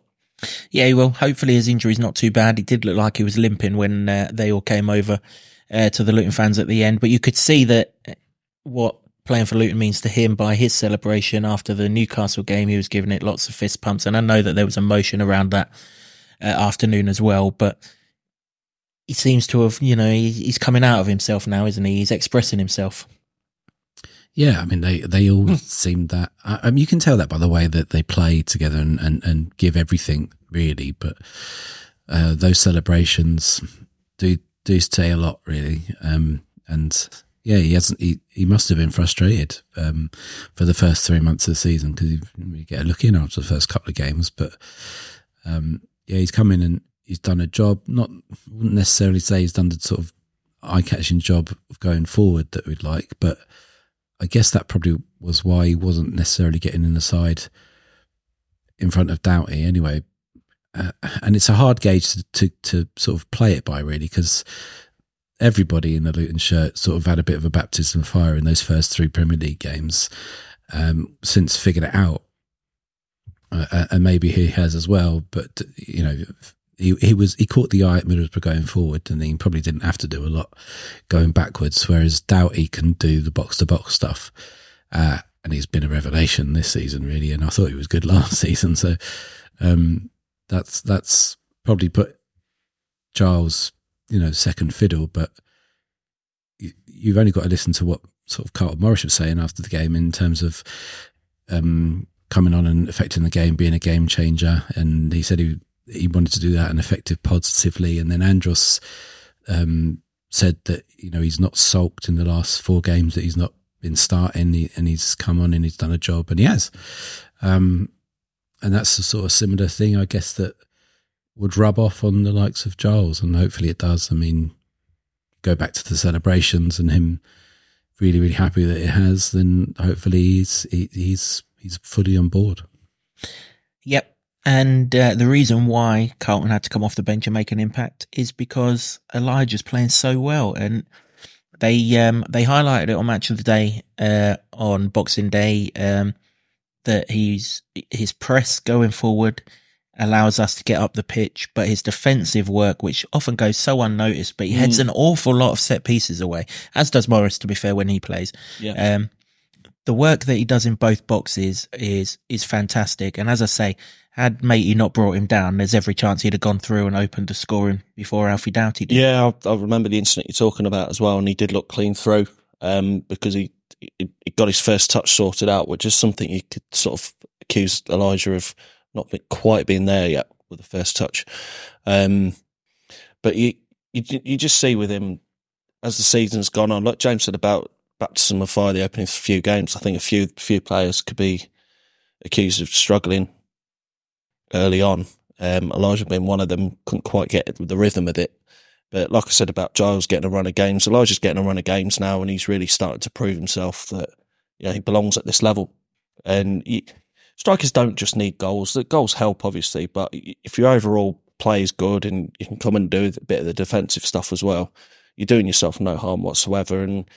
Yeah, 0.70 0.86
he 0.86 0.95
will. 0.95 1.11
Hopefully 1.11 1.55
his 1.55 1.68
injury's 1.68 1.99
not 1.99 2.14
too 2.14 2.30
bad. 2.30 2.59
It 2.59 2.66
did 2.66 2.84
look 2.84 2.97
like 2.97 3.16
he 3.16 3.24
was 3.24 3.38
limping 3.38 3.76
when 3.76 4.09
uh, 4.09 4.30
they 4.32 4.53
all 4.53 4.61
came 4.61 4.90
over 4.90 5.20
uh, 5.70 5.90
to 5.90 6.05
the 6.05 6.12
Luton 6.12 6.30
fans 6.30 6.59
at 6.59 6.66
the 6.66 6.84
end, 6.84 7.01
but 7.01 7.11
you 7.11 7.18
could 7.18 7.36
see 7.36 7.64
that 7.64 7.95
uh, 8.07 8.14
what 8.64 8.97
playing 9.24 9.47
for 9.47 9.57
Luton 9.57 9.78
means 9.78 10.03
to 10.03 10.09
him 10.09 10.34
by 10.34 10.55
his 10.55 10.74
celebration 10.74 11.45
after 11.45 11.72
the 11.72 11.88
Newcastle 11.88 12.42
game. 12.42 12.68
He 12.68 12.76
was 12.76 12.88
giving 12.88 13.12
it 13.12 13.22
lots 13.22 13.49
of 13.49 13.55
fist 13.55 13.80
pumps, 13.80 14.07
and 14.07 14.16
I 14.16 14.20
know 14.20 14.42
that 14.42 14.55
there 14.55 14.66
was 14.66 14.76
emotion 14.76 15.22
around 15.22 15.51
that 15.51 15.70
uh, 16.42 16.47
afternoon 16.47 17.09
as 17.09 17.20
well. 17.20 17.51
But 17.51 17.78
he 19.07 19.14
seems 19.14 19.47
to 19.49 19.62
have, 19.62 19.80
you 19.80 19.97
know, 19.97 20.11
he, 20.11 20.30
he's 20.30 20.59
coming 20.59 20.84
out 20.84 21.01
of 21.01 21.07
himself 21.07 21.47
now, 21.47 21.66
isn't 21.66 21.84
he? 21.84 21.97
He's 21.97 22.11
expressing 22.11 22.59
himself. 22.59 23.09
Yeah, 24.35 24.61
I 24.61 24.64
mean 24.64 24.80
they 24.80 25.01
they 25.01 25.30
all 25.30 25.49
seem 25.57 26.09
that. 26.09 26.32
I 26.45 26.61
I 26.64 26.70
mean, 26.70 26.78
you 26.78 26.87
can 26.87 26.99
tell 26.99 27.16
that 27.16 27.28
by 27.28 27.39
the 27.39 27.49
way 27.49 27.66
that 27.66 27.91
they 27.91 28.03
play 28.03 28.43
together 28.43 28.78
and 28.78 28.99
and, 29.01 29.22
and 29.24 29.57
give 29.57 29.76
everything 29.76 30.32
really. 30.51 30.93
But 30.93 31.18
uh, 32.09 32.35
those 32.35 32.59
celebrations 32.59 33.61
do 34.18 34.39
do 34.64 34.80
say 34.80 35.11
a 35.11 35.16
lot 35.16 35.41
really. 35.47 35.82
Um, 36.03 36.43
and 36.66 37.09
yeah, 37.45 37.59
he 37.59 37.74
hasn't. 37.74 38.01
He, 38.01 38.20
he 38.28 38.45
must 38.47 38.68
have 38.70 38.78
been 38.78 38.91
frustrated 38.91 39.61
um, 39.76 40.11
for 40.55 40.64
the 40.64 40.74
first 40.74 41.07
three 41.07 41.20
months 41.20 41.47
of 41.47 41.53
the 41.53 41.57
season 41.57 41.93
because 41.93 42.11
you, 42.11 42.20
you 42.39 42.64
get 42.64 42.80
a 42.80 42.85
look 42.85 43.05
in 43.05 43.14
after 43.14 43.41
the 43.41 43.47
first 43.47 43.68
couple 43.68 43.91
of 43.91 43.95
games. 43.95 44.30
But 44.30 44.57
um, 45.45 45.82
yeah, 46.07 46.18
he's 46.18 46.30
come 46.30 46.51
in 46.51 46.62
and 46.62 46.80
he's 47.03 47.18
done 47.18 47.41
a 47.41 47.47
job. 47.47 47.82
Not 47.87 48.11
wouldn't 48.51 48.74
necessarily 48.74 49.18
say 49.18 49.41
he's 49.41 49.53
done 49.53 49.68
the 49.68 49.78
sort 49.78 50.01
of 50.01 50.12
eye 50.62 50.82
catching 50.82 51.20
job 51.20 51.51
of 51.70 51.78
going 51.80 52.07
forward 52.07 52.51
that 52.53 52.66
we'd 52.66 52.82
like, 52.82 53.12
but 53.20 53.39
I 54.21 54.27
guess 54.27 54.51
that 54.51 54.69
probably 54.69 54.97
was 55.21 55.45
why 55.45 55.67
he 55.67 55.75
wasn't 55.75 56.15
necessarily 56.15 56.59
getting 56.59 56.85
in 56.85 56.95
the 56.95 57.01
side 57.01 57.45
in 58.79 58.91
front 58.91 59.11
of 59.11 59.23
Doughty 59.23 59.65
anyway. 59.65 60.03
Uh, 60.75 60.93
and 61.23 61.37
it's 61.37 61.49
a 61.49 61.55
hard 61.55 61.81
gauge 61.81 62.12
to, 62.12 62.25
to, 62.33 62.49
to 62.62 62.89
sort 62.97 63.21
of 63.21 63.31
play 63.31 63.53
it 63.53 63.65
by 63.65 63.79
really 63.79 64.01
because 64.01 64.45
everybody 65.41 65.95
in 65.95 66.05
the 66.05 66.12
Luton 66.12 66.39
shirt 66.39 66.79
sort 66.79 66.97
of 66.97 67.07
had 67.07 67.19
a 67.19 67.25
bit 67.25 67.37
of 67.37 67.45
a 67.45 67.51
baptism 67.51 68.01
of 68.01 68.09
fire 68.09 68.37
in 68.37 68.45
those 68.45 68.62
first 68.62 68.91
three 68.91 69.09
Premier 69.09 69.37
League 69.37 69.61
games 69.61 70.09
um, 70.73 71.17
since 71.23 71.57
figured 71.57 71.85
it 71.85 71.95
out. 71.95 72.23
Uh, 73.53 73.87
and 73.93 74.03
maybe 74.03 74.31
he 74.33 74.49
has 74.49 74.75
as 74.75 74.89
well, 74.89 75.23
but 75.31 75.62
you 75.77 76.03
know, 76.03 76.25
he 76.79 76.95
he 76.97 77.14
was 77.14 77.35
he 77.35 77.47
caught 77.47 77.70
the 77.70 77.85
eye 77.85 77.99
at 77.99 78.05
Middlesbrough 78.05 78.41
going 78.41 78.64
forward, 78.64 79.11
and 79.11 79.22
he 79.22 79.35
probably 79.37 79.61
didn't 79.61 79.83
have 79.83 79.99
to 79.99 80.09
do 80.09 80.25
a 80.25 80.29
lot 80.29 80.53
going 81.09 81.31
backwards. 81.31 81.89
Whereas 81.89 82.20
Doughty 82.20 82.68
can 82.68 82.93
do 82.93 83.20
the 83.20 83.31
box 83.31 83.59
to 83.59 83.66
box 83.66 83.95
stuff, 83.95 84.33
uh, 84.93 85.18
and 85.43 85.53
he's 85.53 85.66
been 85.66 85.85
a 85.85 85.89
revelation 85.89 86.53
this 86.53 86.72
season, 86.72 87.07
really. 87.07 87.33
And 87.33 87.45
I 87.45 87.49
thought 87.49 87.68
he 87.68 87.75
was 87.75 87.87
good 87.87 88.05
last 88.05 88.39
season, 88.39 88.77
so 88.77 88.97
um, 89.61 90.11
that's 90.49 90.81
that's 90.81 91.37
probably 91.64 91.89
put 91.89 92.16
Giles, 93.14 93.72
you 94.09 94.20
know, 94.20 94.33
second 94.33 94.75
fiddle. 94.75 95.07
But 95.07 95.31
you, 96.59 96.72
you've 96.87 97.18
only 97.18 97.33
got 97.33 97.45
to 97.45 97.49
listen 97.49 97.72
to 97.75 97.85
what 97.85 98.01
sort 98.27 98.47
of 98.47 98.53
Carl 98.53 98.77
Morris 98.77 99.05
was 99.05 99.14
saying 99.14 99.39
after 99.39 99.62
the 99.62 99.68
game 99.68 99.95
in 99.95 100.11
terms 100.11 100.43
of 100.43 100.64
um, 101.51 102.07
coming 102.31 102.55
on 102.55 102.66
and 102.66 102.89
affecting 102.89 103.22
the 103.22 103.31
game, 103.31 103.55
being 103.55 103.75
a 103.75 103.79
game 103.79 104.09
changer, 104.09 104.64
and 104.75 105.12
he 105.12 105.22
said 105.22 105.39
he 105.39 105.61
he 105.87 106.09
wanted 106.09 106.32
to 106.32 106.41
do 106.41 106.53
that 106.53 106.70
and 106.70 106.78
effective 106.78 107.22
positively. 107.22 107.99
And 107.99 108.11
then 108.11 108.22
Andros 108.22 108.80
um, 109.49 110.03
said 110.30 110.57
that 110.64 110.85
you 110.97 111.11
know 111.11 111.20
he's 111.20 111.41
not 111.41 111.57
sulked 111.57 112.09
in 112.09 112.16
the 112.16 112.24
last 112.24 112.62
four 112.62 112.80
games 112.80 113.14
that 113.14 113.24
he's 113.24 113.37
not 113.37 113.53
been 113.80 113.97
starting 113.97 114.70
and 114.76 114.89
he's 114.89 115.14
come 115.14 115.41
on 115.41 115.53
and 115.53 115.62
he's 115.62 115.76
done 115.76 115.93
a 115.93 115.99
job 115.99 116.30
and 116.30 116.39
he 116.39 116.47
has. 116.47 116.70
Um, 117.43 117.91
and 118.62 118.72
that's 118.72 118.99
a 118.99 119.03
sort 119.03 119.26
of 119.26 119.32
similar 119.32 119.68
thing, 119.68 119.95
I 119.95 120.07
guess, 120.07 120.32
that 120.32 120.57
would 121.37 121.57
rub 121.57 121.78
off 121.78 122.03
on 122.03 122.22
the 122.22 122.32
likes 122.32 122.64
of 122.64 122.76
Giles, 122.76 123.22
and 123.22 123.37
hopefully 123.37 123.68
it 123.68 123.78
does. 123.78 124.11
I 124.11 124.14
mean, 124.14 124.53
go 125.43 125.55
back 125.55 125.72
to 125.74 125.85
the 125.87 125.97
celebrations 125.97 126.78
and 126.78 126.91
him 126.91 127.20
really, 128.01 128.20
really 128.20 128.35
happy 128.35 128.64
that 128.64 128.80
it 128.80 128.91
has. 128.91 129.32
Then 129.32 129.74
hopefully 129.78 130.22
he's 130.22 130.66
he, 130.70 130.89
he's 130.93 131.43
he's 131.59 131.76
fully 131.78 132.16
on 132.16 132.28
board. 132.28 132.62
Yep. 133.85 134.14
And 134.47 134.95
uh, 134.95 135.14
the 135.14 135.26
reason 135.26 135.66
why 135.66 136.12
Carlton 136.18 136.51
had 136.51 136.62
to 136.64 136.70
come 136.70 136.84
off 136.84 136.95
the 136.97 137.03
bench 137.03 137.26
and 137.26 137.32
make 137.34 137.51
an 137.53 137.61
impact 137.61 138.07
is 138.12 138.30
because 138.32 139.01
Elijah's 139.14 139.62
playing 139.62 139.88
so 139.88 140.20
well, 140.20 140.53
and 140.55 140.84
they 141.61 141.97
um, 141.97 142.24
they 142.28 142.45
highlighted 142.45 142.90
it 142.90 142.95
on 142.97 143.07
Match 143.07 143.30
of 143.30 143.38
the 143.38 143.42
Day 143.42 143.82
uh, 143.99 144.36
on 144.53 144.88
Boxing 144.88 145.30
Day 145.30 145.70
um, 145.76 146.14
that 146.84 147.11
he's 147.11 147.62
his 147.90 148.12
press 148.12 148.61
going 148.61 148.90
forward 148.90 149.42
allows 149.97 150.40
us 150.40 150.57
to 150.57 150.64
get 150.64 150.80
up 150.80 150.95
the 150.95 151.05
pitch, 151.05 151.49
but 151.55 151.68
his 151.68 151.80
defensive 151.80 152.49
work, 152.49 152.82
which 152.82 153.07
often 153.12 153.36
goes 153.36 153.57
so 153.57 153.80
unnoticed, 153.80 154.36
but 154.36 154.49
he 154.49 154.53
heads 154.53 154.80
an 154.80 154.90
awful 154.90 155.32
lot 155.32 155.53
of 155.53 155.61
set 155.61 155.84
pieces 155.84 156.20
away, 156.20 156.45
as 156.74 156.90
does 156.90 157.07
Morris. 157.09 157.38
To 157.38 157.47
be 157.47 157.55
fair, 157.55 157.74
when 157.76 157.88
he 157.88 158.01
plays, 158.01 158.32
Yeah. 158.59 158.97
um, 158.97 159.11
the 159.86 159.95
work 159.95 160.24
that 160.24 160.34
he 160.34 160.45
does 160.45 160.66
in 160.66 160.74
both 160.74 161.07
boxes 161.07 161.68
is 161.72 162.18
is 162.28 162.42
fantastic. 162.45 163.16
And 163.18 163.30
as 163.30 163.40
I 163.40 163.47
say, 163.47 163.76
had 164.15 164.45
Matey 164.45 164.77
not 164.77 164.93
brought 164.93 165.17
him 165.17 165.27
down, 165.27 165.57
there's 165.57 165.75
every 165.75 165.93
chance 165.93 166.23
he'd 166.23 166.35
have 166.35 166.41
gone 166.41 166.61
through 166.61 166.87
and 166.87 166.95
opened 166.95 167.33
a 167.33 167.35
scoring 167.35 167.83
before 167.97 168.29
Alfie 168.29 168.53
Doughty 168.53 168.87
did. 168.87 168.97
Yeah, 168.97 169.33
I, 169.45 169.49
I 169.49 169.55
remember 169.57 169.89
the 169.89 169.99
incident 169.99 170.29
you're 170.29 170.51
talking 170.51 170.67
about 170.67 170.89
as 170.89 171.01
well, 171.01 171.19
and 171.19 171.27
he 171.27 171.35
did 171.35 171.51
look 171.51 171.69
clean 171.69 171.95
through 171.95 172.27
um, 172.61 173.01
because 173.01 173.35
he, 173.35 173.51
he 173.81 174.09
he 174.25 174.31
got 174.37 174.47
his 174.47 174.61
first 174.61 174.89
touch 174.89 175.11
sorted 175.11 175.49
out, 175.49 175.67
which 175.67 175.85
is 175.85 175.97
something 175.97 176.31
you 176.31 176.43
could 176.49 176.62
sort 176.71 177.01
of 177.01 177.12
accuse 177.41 177.83
Elijah 177.91 178.35
of 178.35 178.55
not 178.95 179.11
be, 179.11 179.19
quite 179.31 179.67
being 179.67 179.87
there 179.87 180.09
yet 180.09 180.31
with 180.49 180.61
the 180.61 180.67
first 180.67 180.95
touch. 180.95 181.25
Um, 181.85 182.35
but 183.21 183.35
you, 183.35 183.55
you 183.93 184.21
you 184.25 184.39
just 184.39 184.59
see 184.59 184.77
with 184.77 184.91
him 184.91 185.19
as 185.83 185.97
the 185.97 186.05
season's 186.05 186.51
gone 186.51 186.71
on, 186.71 186.85
like 186.85 186.99
James 186.99 187.25
said 187.25 187.35
about 187.35 187.73
baptism 187.99 188.41
of 188.43 188.49
fire, 188.49 188.73
the 188.73 188.85
opening 188.85 189.09
few 189.09 189.41
games. 189.41 189.75
I 189.75 189.81
think 189.81 189.97
a 189.97 190.01
few 190.01 190.29
few 190.37 190.61
players 190.61 191.03
could 191.03 191.17
be 191.17 191.49
accused 192.25 192.62
of 192.62 192.69
struggling 192.69 193.29
early 194.55 194.80
on. 194.80 195.07
Um, 195.40 195.72
Elijah 195.72 196.07
being 196.07 196.26
one 196.26 196.40
of 196.40 196.48
them, 196.48 196.76
couldn't 196.86 197.05
quite 197.05 197.28
get 197.28 197.57
the 197.61 197.76
rhythm 197.76 198.09
of 198.09 198.16
it. 198.18 198.32
But 198.90 199.11
like 199.11 199.26
I 199.26 199.30
said 199.30 199.50
about 199.50 199.74
Giles 199.74 200.07
getting 200.07 200.24
a 200.24 200.32
run 200.32 200.46
of 200.46 200.55
games, 200.55 200.86
Elijah's 200.86 201.18
getting 201.18 201.42
a 201.42 201.46
run 201.46 201.59
of 201.59 201.64
games 201.64 201.98
now, 201.98 202.20
and 202.20 202.30
he's 202.30 202.48
really 202.48 202.68
started 202.68 203.02
to 203.02 203.11
prove 203.11 203.36
himself 203.36 203.86
that 203.88 204.11
yeah 204.59 204.72
he 204.72 204.78
belongs 204.78 205.16
at 205.16 205.26
this 205.26 205.42
level. 205.42 205.72
And 206.24 206.62
he, 206.64 206.86
strikers 207.36 207.72
don't 207.72 207.96
just 207.96 208.16
need 208.16 208.38
goals; 208.38 208.72
the 208.72 208.84
goals 208.84 209.14
help 209.14 209.44
obviously, 209.44 209.86
but 209.86 210.11
if 210.12 210.57
your 210.57 210.68
overall 210.68 211.20
play 211.38 211.62
is 211.62 211.72
good 211.72 212.05
and 212.05 212.34
you 212.38 212.46
can 212.46 212.57
come 212.57 212.76
and 212.76 212.88
do 212.88 213.11
a 213.16 213.24
bit 213.24 213.40
of 213.40 213.46
the 213.46 213.52
defensive 213.52 214.07
stuff 214.07 214.32
as 214.32 214.44
well, 214.44 214.72
you're 215.16 215.26
doing 215.26 215.48
yourself 215.48 215.80
no 215.80 215.96
harm 215.96 216.22
whatsoever. 216.22 216.80
And 216.80 217.11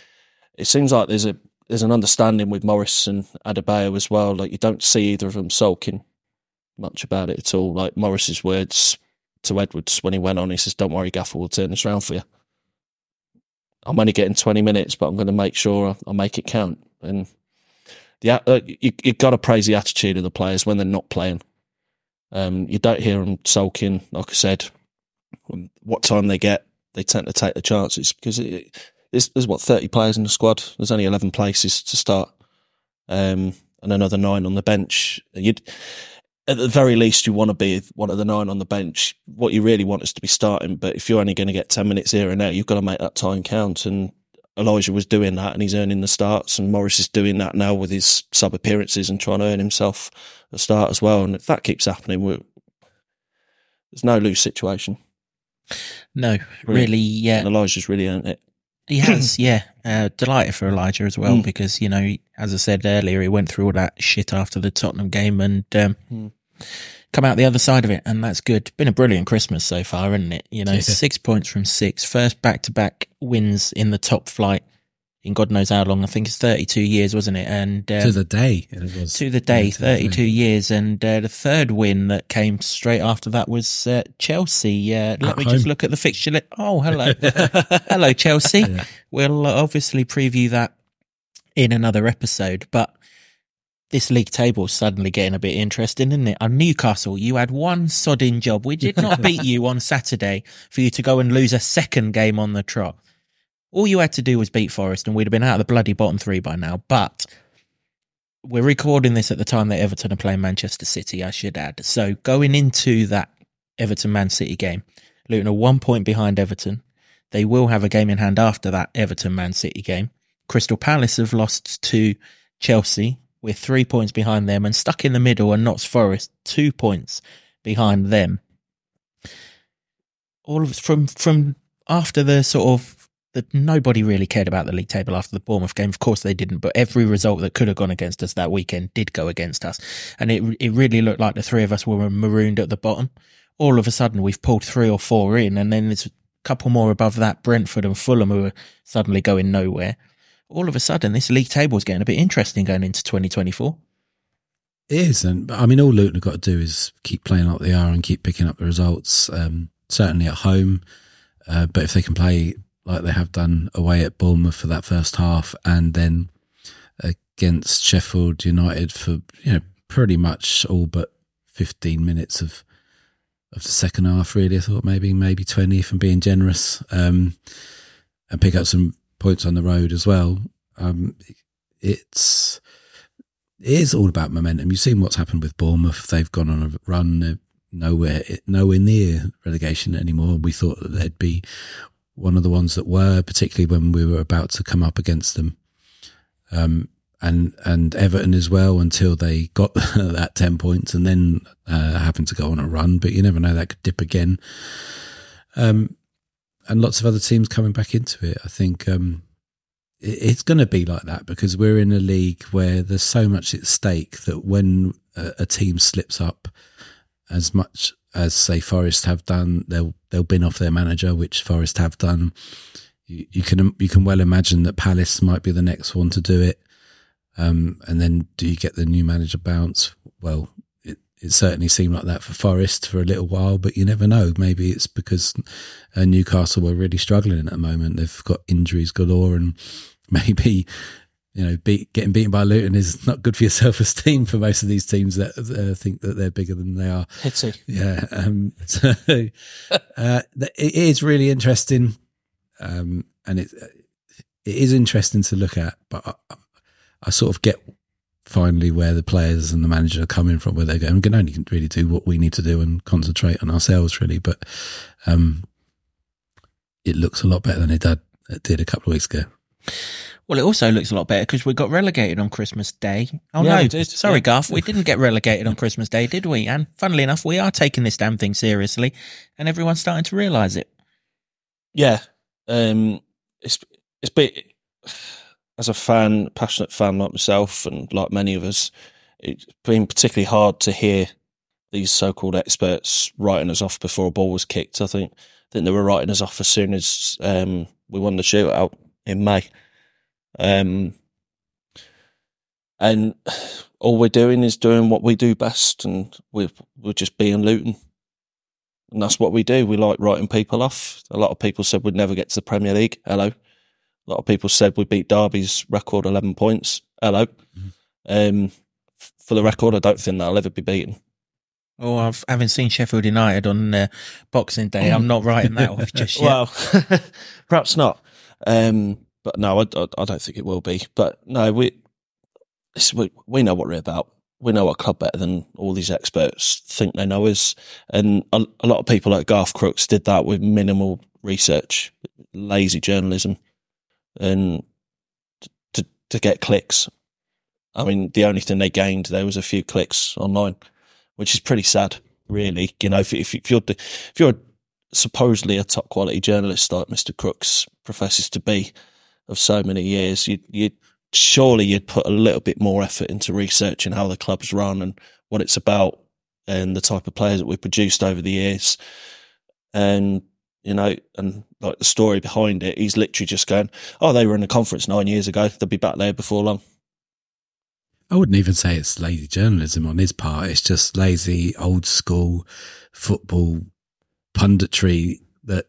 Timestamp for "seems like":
0.66-1.08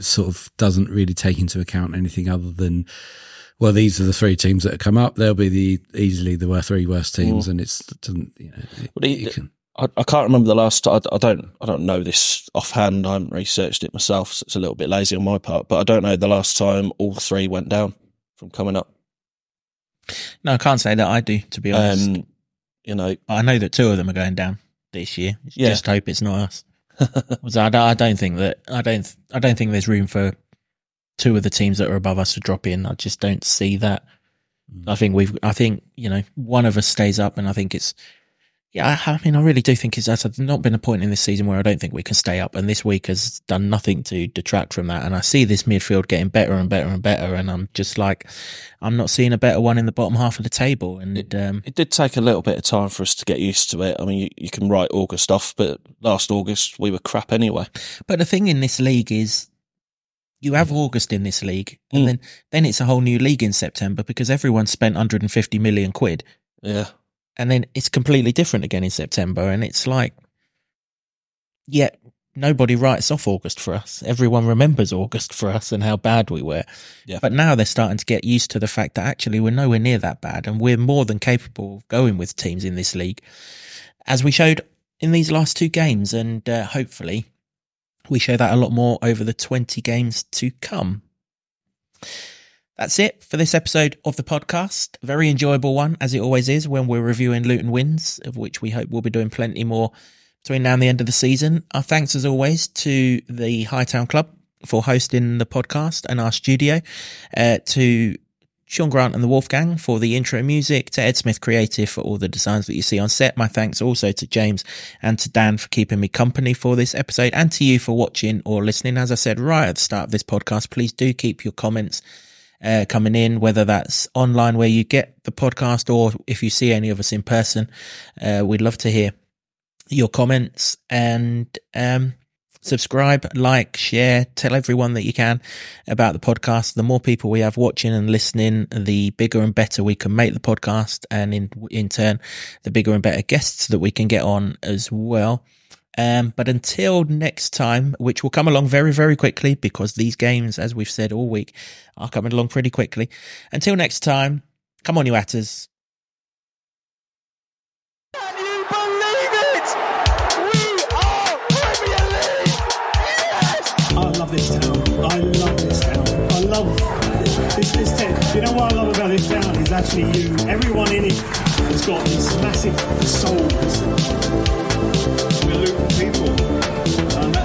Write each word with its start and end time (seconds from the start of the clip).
sort 0.00 0.28
of 0.28 0.50
doesn't 0.56 0.88
really 0.90 1.14
take 1.14 1.38
into 1.38 1.60
account 1.60 1.94
anything 1.96 2.28
other 2.28 2.50
than 2.52 2.86
well, 3.60 3.72
these 3.72 4.00
are 4.00 4.04
the 4.04 4.12
three 4.12 4.36
teams 4.36 4.62
that 4.62 4.70
have 4.72 4.78
come 4.80 4.96
up. 4.96 5.16
They'll 5.16 5.34
be 5.34 5.48
the 5.48 5.80
easily 5.94 6.36
the 6.36 6.62
three 6.62 6.86
worst 6.86 7.14
teams, 7.16 7.48
and 7.48 7.60
it's 7.60 7.80
it 7.90 8.00
doesn't 8.00 8.32
you 8.38 8.50
know. 8.50 8.58
it- 8.82 8.90
But 8.94 9.04
he- 9.04 9.14
you 9.16 9.30
can- 9.30 9.50
I, 9.80 9.86
I 9.96 10.02
can't 10.02 10.24
remember 10.26 10.48
the 10.48 10.56
last. 10.56 10.88
I, 10.88 11.00
I 11.12 11.18
don't. 11.18 11.50
I 11.60 11.66
don't 11.66 11.86
know 11.86 12.02
this 12.02 12.48
offhand. 12.52 13.06
I 13.06 13.12
haven't 13.12 13.32
researched 13.32 13.84
it 13.84 13.92
myself, 13.94 14.32
so 14.32 14.42
it's 14.44 14.56
a 14.56 14.58
little 14.60 14.74
bit 14.74 14.88
lazy 14.88 15.14
on 15.14 15.22
my 15.22 15.38
part. 15.38 15.68
But 15.68 15.78
I 15.78 15.84
don't 15.84 16.02
know 16.02 16.16
the 16.16 16.26
last 16.26 16.56
time 16.56 16.90
all 16.98 17.14
three 17.14 17.46
went 17.46 17.68
down 17.68 17.94
from 18.36 18.50
coming 18.50 18.74
up. 18.76 18.92
No, 20.42 20.52
I 20.54 20.58
can't 20.58 20.80
say 20.80 20.94
that 20.96 21.06
I 21.06 21.20
do, 21.20 21.38
to 21.50 21.60
be 21.60 21.70
honest. 21.72 22.08
Um, 22.08 22.26
you 22.84 22.94
know, 22.96 23.14
I 23.28 23.42
know 23.42 23.58
that 23.58 23.70
two 23.72 23.88
of 23.88 23.96
them 23.98 24.08
are 24.10 24.14
going 24.14 24.34
down 24.34 24.58
this 24.92 25.16
year. 25.18 25.38
Yeah. 25.54 25.68
Just 25.70 25.86
hope 25.86 26.08
it's 26.08 26.22
not 26.22 26.38
us. 26.40 26.64
'Cause 26.98 27.56
I, 27.56 27.68
don't- 27.68 27.80
I 27.82 27.94
don't 27.94 28.18
think 28.18 28.36
that 28.38 28.58
I 28.68 28.82
don't 28.82 29.16
I 29.32 29.38
don't 29.38 29.56
think 29.56 29.70
there's 29.70 29.88
room 29.88 30.06
for 30.06 30.32
two 31.16 31.36
of 31.36 31.42
the 31.42 31.50
teams 31.50 31.78
that 31.78 31.90
are 31.90 31.96
above 31.96 32.18
us 32.18 32.34
to 32.34 32.40
drop 32.40 32.66
in. 32.66 32.86
I 32.86 32.94
just 32.94 33.20
don't 33.20 33.44
see 33.44 33.76
that. 33.78 34.04
Mm. 34.74 34.84
I 34.88 34.94
think 34.94 35.14
we've 35.14 35.36
I 35.42 35.52
think 35.52 35.82
you 35.96 36.08
know 36.10 36.22
one 36.34 36.66
of 36.66 36.76
us 36.76 36.86
stays 36.86 37.18
up, 37.20 37.38
and 37.38 37.48
I 37.48 37.52
think 37.52 37.74
it's 37.74 37.94
yeah. 38.72 38.98
I, 39.06 39.12
I 39.12 39.20
mean, 39.24 39.34
I 39.36 39.42
really 39.42 39.62
do 39.62 39.74
think 39.74 39.96
it's 39.96 40.06
that's 40.06 40.38
not 40.38 40.62
been 40.62 40.74
a 40.74 40.78
point 40.78 41.02
in 41.02 41.10
this 41.10 41.20
season 41.20 41.46
where 41.46 41.58
I 41.58 41.62
don't 41.62 41.80
think 41.80 41.92
we 41.94 42.02
can 42.02 42.14
stay 42.14 42.40
up, 42.40 42.54
and 42.54 42.68
this 42.68 42.84
week 42.84 43.06
has 43.06 43.40
done 43.46 43.68
nothing 43.70 44.02
to 44.04 44.26
detract 44.26 44.74
from 44.74 44.86
that. 44.88 45.04
And 45.04 45.14
I 45.16 45.20
see 45.20 45.44
this 45.44 45.62
midfield 45.64 46.08
getting 46.08 46.28
better 46.28 46.52
and 46.52 46.68
better 46.68 46.88
and 46.88 47.02
better, 47.02 47.34
and 47.34 47.50
I'm 47.50 47.68
just 47.74 47.98
like 47.98 48.28
I'm 48.82 48.96
not 48.96 49.10
seeing 49.10 49.32
a 49.32 49.38
better 49.38 49.60
one 49.60 49.78
in 49.78 49.86
the 49.86 49.92
bottom 49.92 50.16
half 50.16 50.38
of 50.38 50.42
the 50.44 50.50
table, 50.50 50.98
and 50.98 51.34
um, 51.34 51.62
it 51.64 51.74
did 51.74 51.90
take 51.90 52.16
a 52.16 52.20
little 52.20 52.42
bit 52.42 52.56
of 52.58 52.62
time 52.64 52.88
for 52.90 53.02
us 53.02 53.14
to 53.16 53.24
get 53.24 53.40
used 53.40 53.70
to 53.70 53.82
it. 53.82 53.96
I 53.98 54.04
mean, 54.04 54.18
you, 54.18 54.28
you 54.36 54.50
can 54.50 54.68
write 54.68 54.90
August 54.92 55.30
off, 55.30 55.54
but 55.56 55.80
last 56.00 56.30
August 56.30 56.78
we 56.78 56.90
were 56.90 56.98
crap 56.98 57.32
anyway. 57.32 57.66
But 58.06 58.18
the 58.18 58.24
thing 58.24 58.48
in 58.48 58.60
this 58.60 58.80
league 58.80 59.10
is 59.10 59.48
you 60.40 60.52
have 60.54 60.70
August 60.70 61.12
in 61.12 61.24
this 61.24 61.42
league, 61.42 61.78
and 61.92 62.02
Mm. 62.02 62.06
then 62.06 62.20
then 62.52 62.64
it's 62.66 62.80
a 62.80 62.84
whole 62.84 63.00
new 63.00 63.18
league 63.18 63.42
in 63.42 63.52
September 63.52 64.02
because 64.04 64.30
everyone 64.30 64.66
spent 64.66 64.94
150 64.94 65.58
million 65.58 65.90
quid, 65.90 66.22
Yeah, 66.62 66.86
and 67.38 67.50
then 67.50 67.66
it's 67.74 67.88
completely 67.88 68.32
different 68.32 68.64
again 68.64 68.84
in 68.84 68.90
September, 68.90 69.50
and 69.50 69.62
it's 69.62 69.86
like, 69.86 70.14
yet 71.66 72.00
nobody 72.34 72.76
writes 72.76 73.10
off 73.10 73.28
August 73.28 73.60
for 73.60 73.74
us. 73.74 74.02
Everyone 74.04 74.46
remembers 74.46 74.92
August 74.92 75.32
for 75.32 75.48
us 75.50 75.72
and 75.72 75.82
how 75.82 75.96
bad 75.96 76.30
we 76.30 76.42
were. 76.42 76.64
Yeah. 77.06 77.18
But 77.20 77.32
now 77.32 77.54
they're 77.54 77.66
starting 77.66 77.98
to 77.98 78.04
get 78.04 78.24
used 78.24 78.50
to 78.52 78.58
the 78.58 78.68
fact 78.68 78.94
that 78.94 79.06
actually 79.06 79.40
we're 79.40 79.50
nowhere 79.50 79.78
near 79.78 79.98
that 79.98 80.20
bad, 80.20 80.46
and 80.46 80.60
we're 80.60 80.76
more 80.76 81.04
than 81.04 81.18
capable 81.18 81.76
of 81.76 81.88
going 81.88 82.18
with 82.18 82.36
teams 82.36 82.64
in 82.64 82.74
this 82.74 82.94
league, 82.94 83.20
as 84.06 84.24
we 84.24 84.30
showed 84.30 84.60
in 85.00 85.12
these 85.12 85.30
last 85.30 85.56
two 85.56 85.68
games, 85.68 86.12
and 86.12 86.48
uh, 86.48 86.64
hopefully 86.64 87.26
we 88.08 88.18
show 88.18 88.36
that 88.36 88.52
a 88.52 88.56
lot 88.56 88.72
more 88.72 88.98
over 89.02 89.22
the 89.22 89.34
20 89.34 89.80
games 89.82 90.24
to 90.24 90.50
come. 90.60 91.02
That's 92.78 93.00
it 93.00 93.24
for 93.24 93.36
this 93.36 93.56
episode 93.56 93.98
of 94.04 94.14
the 94.14 94.22
podcast. 94.22 94.98
Very 95.02 95.28
enjoyable 95.28 95.74
one, 95.74 95.96
as 96.00 96.14
it 96.14 96.20
always 96.20 96.48
is 96.48 96.68
when 96.68 96.86
we're 96.86 97.02
reviewing 97.02 97.42
Luton 97.42 97.72
wins, 97.72 98.20
of 98.24 98.36
which 98.36 98.62
we 98.62 98.70
hope 98.70 98.88
we'll 98.88 99.02
be 99.02 99.10
doing 99.10 99.30
plenty 99.30 99.64
more 99.64 99.90
between 100.44 100.62
now 100.62 100.74
and 100.74 100.82
the 100.82 100.86
end 100.86 101.00
of 101.00 101.06
the 101.06 101.12
season. 101.12 101.64
Our 101.74 101.82
thanks, 101.82 102.14
as 102.14 102.24
always, 102.24 102.68
to 102.68 103.20
the 103.28 103.64
Hightown 103.64 104.06
Club 104.06 104.28
for 104.64 104.80
hosting 104.80 105.38
the 105.38 105.44
podcast 105.44 106.06
and 106.08 106.20
our 106.20 106.30
studio, 106.30 106.80
uh, 107.36 107.58
to 107.64 108.14
Sean 108.66 108.90
Grant 108.90 109.14
and 109.16 109.24
the 109.24 109.28
Wolfgang 109.28 109.76
for 109.76 109.98
the 109.98 110.14
intro 110.14 110.40
music, 110.44 110.90
to 110.90 111.02
Ed 111.02 111.16
Smith 111.16 111.40
Creative 111.40 111.90
for 111.90 112.02
all 112.02 112.16
the 112.16 112.28
designs 112.28 112.68
that 112.68 112.76
you 112.76 112.82
see 112.82 113.00
on 113.00 113.08
set. 113.08 113.36
My 113.36 113.48
thanks 113.48 113.82
also 113.82 114.12
to 114.12 114.26
James 114.28 114.62
and 115.02 115.18
to 115.18 115.28
Dan 115.28 115.56
for 115.56 115.66
keeping 115.66 115.98
me 115.98 116.06
company 116.06 116.54
for 116.54 116.76
this 116.76 116.94
episode, 116.94 117.34
and 117.34 117.50
to 117.50 117.64
you 117.64 117.80
for 117.80 117.96
watching 117.96 118.40
or 118.44 118.64
listening. 118.64 118.96
As 118.96 119.10
I 119.10 119.16
said 119.16 119.40
right 119.40 119.66
at 119.66 119.74
the 119.74 119.80
start 119.80 120.04
of 120.04 120.10
this 120.12 120.22
podcast, 120.22 120.70
please 120.70 120.92
do 120.92 121.12
keep 121.12 121.44
your 121.44 121.50
comments 121.50 122.02
uh, 122.62 122.84
coming 122.88 123.14
in, 123.14 123.40
whether 123.40 123.64
that's 123.64 124.08
online 124.14 124.56
where 124.56 124.68
you 124.68 124.84
get 124.84 125.22
the 125.24 125.32
podcast 125.32 125.92
or 125.92 126.12
if 126.26 126.42
you 126.42 126.50
see 126.50 126.72
any 126.72 126.90
of 126.90 126.98
us 126.98 127.12
in 127.12 127.22
person. 127.22 127.70
Uh, 128.20 128.42
we'd 128.44 128.60
love 128.60 128.78
to 128.78 128.90
hear 128.90 129.12
your 129.88 130.08
comments 130.08 130.76
and 130.90 131.58
um, 131.74 132.14
subscribe, 132.60 133.26
like, 133.34 133.76
share, 133.76 134.26
tell 134.34 134.54
everyone 134.54 134.94
that 134.94 135.04
you 135.04 135.12
can 135.12 135.40
about 135.86 136.12
the 136.12 136.18
podcast. 136.18 136.74
The 136.74 136.82
more 136.82 137.00
people 137.00 137.30
we 137.30 137.40
have 137.40 137.56
watching 137.56 137.92
and 137.92 138.10
listening, 138.10 138.66
the 138.70 139.10
bigger 139.10 139.40
and 139.40 139.54
better 139.54 139.82
we 139.82 139.94
can 139.94 140.14
make 140.14 140.34
the 140.34 140.40
podcast, 140.40 141.04
and 141.10 141.32
in 141.32 141.50
in 141.70 141.88
turn, 141.88 142.20
the 142.64 142.70
bigger 142.70 142.92
and 142.92 143.02
better 143.02 143.22
guests 143.22 143.68
that 143.68 143.78
we 143.78 143.90
can 143.90 144.08
get 144.08 144.22
on 144.22 144.56
as 144.62 144.90
well. 144.92 145.44
Um, 145.96 146.32
but 146.36 146.48
until 146.48 147.04
next 147.04 147.52
time, 147.54 147.96
which 147.98 148.22
will 148.22 148.30
come 148.30 148.46
along 148.46 148.68
very, 148.68 148.92
very 148.92 149.16
quickly 149.16 149.54
because 149.54 149.94
these 149.94 150.14
games, 150.16 150.58
as 150.58 150.74
we've 150.74 150.90
said 150.90 151.12
all 151.12 151.28
week, 151.28 151.54
are 151.96 152.08
coming 152.08 152.32
along 152.32 152.48
pretty 152.48 152.70
quickly. 152.70 153.08
Until 153.52 153.74
next 153.74 154.00
time, 154.00 154.42
come 154.84 154.98
on, 154.98 155.06
you 155.06 155.12
atters. 155.12 155.68
Can 158.14 158.38
you 158.38 158.64
believe 158.70 159.34
it? 159.54 159.68
We 160.52 160.84
are 160.94 161.38
Premier 161.48 162.04
League! 162.14 162.58
I 163.96 164.18
love 164.18 164.30
this 164.30 164.48
town. 164.58 164.77
This, 167.58 167.72
this 167.72 167.98
town. 167.98 168.36
You 168.36 168.42
know 168.42 168.52
what 168.52 168.72
I 168.72 168.76
love 168.76 168.94
about 168.94 169.08
this 169.08 169.28
town 169.28 169.56
is 169.56 169.72
actually 169.72 170.10
you. 170.18 170.34
Everyone 170.48 170.92
in 170.92 171.04
it 171.06 171.18
has 171.18 171.86
got 171.86 172.04
this 172.06 172.36
massive 172.40 172.78
soul. 173.06 173.36
We're 175.46 175.66
people. 175.98 177.37